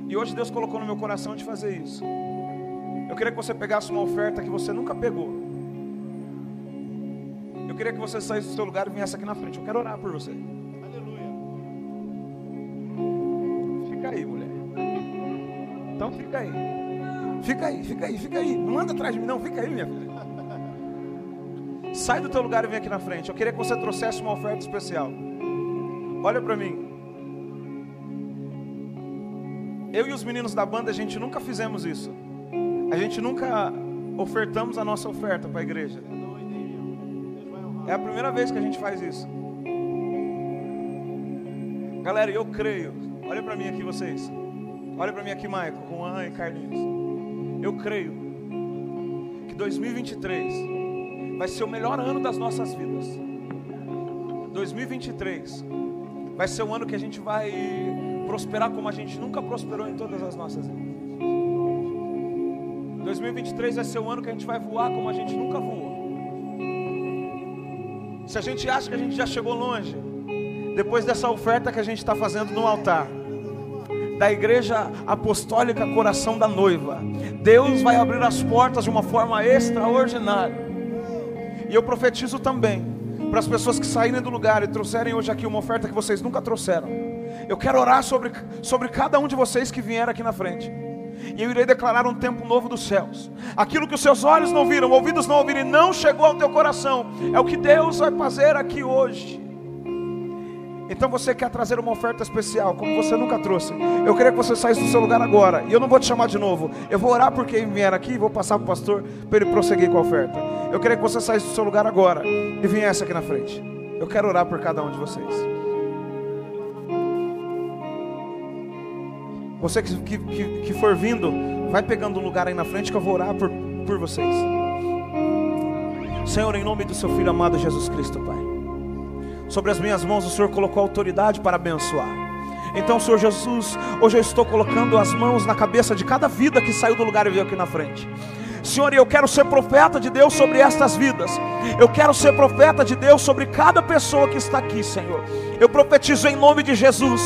[0.07, 2.03] E hoje Deus colocou no meu coração de fazer isso.
[3.09, 5.46] Eu queria que você pegasse uma oferta que você nunca pegou.
[7.77, 9.59] Eu queria que você saísse do seu lugar e viesse aqui na frente.
[9.59, 10.31] Eu quero orar por você.
[10.31, 11.21] Aleluia.
[13.87, 14.49] Fica aí, mulher.
[15.93, 16.49] Então fica aí.
[17.43, 18.57] Fica aí, fica aí, fica aí.
[18.57, 19.39] Não anda atrás de mim, não.
[19.39, 20.07] Fica aí, minha filha.
[21.93, 23.29] Sai do teu lugar e vem aqui na frente.
[23.29, 25.11] Eu queria que você trouxesse uma oferta especial.
[26.23, 26.83] Olha para mim.
[29.93, 32.11] Eu e os meninos da banda, a gente nunca fizemos isso.
[32.91, 33.71] A gente nunca
[34.17, 36.16] ofertamos a nossa oferta para a igreja.
[37.88, 39.26] É a primeira vez que a gente faz isso.
[42.03, 42.93] Galera, eu creio.
[43.26, 44.30] Olha para mim aqui vocês.
[44.97, 47.64] Olha para mim aqui, Maico, Juan e Carlinhos.
[47.64, 48.14] Eu creio
[49.47, 50.53] que 2023
[51.38, 53.07] vai ser o melhor ano das nossas vidas.
[54.51, 55.64] 2023
[56.35, 57.53] vai ser um ano que a gente vai
[58.26, 60.97] prosperar como a gente nunca prosperou em todas as nossas vidas.
[63.05, 65.86] 2023 vai ser um ano que a gente vai voar como a gente nunca voou.
[68.27, 69.95] Se a gente acha que a gente já chegou longe,
[70.75, 73.07] depois dessa oferta que a gente está fazendo no altar,
[74.19, 76.99] da igreja apostólica Coração da Noiva,
[77.41, 80.67] Deus vai abrir as portas de uma forma extraordinária.
[81.69, 82.85] E eu profetizo também
[83.29, 86.21] para as pessoas que saírem do lugar e trouxerem hoje aqui uma oferta que vocês
[86.21, 86.89] nunca trouxeram.
[87.47, 90.69] Eu quero orar sobre, sobre cada um de vocês que vieram aqui na frente.
[91.35, 93.31] E eu irei declarar um tempo novo dos céus.
[93.56, 96.49] Aquilo que os seus olhos não viram, ouvidos não ouviram e não chegou ao teu
[96.49, 99.48] coração, é o que Deus vai fazer aqui hoje.
[100.89, 103.73] Então você quer trazer uma oferta especial, como você nunca trouxe.
[104.06, 105.64] Eu queria que você saísse do seu lugar agora.
[105.68, 106.72] E eu não vou te chamar de novo.
[106.89, 109.52] Eu vou orar por quem vier aqui e vou passar para o pastor para ele
[109.52, 110.39] prosseguir com a oferta.
[110.72, 113.61] Eu queria que você saísse do seu lugar agora e viesse aqui na frente.
[113.99, 115.56] Eu quero orar por cada um de vocês.
[119.61, 120.17] Você que, que,
[120.61, 121.31] que, for vindo,
[121.71, 123.49] vai pegando um lugar aí na frente que eu vou orar por,
[123.85, 124.34] por vocês.
[126.25, 128.38] Senhor, em nome do seu Filho amado Jesus Cristo, Pai.
[129.49, 132.27] Sobre as minhas mãos o Senhor colocou autoridade para abençoar.
[132.75, 136.71] Então, Senhor Jesus, hoje eu estou colocando as mãos na cabeça de cada vida que
[136.71, 138.07] saiu do lugar e veio aqui na frente.
[138.63, 141.31] Senhor, eu quero ser profeta de Deus sobre estas vidas.
[141.79, 145.23] Eu quero ser profeta de Deus sobre cada pessoa que está aqui, Senhor.
[145.59, 147.21] Eu profetizo em nome de Jesus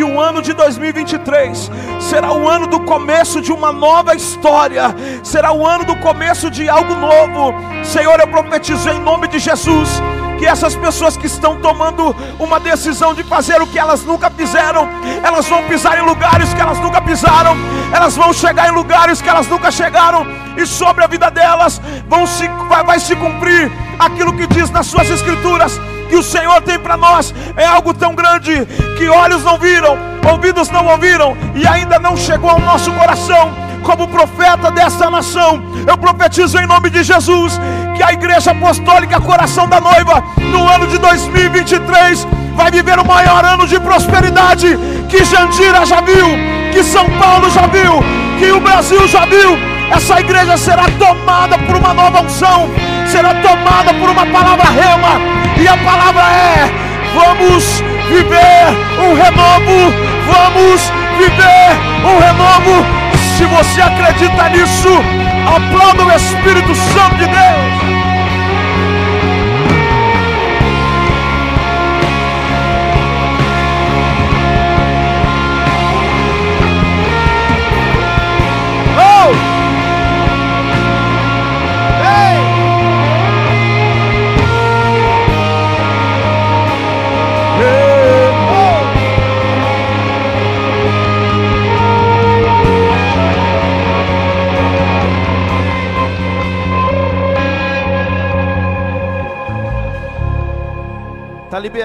[0.00, 1.70] que o ano de 2023
[2.00, 4.84] será o ano do começo de uma nova história,
[5.22, 7.52] será o ano do começo de algo novo.
[7.84, 9.90] Senhor, eu profetizo em nome de Jesus
[10.38, 14.88] que essas pessoas que estão tomando uma decisão de fazer o que elas nunca fizeram,
[15.22, 17.54] elas vão pisar em lugares que elas nunca pisaram,
[17.92, 21.78] elas vão chegar em lugares que elas nunca chegaram, e sobre a vida delas
[22.08, 25.78] vão se, vai, vai se cumprir aquilo que diz nas suas escrituras
[26.10, 28.66] que o Senhor tem para nós é algo tão grande
[28.98, 29.96] que olhos não viram,
[30.28, 33.52] ouvidos não ouviram e ainda não chegou ao nosso coração.
[33.84, 37.58] Como profeta desta nação, eu profetizo em nome de Jesus
[37.96, 43.44] que a Igreja Apostólica Coração da Noiva, no ano de 2023, vai viver o maior
[43.44, 44.78] ano de prosperidade
[45.08, 46.26] que Jandira já viu,
[46.72, 48.00] que São Paulo já viu,
[48.38, 49.56] que o Brasil já viu.
[49.90, 52.68] Essa igreja será tomada por uma nova unção,
[53.10, 55.20] será tomada por uma palavra rema,
[55.60, 56.70] e a palavra é:
[57.12, 58.66] vamos viver
[59.02, 59.92] um renovo,
[60.26, 61.70] vamos viver
[62.04, 62.86] um renovo.
[63.36, 64.88] Se você acredita nisso,
[65.56, 67.99] aplauda o Espírito Santo de Deus.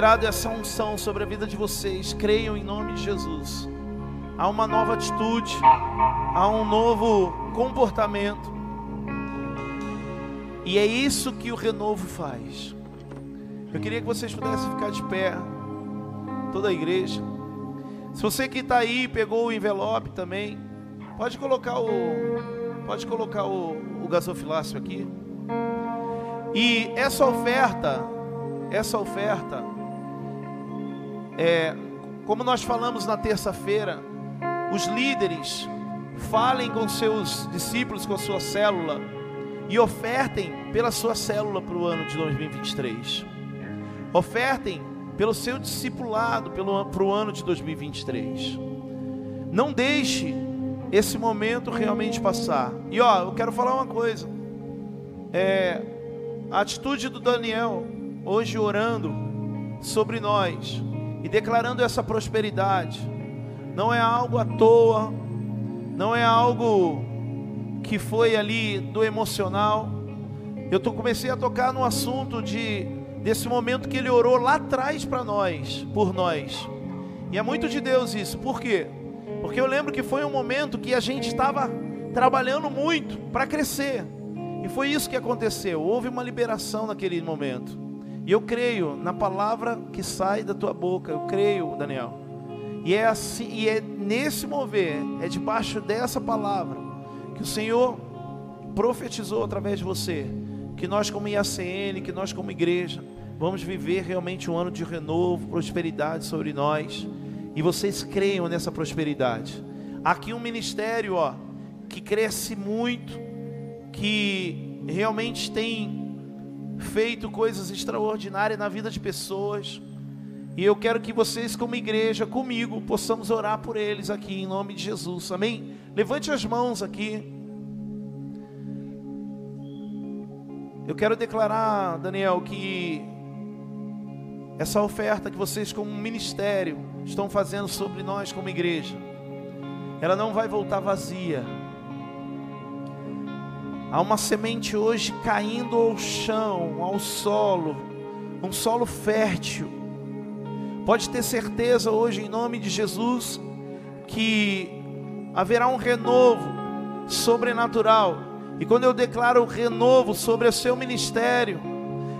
[0.05, 2.13] Liberado essa unção sobre a vida de vocês.
[2.13, 3.67] Creiam em nome de Jesus.
[4.37, 8.53] Há uma nova atitude, há um novo comportamento.
[10.63, 12.75] E é isso que o renovo faz.
[13.73, 15.33] Eu queria que vocês pudessem ficar de pé,
[16.51, 17.19] toda a igreja.
[18.13, 20.59] Se você que está aí pegou o envelope também,
[21.17, 21.89] pode colocar o,
[22.85, 25.07] pode colocar o, o gasofilácio aqui.
[26.53, 28.05] E essa oferta,
[28.69, 29.73] essa oferta,
[31.37, 31.75] é,
[32.25, 34.01] como nós falamos na terça-feira,
[34.73, 35.67] os líderes
[36.29, 38.99] falem com seus discípulos, com a sua célula
[39.67, 43.25] e ofertem pela sua célula para o ano de 2023.
[44.13, 44.81] Ofertem
[45.17, 48.59] pelo seu discipulado para o ano de 2023.
[49.51, 50.33] Não deixe
[50.91, 52.71] esse momento realmente passar.
[52.91, 54.27] E ó, eu quero falar uma coisa.
[55.33, 55.81] É,
[56.51, 57.85] a atitude do Daniel
[58.25, 59.13] hoje orando
[59.81, 60.83] sobre nós
[61.25, 63.01] e declarando essa prosperidade.
[63.75, 65.11] Não é algo à toa,
[65.97, 67.03] não é algo
[67.81, 69.89] que foi ali do emocional.
[70.69, 72.85] Eu tô, comecei a tocar no assunto de
[73.23, 76.69] desse momento que ele orou lá atrás para nós, por nós.
[77.31, 78.37] E é muito de Deus isso.
[78.37, 78.85] Por quê?
[79.41, 81.67] Porque eu lembro que foi um momento que a gente estava
[82.13, 84.05] trabalhando muito para crescer.
[84.63, 85.81] E foi isso que aconteceu.
[85.81, 87.84] Houve uma liberação naquele momento.
[88.25, 91.11] E eu creio na palavra que sai da tua boca.
[91.11, 92.13] Eu creio, Daniel.
[92.83, 96.77] E é assim, e é nesse mover, é debaixo dessa palavra
[97.35, 97.99] que o Senhor
[98.75, 100.27] profetizou através de você,
[100.77, 103.03] que nós como IACN, que nós como igreja,
[103.39, 107.07] vamos viver realmente um ano de renovo, prosperidade sobre nós.
[107.55, 109.63] E vocês creiam nessa prosperidade.
[110.03, 111.33] Aqui um ministério, ó,
[111.89, 113.13] que cresce muito,
[113.91, 116.04] que realmente tem
[116.79, 119.81] feito coisas extraordinárias na vida de pessoas.
[120.57, 124.73] E eu quero que vocês, como igreja, comigo, possamos orar por eles aqui em nome
[124.73, 125.31] de Jesus.
[125.31, 125.75] Amém?
[125.95, 127.31] Levante as mãos aqui.
[130.87, 133.01] Eu quero declarar, Daniel, que
[134.57, 138.95] essa oferta que vocês, como ministério, estão fazendo sobre nós, como igreja,
[139.99, 141.43] ela não vai voltar vazia.
[143.91, 147.75] Há uma semente hoje caindo ao chão, ao solo,
[148.41, 149.69] um solo fértil.
[150.85, 153.39] Pode ter certeza hoje, em nome de Jesus,
[154.07, 154.69] que
[155.33, 156.47] haverá um renovo
[157.07, 158.17] sobrenatural.
[158.59, 161.61] E quando eu declaro o renovo sobre o seu ministério,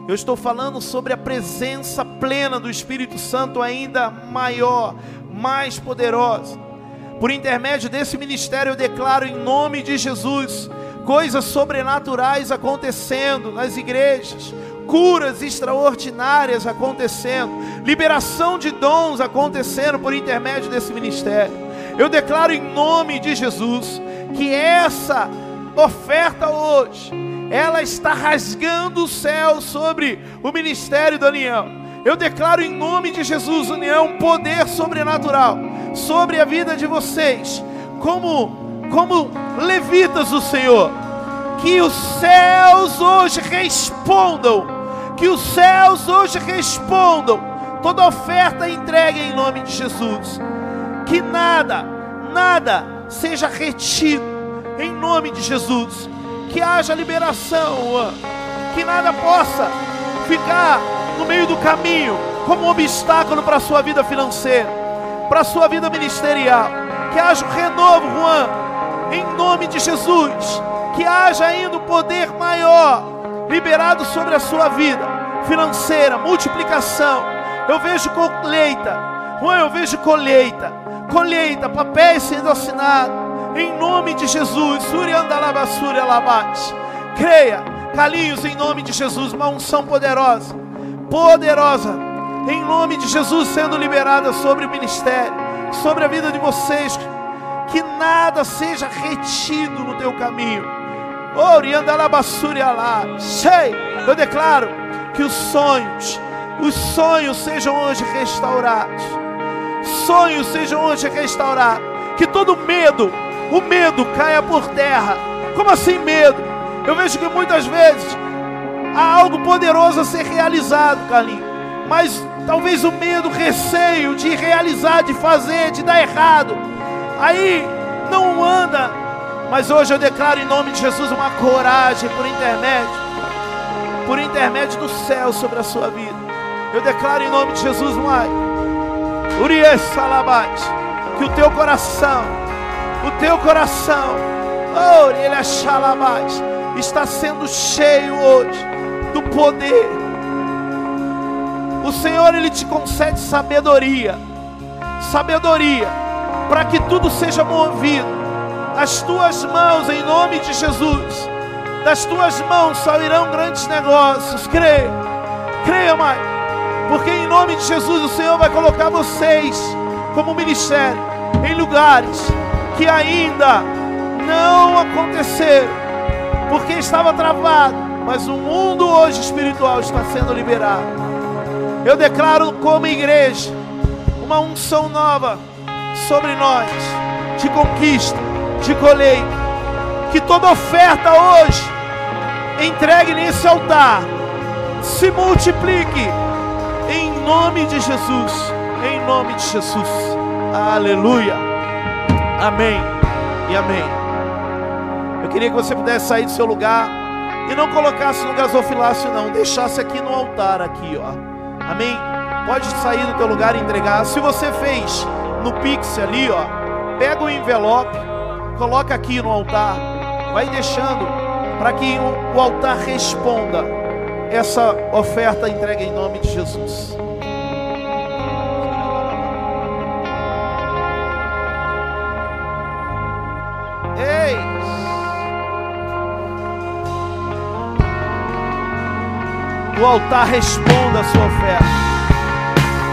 [0.08, 4.96] eu estou falando sobre a presença plena do Espírito Santo ainda maior,
[5.32, 6.60] mais poderosa.
[7.20, 10.70] Por intermédio desse ministério, eu declaro em nome de Jesus
[11.06, 14.54] coisas sobrenaturais acontecendo nas igrejas,
[14.88, 17.54] curas extraordinárias acontecendo,
[17.84, 21.54] liberação de dons acontecendo por intermédio desse ministério.
[21.98, 24.02] Eu declaro em nome de Jesus
[24.36, 25.30] que essa
[25.76, 27.12] oferta hoje,
[27.50, 31.86] ela está rasgando o céu sobre o ministério da União.
[32.04, 35.58] Eu declaro em nome de Jesus, União, poder sobrenatural
[35.96, 37.64] sobre a vida de vocês,
[38.00, 40.92] como, como levitas do Senhor.
[41.62, 44.68] Que os céus hoje respondam,
[45.18, 47.40] que os céus hoje respondam
[47.82, 50.40] toda oferta entregue em nome de Jesus.
[51.06, 51.86] Que nada,
[52.34, 54.24] nada seja retido
[54.80, 56.10] em nome de Jesus.
[56.52, 57.78] Que haja liberação,
[58.74, 59.70] que nada possa
[60.28, 60.80] ficar
[61.18, 64.70] no meio do caminho como um obstáculo para a sua vida financeira,
[65.30, 66.70] para a sua vida ministerial.
[67.14, 68.65] Que haja renovo, Juan,
[69.12, 70.62] em nome de Jesus.
[70.96, 73.04] Que haja ainda poder maior
[73.50, 75.16] liberado sobre a sua vida
[75.48, 77.24] financeira, multiplicação.
[77.68, 78.98] Eu vejo colheita,
[79.42, 80.72] Juan, eu vejo colheita,
[81.12, 83.16] colheita, papéis sendo assinados
[83.56, 84.84] em nome de Jesus.
[87.18, 87.64] Creia,
[87.96, 90.54] calinhos em nome de Jesus, uma unção poderosa,
[91.10, 91.96] poderosa,
[92.50, 95.34] em nome de Jesus sendo liberada sobre o ministério,
[95.82, 97.00] sobre a vida de vocês,
[97.68, 100.66] que nada seja retido no teu caminho.
[103.20, 103.76] Sei,
[104.08, 104.70] eu declaro
[105.14, 106.20] que os sonhos,
[106.60, 109.04] os sonhos sejam hoje restaurados.
[110.06, 111.86] Sonhos sejam hoje restaurados.
[112.18, 113.12] Que todo medo,
[113.52, 115.18] o medo caia por terra.
[115.56, 116.42] Como assim medo?
[116.88, 118.18] Eu vejo que muitas vezes
[118.96, 121.46] há algo poderoso a ser realizado, Carlinhos.
[121.88, 126.56] Mas talvez o medo, o receio de realizar, de fazer, de dar errado.
[127.20, 127.68] Aí
[128.10, 128.90] não anda.
[129.50, 132.96] Mas hoje eu declaro em nome de Jesus uma coragem por intermédio,
[134.08, 136.16] por intermédio do céu sobre a sua vida.
[136.74, 138.28] Eu declaro em nome de Jesus, Pai,
[139.42, 140.64] Urias Salabate,
[141.18, 142.46] que o teu coração
[143.06, 144.16] o teu coração,
[144.74, 148.60] oh, ele é está sendo cheio hoje
[149.14, 149.88] do poder.
[151.84, 154.18] O Senhor ele te concede sabedoria,
[155.12, 155.88] sabedoria
[156.48, 158.08] para que tudo seja movido.
[158.78, 161.30] As tuas mãos em nome de Jesus,
[161.84, 164.48] das tuas mãos sairão grandes negócios.
[164.48, 164.90] Creia,
[165.66, 166.18] creia, Mãe,
[166.90, 169.62] porque em nome de Jesus o Senhor vai colocar vocês
[170.14, 171.00] como ministério
[171.48, 172.28] em lugares
[172.78, 173.62] que ainda
[174.26, 175.70] não aconteceram,
[176.50, 181.06] porque estava travado, mas o mundo hoje espiritual está sendo liberado.
[181.86, 183.52] Eu declaro como igreja
[184.24, 185.38] uma unção nova
[186.08, 186.70] sobre nós,
[187.42, 188.20] de conquista,
[188.64, 189.46] de colheita.
[190.12, 191.64] Que toda oferta hoje
[192.62, 194.02] entregue nesse altar
[194.82, 196.10] se multiplique
[196.90, 198.54] em nome de Jesus.
[198.84, 199.90] Em nome de Jesus.
[200.54, 201.36] Aleluia.
[202.40, 202.80] Amém
[203.50, 203.84] e amém.
[205.24, 206.88] Eu queria que você pudesse sair do seu lugar
[207.50, 209.32] e não colocasse no gasofilácio, não.
[209.32, 211.10] Deixasse aqui no altar, aqui, ó.
[211.70, 211.98] Amém?
[212.46, 214.06] Pode sair do teu lugar e entregar.
[214.06, 215.06] Se você fez
[215.46, 216.44] no Pix ali, ó,
[216.98, 217.96] pega o envelope,
[218.58, 219.76] coloca aqui no altar,
[220.34, 221.06] vai deixando
[221.60, 222.00] para que
[222.36, 223.64] o altar responda
[224.32, 226.98] essa oferta entregue em nome de Jesus.
[239.76, 241.66] Que o altar responda a sua oferta.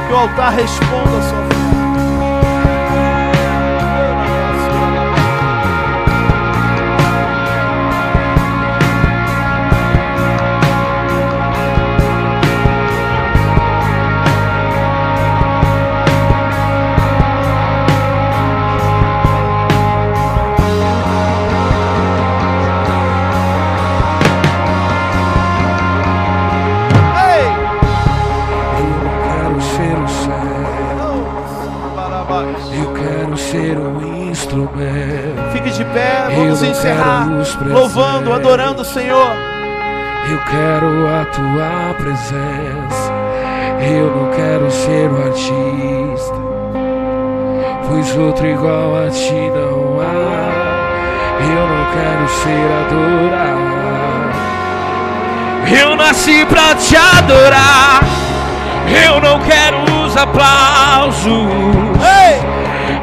[0.08, 1.61] Que o altar responda a sua oferta.
[36.52, 37.28] Vamos encerrar.
[37.66, 39.32] Louvando, adorando o Senhor.
[40.30, 43.12] Eu quero a tua presença.
[43.80, 46.36] Eu não quero ser um artista,
[47.88, 50.52] pois outro igual a ti não há.
[51.40, 53.72] Eu não quero ser adorado.
[55.80, 58.00] Eu nasci pra te adorar.
[59.04, 61.48] Eu não quero os aplausos.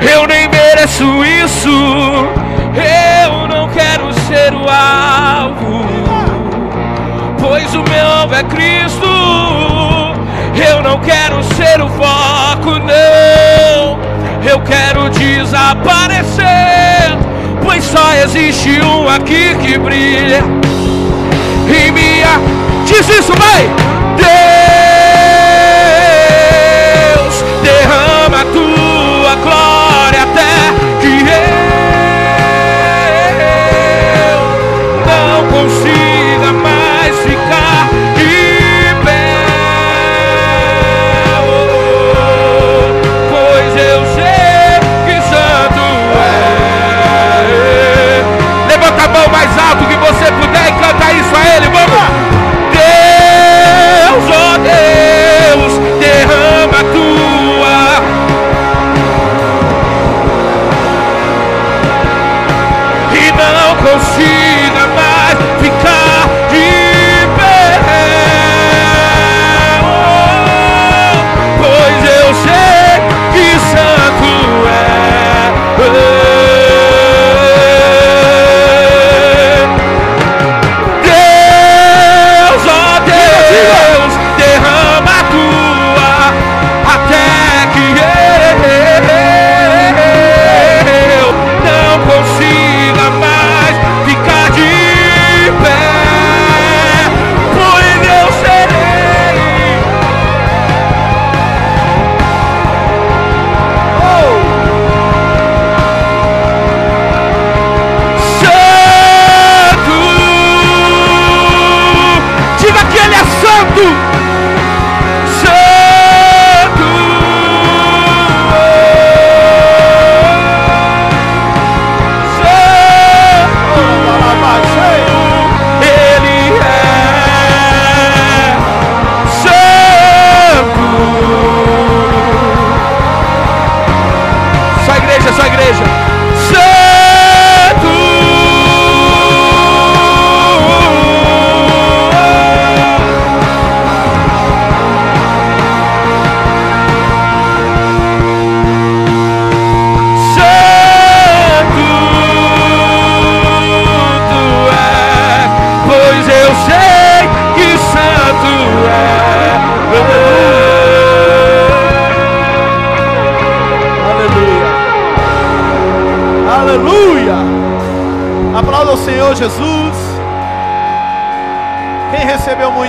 [0.02, 2.39] Eu nem mereço isso.
[2.80, 6.00] Eu não quero ser o alvo
[7.50, 9.08] pois o meu alvo é Cristo.
[10.56, 13.98] Eu não quero ser o foco, não.
[14.48, 16.46] Eu quero desaparecer,
[17.64, 20.44] pois só existe um aqui que brilha
[21.68, 22.40] em minha.
[22.86, 23.70] Diz isso, vai!
[27.16, 31.69] Deus, derrama a tua glória até que eu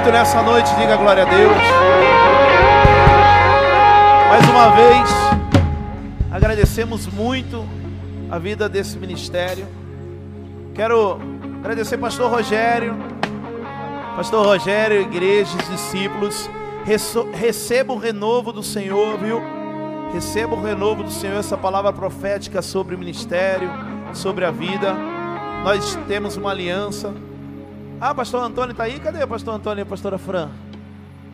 [0.00, 1.52] muito nessa noite, diga glória a Deus.
[4.30, 5.10] Mais uma vez,
[6.30, 7.66] agradecemos muito
[8.30, 9.66] a vida desse ministério.
[10.74, 11.20] Quero
[11.58, 12.96] agradecer pastor Rogério,
[14.16, 16.48] pastor Rogério, igrejas, discípulos.
[17.34, 19.42] Receba o renovo do Senhor, viu?
[20.14, 23.70] Receba o renovo do Senhor, essa palavra profética sobre o ministério,
[24.14, 24.96] sobre a vida.
[25.62, 27.12] Nós temos uma aliança.
[28.00, 28.98] Ah, pastor Antônio está aí?
[28.98, 30.48] Cadê o pastor Antônio e a pastora Fran?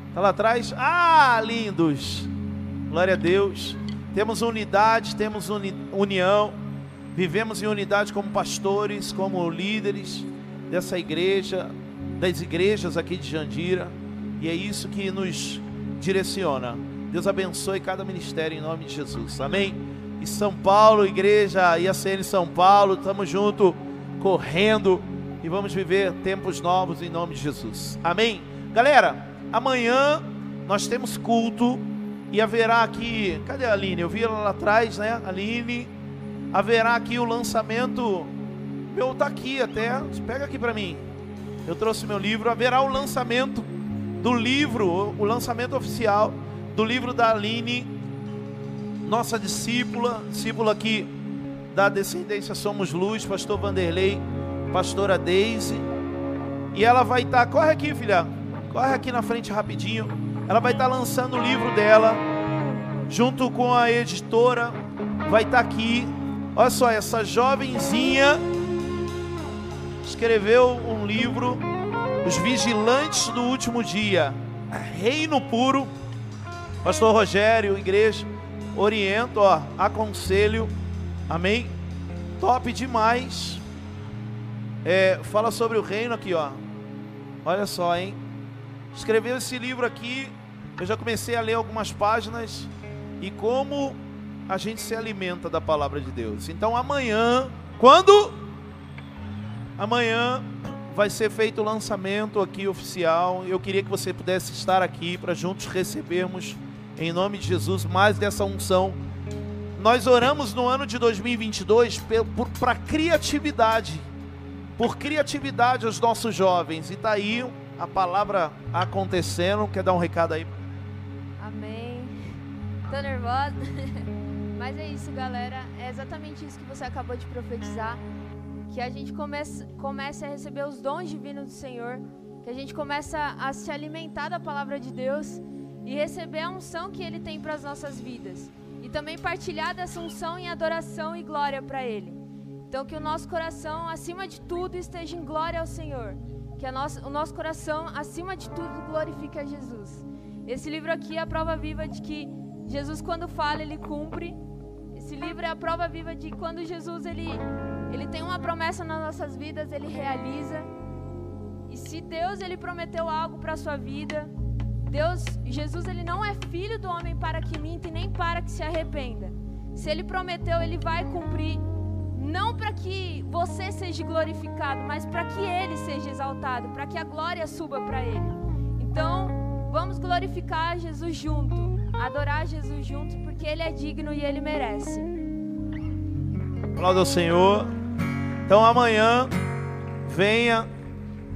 [0.09, 0.74] Está lá atrás?
[0.76, 2.26] Ah, lindos!
[2.90, 3.76] Glória a Deus.
[4.14, 6.52] Temos unidade, temos uni- união.
[7.14, 10.24] Vivemos em unidade como pastores, como líderes
[10.70, 11.70] dessa igreja,
[12.18, 13.88] das igrejas aqui de Jandira.
[14.40, 15.60] E é isso que nos
[16.01, 16.76] direciona.
[17.12, 19.40] Deus abençoe cada ministério em nome de Jesus.
[19.40, 19.74] Amém?
[20.20, 23.74] E São Paulo, igreja IACN São Paulo, estamos junto,
[24.20, 25.01] correndo
[25.47, 27.97] e vamos viver tempos novos em nome de Jesus.
[28.02, 28.43] Amém?
[28.74, 30.20] Galera, amanhã
[30.66, 31.78] nós temos culto
[32.32, 34.02] e haverá aqui, cadê a Aline?
[34.02, 35.23] Eu vi ela lá atrás, né?
[35.24, 35.86] Aline,
[36.52, 38.27] haverá aqui o lançamento.
[38.93, 39.93] Meu tá aqui até,
[40.27, 40.97] pega aqui para mim.
[41.64, 43.62] Eu trouxe meu livro, haverá o lançamento
[44.24, 46.35] do livro, o lançamento oficial
[46.74, 47.86] do livro da Aline,
[49.09, 51.06] nossa discípula, discípula aqui
[51.73, 54.20] da descendência Somos Luz, pastor Vanderlei,
[54.76, 55.74] pastora Deise.
[56.74, 58.26] E ela vai estar, tá, corre aqui, filha,
[58.70, 60.06] corre aqui na frente rapidinho.
[60.46, 62.14] Ela vai estar tá lançando o livro dela,
[63.08, 64.70] junto com a editora,
[65.30, 66.06] vai estar tá aqui.
[66.54, 68.38] Olha só, essa jovenzinha
[70.04, 71.56] escreveu um livro,
[72.26, 74.34] Os Vigilantes do Último Dia,
[75.00, 75.88] Reino Puro.
[76.84, 78.26] Pastor Rogério, igreja,
[78.76, 80.68] oriento, ó, aconselho,
[81.30, 81.66] amém?
[82.38, 83.55] Top demais.
[84.88, 86.50] É, fala sobre o reino aqui, ó.
[87.44, 88.14] Olha só, hein?
[88.94, 90.28] Escreveu esse livro aqui.
[90.78, 92.68] Eu já comecei a ler algumas páginas
[93.20, 93.96] e como
[94.48, 96.48] a gente se alimenta da palavra de Deus.
[96.48, 97.48] Então amanhã,
[97.80, 98.32] quando?
[99.76, 100.40] Amanhã
[100.94, 103.44] vai ser feito o lançamento aqui oficial.
[103.44, 106.54] Eu queria que você pudesse estar aqui para juntos recebermos
[106.96, 108.94] em nome de Jesus mais dessa unção.
[109.80, 112.00] Nós oramos no ano de 2022
[112.60, 114.00] para criatividade
[114.76, 116.90] por criatividade aos nossos jovens.
[116.90, 117.44] E está aí
[117.78, 119.68] a palavra acontecendo.
[119.68, 120.46] Quer dar um recado aí?
[121.42, 122.06] Amém.
[122.90, 123.54] Tô nervosa.
[124.58, 125.64] Mas é isso, galera.
[125.78, 127.98] É exatamente isso que você acabou de profetizar.
[128.72, 131.98] Que a gente comece, comece a receber os dons divinos do Senhor.
[132.44, 135.40] Que a gente comece a se alimentar da palavra de Deus
[135.84, 138.50] e receber a unção que Ele tem para as nossas vidas.
[138.82, 142.25] E também partilhar dessa unção em adoração e glória para Ele.
[142.76, 146.14] Então, que o nosso coração, acima de tudo, esteja em glória ao Senhor.
[146.58, 150.04] Que nossa, o nosso coração, acima de tudo, glorifique a Jesus.
[150.46, 152.28] Esse livro aqui é a prova viva de que
[152.66, 154.36] Jesus, quando fala, ele cumpre.
[154.94, 157.28] Esse livro é a prova viva de que quando Jesus ele,
[157.94, 160.62] ele tem uma promessa nas nossas vidas, ele realiza.
[161.70, 164.28] E se Deus ele prometeu algo para a sua vida,
[164.90, 168.50] Deus, Jesus, ele não é filho do homem para que minta e nem para que
[168.50, 169.32] se arrependa.
[169.74, 171.58] Se ele prometeu, ele vai cumprir
[172.26, 177.04] não para que você seja glorificado, mas para que ele seja exaltado, para que a
[177.04, 178.20] glória suba para ele.
[178.80, 179.28] Então,
[179.70, 181.54] vamos glorificar Jesus junto,
[181.92, 185.00] adorar Jesus junto, porque ele é digno e ele merece.
[186.74, 187.66] Aplauda ao Senhor.
[188.44, 189.28] Então, amanhã,
[190.08, 190.68] venha,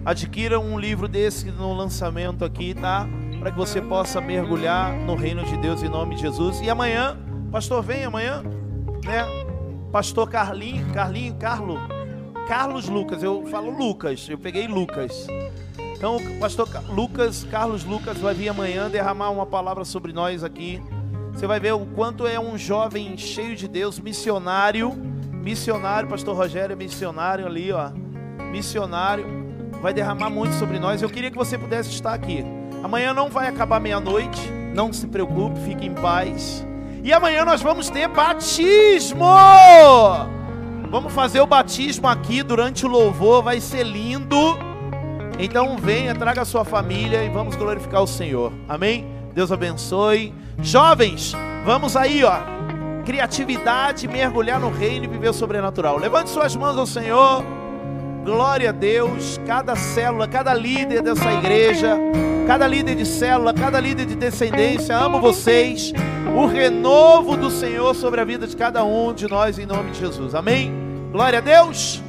[0.05, 3.07] adquira um livro desse no lançamento aqui, tá?
[3.39, 6.61] Para que você possa mergulhar no reino de Deus em nome de Jesus.
[6.61, 7.17] E amanhã,
[7.51, 8.43] pastor, vem amanhã,
[9.05, 9.40] né?
[9.93, 11.77] Pastor Carlinho, Carlinho, Carlo,
[12.47, 15.27] Carlos Lucas, eu falo Lucas, eu peguei Lucas.
[15.97, 20.81] Então, o pastor Lucas, Carlos Lucas vai vir amanhã derramar uma palavra sobre nós aqui.
[21.33, 24.93] Você vai ver o quanto é um jovem cheio de Deus, missionário,
[25.33, 27.91] missionário, pastor Rogério é missionário ali, ó.
[28.51, 29.27] Missionário,
[29.83, 31.03] vai derramar muito sobre nós.
[31.03, 32.45] Eu queria que você pudesse estar aqui.
[32.83, 36.65] Amanhã não vai acabar meia-noite, não se preocupe, fique em paz.
[37.03, 39.27] E amanhã nós vamos ter batismo.
[40.91, 44.59] Vamos fazer o batismo aqui durante o louvor, vai ser lindo.
[45.39, 48.53] Então venha, traga a sua família e vamos glorificar o Senhor.
[48.69, 49.07] Amém?
[49.33, 50.35] Deus abençoe.
[50.61, 51.33] Jovens,
[51.65, 52.39] vamos aí, ó.
[53.07, 55.97] Criatividade, mergulhar no reino e viver o sobrenatural.
[55.97, 57.43] Levante suas mãos ao Senhor.
[58.25, 59.41] Glória a Deus.
[59.47, 61.97] Cada célula, cada líder dessa igreja,
[62.51, 65.93] cada líder de célula, cada líder de descendência, amo vocês
[66.37, 70.01] o renovo do Senhor sobre a vida de cada um de nós, em nome de
[70.01, 70.35] Jesus.
[70.35, 70.75] Amém?
[71.13, 72.03] Glória a Deus.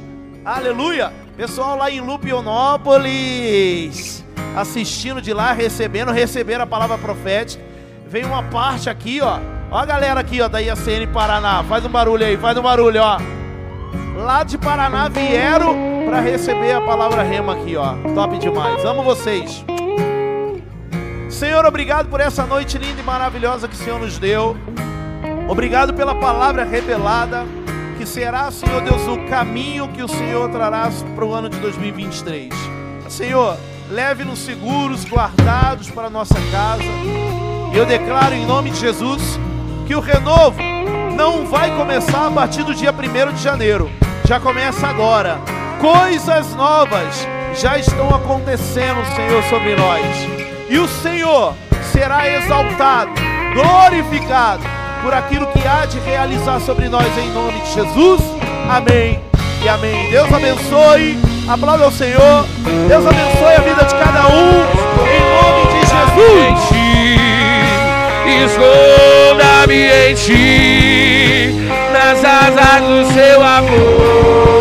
[0.44, 1.12] Aleluia.
[1.36, 4.24] Pessoal lá em Lupionópolis,
[4.56, 7.62] assistindo de lá, recebendo, receberam a palavra profética.
[8.08, 9.38] Vem uma parte aqui, ó.
[9.70, 11.62] Ó a galera aqui, ó, da IACN Paraná.
[11.62, 13.16] Faz um barulho aí, faz um barulho, ó.
[14.16, 17.94] Lá de Paraná vieram para receber a palavra rema aqui, ó.
[18.12, 18.84] Top demais.
[18.84, 19.64] Amo vocês.
[21.42, 24.56] Senhor, obrigado por essa noite linda e maravilhosa que o Senhor nos deu.
[25.48, 27.44] Obrigado pela palavra revelada,
[27.98, 32.54] que será, Senhor Deus, o caminho que o Senhor trará para o ano de 2023.
[33.08, 33.56] Senhor,
[33.90, 36.84] leve-nos seguros, guardados para a nossa casa.
[37.74, 39.20] Eu declaro em nome de Jesus
[39.84, 40.62] que o renovo
[41.16, 43.90] não vai começar a partir do dia 1 de janeiro,
[44.28, 45.40] já começa agora.
[45.80, 47.26] Coisas novas
[47.60, 51.54] já estão acontecendo, Senhor, sobre nós e o Senhor
[51.92, 53.12] será exaltado,
[53.52, 54.64] glorificado
[55.02, 58.22] por aquilo que há de realizar sobre nós em nome de Jesus.
[58.70, 59.20] Amém
[59.62, 60.10] e amém.
[60.10, 61.18] Deus abençoe.
[61.46, 62.46] Aplauda ao Senhor.
[62.88, 64.62] Deus abençoe a vida de cada um
[65.06, 66.72] em nome de Jesus.
[68.44, 74.51] esconda-me em ti, nas asas do seu amor.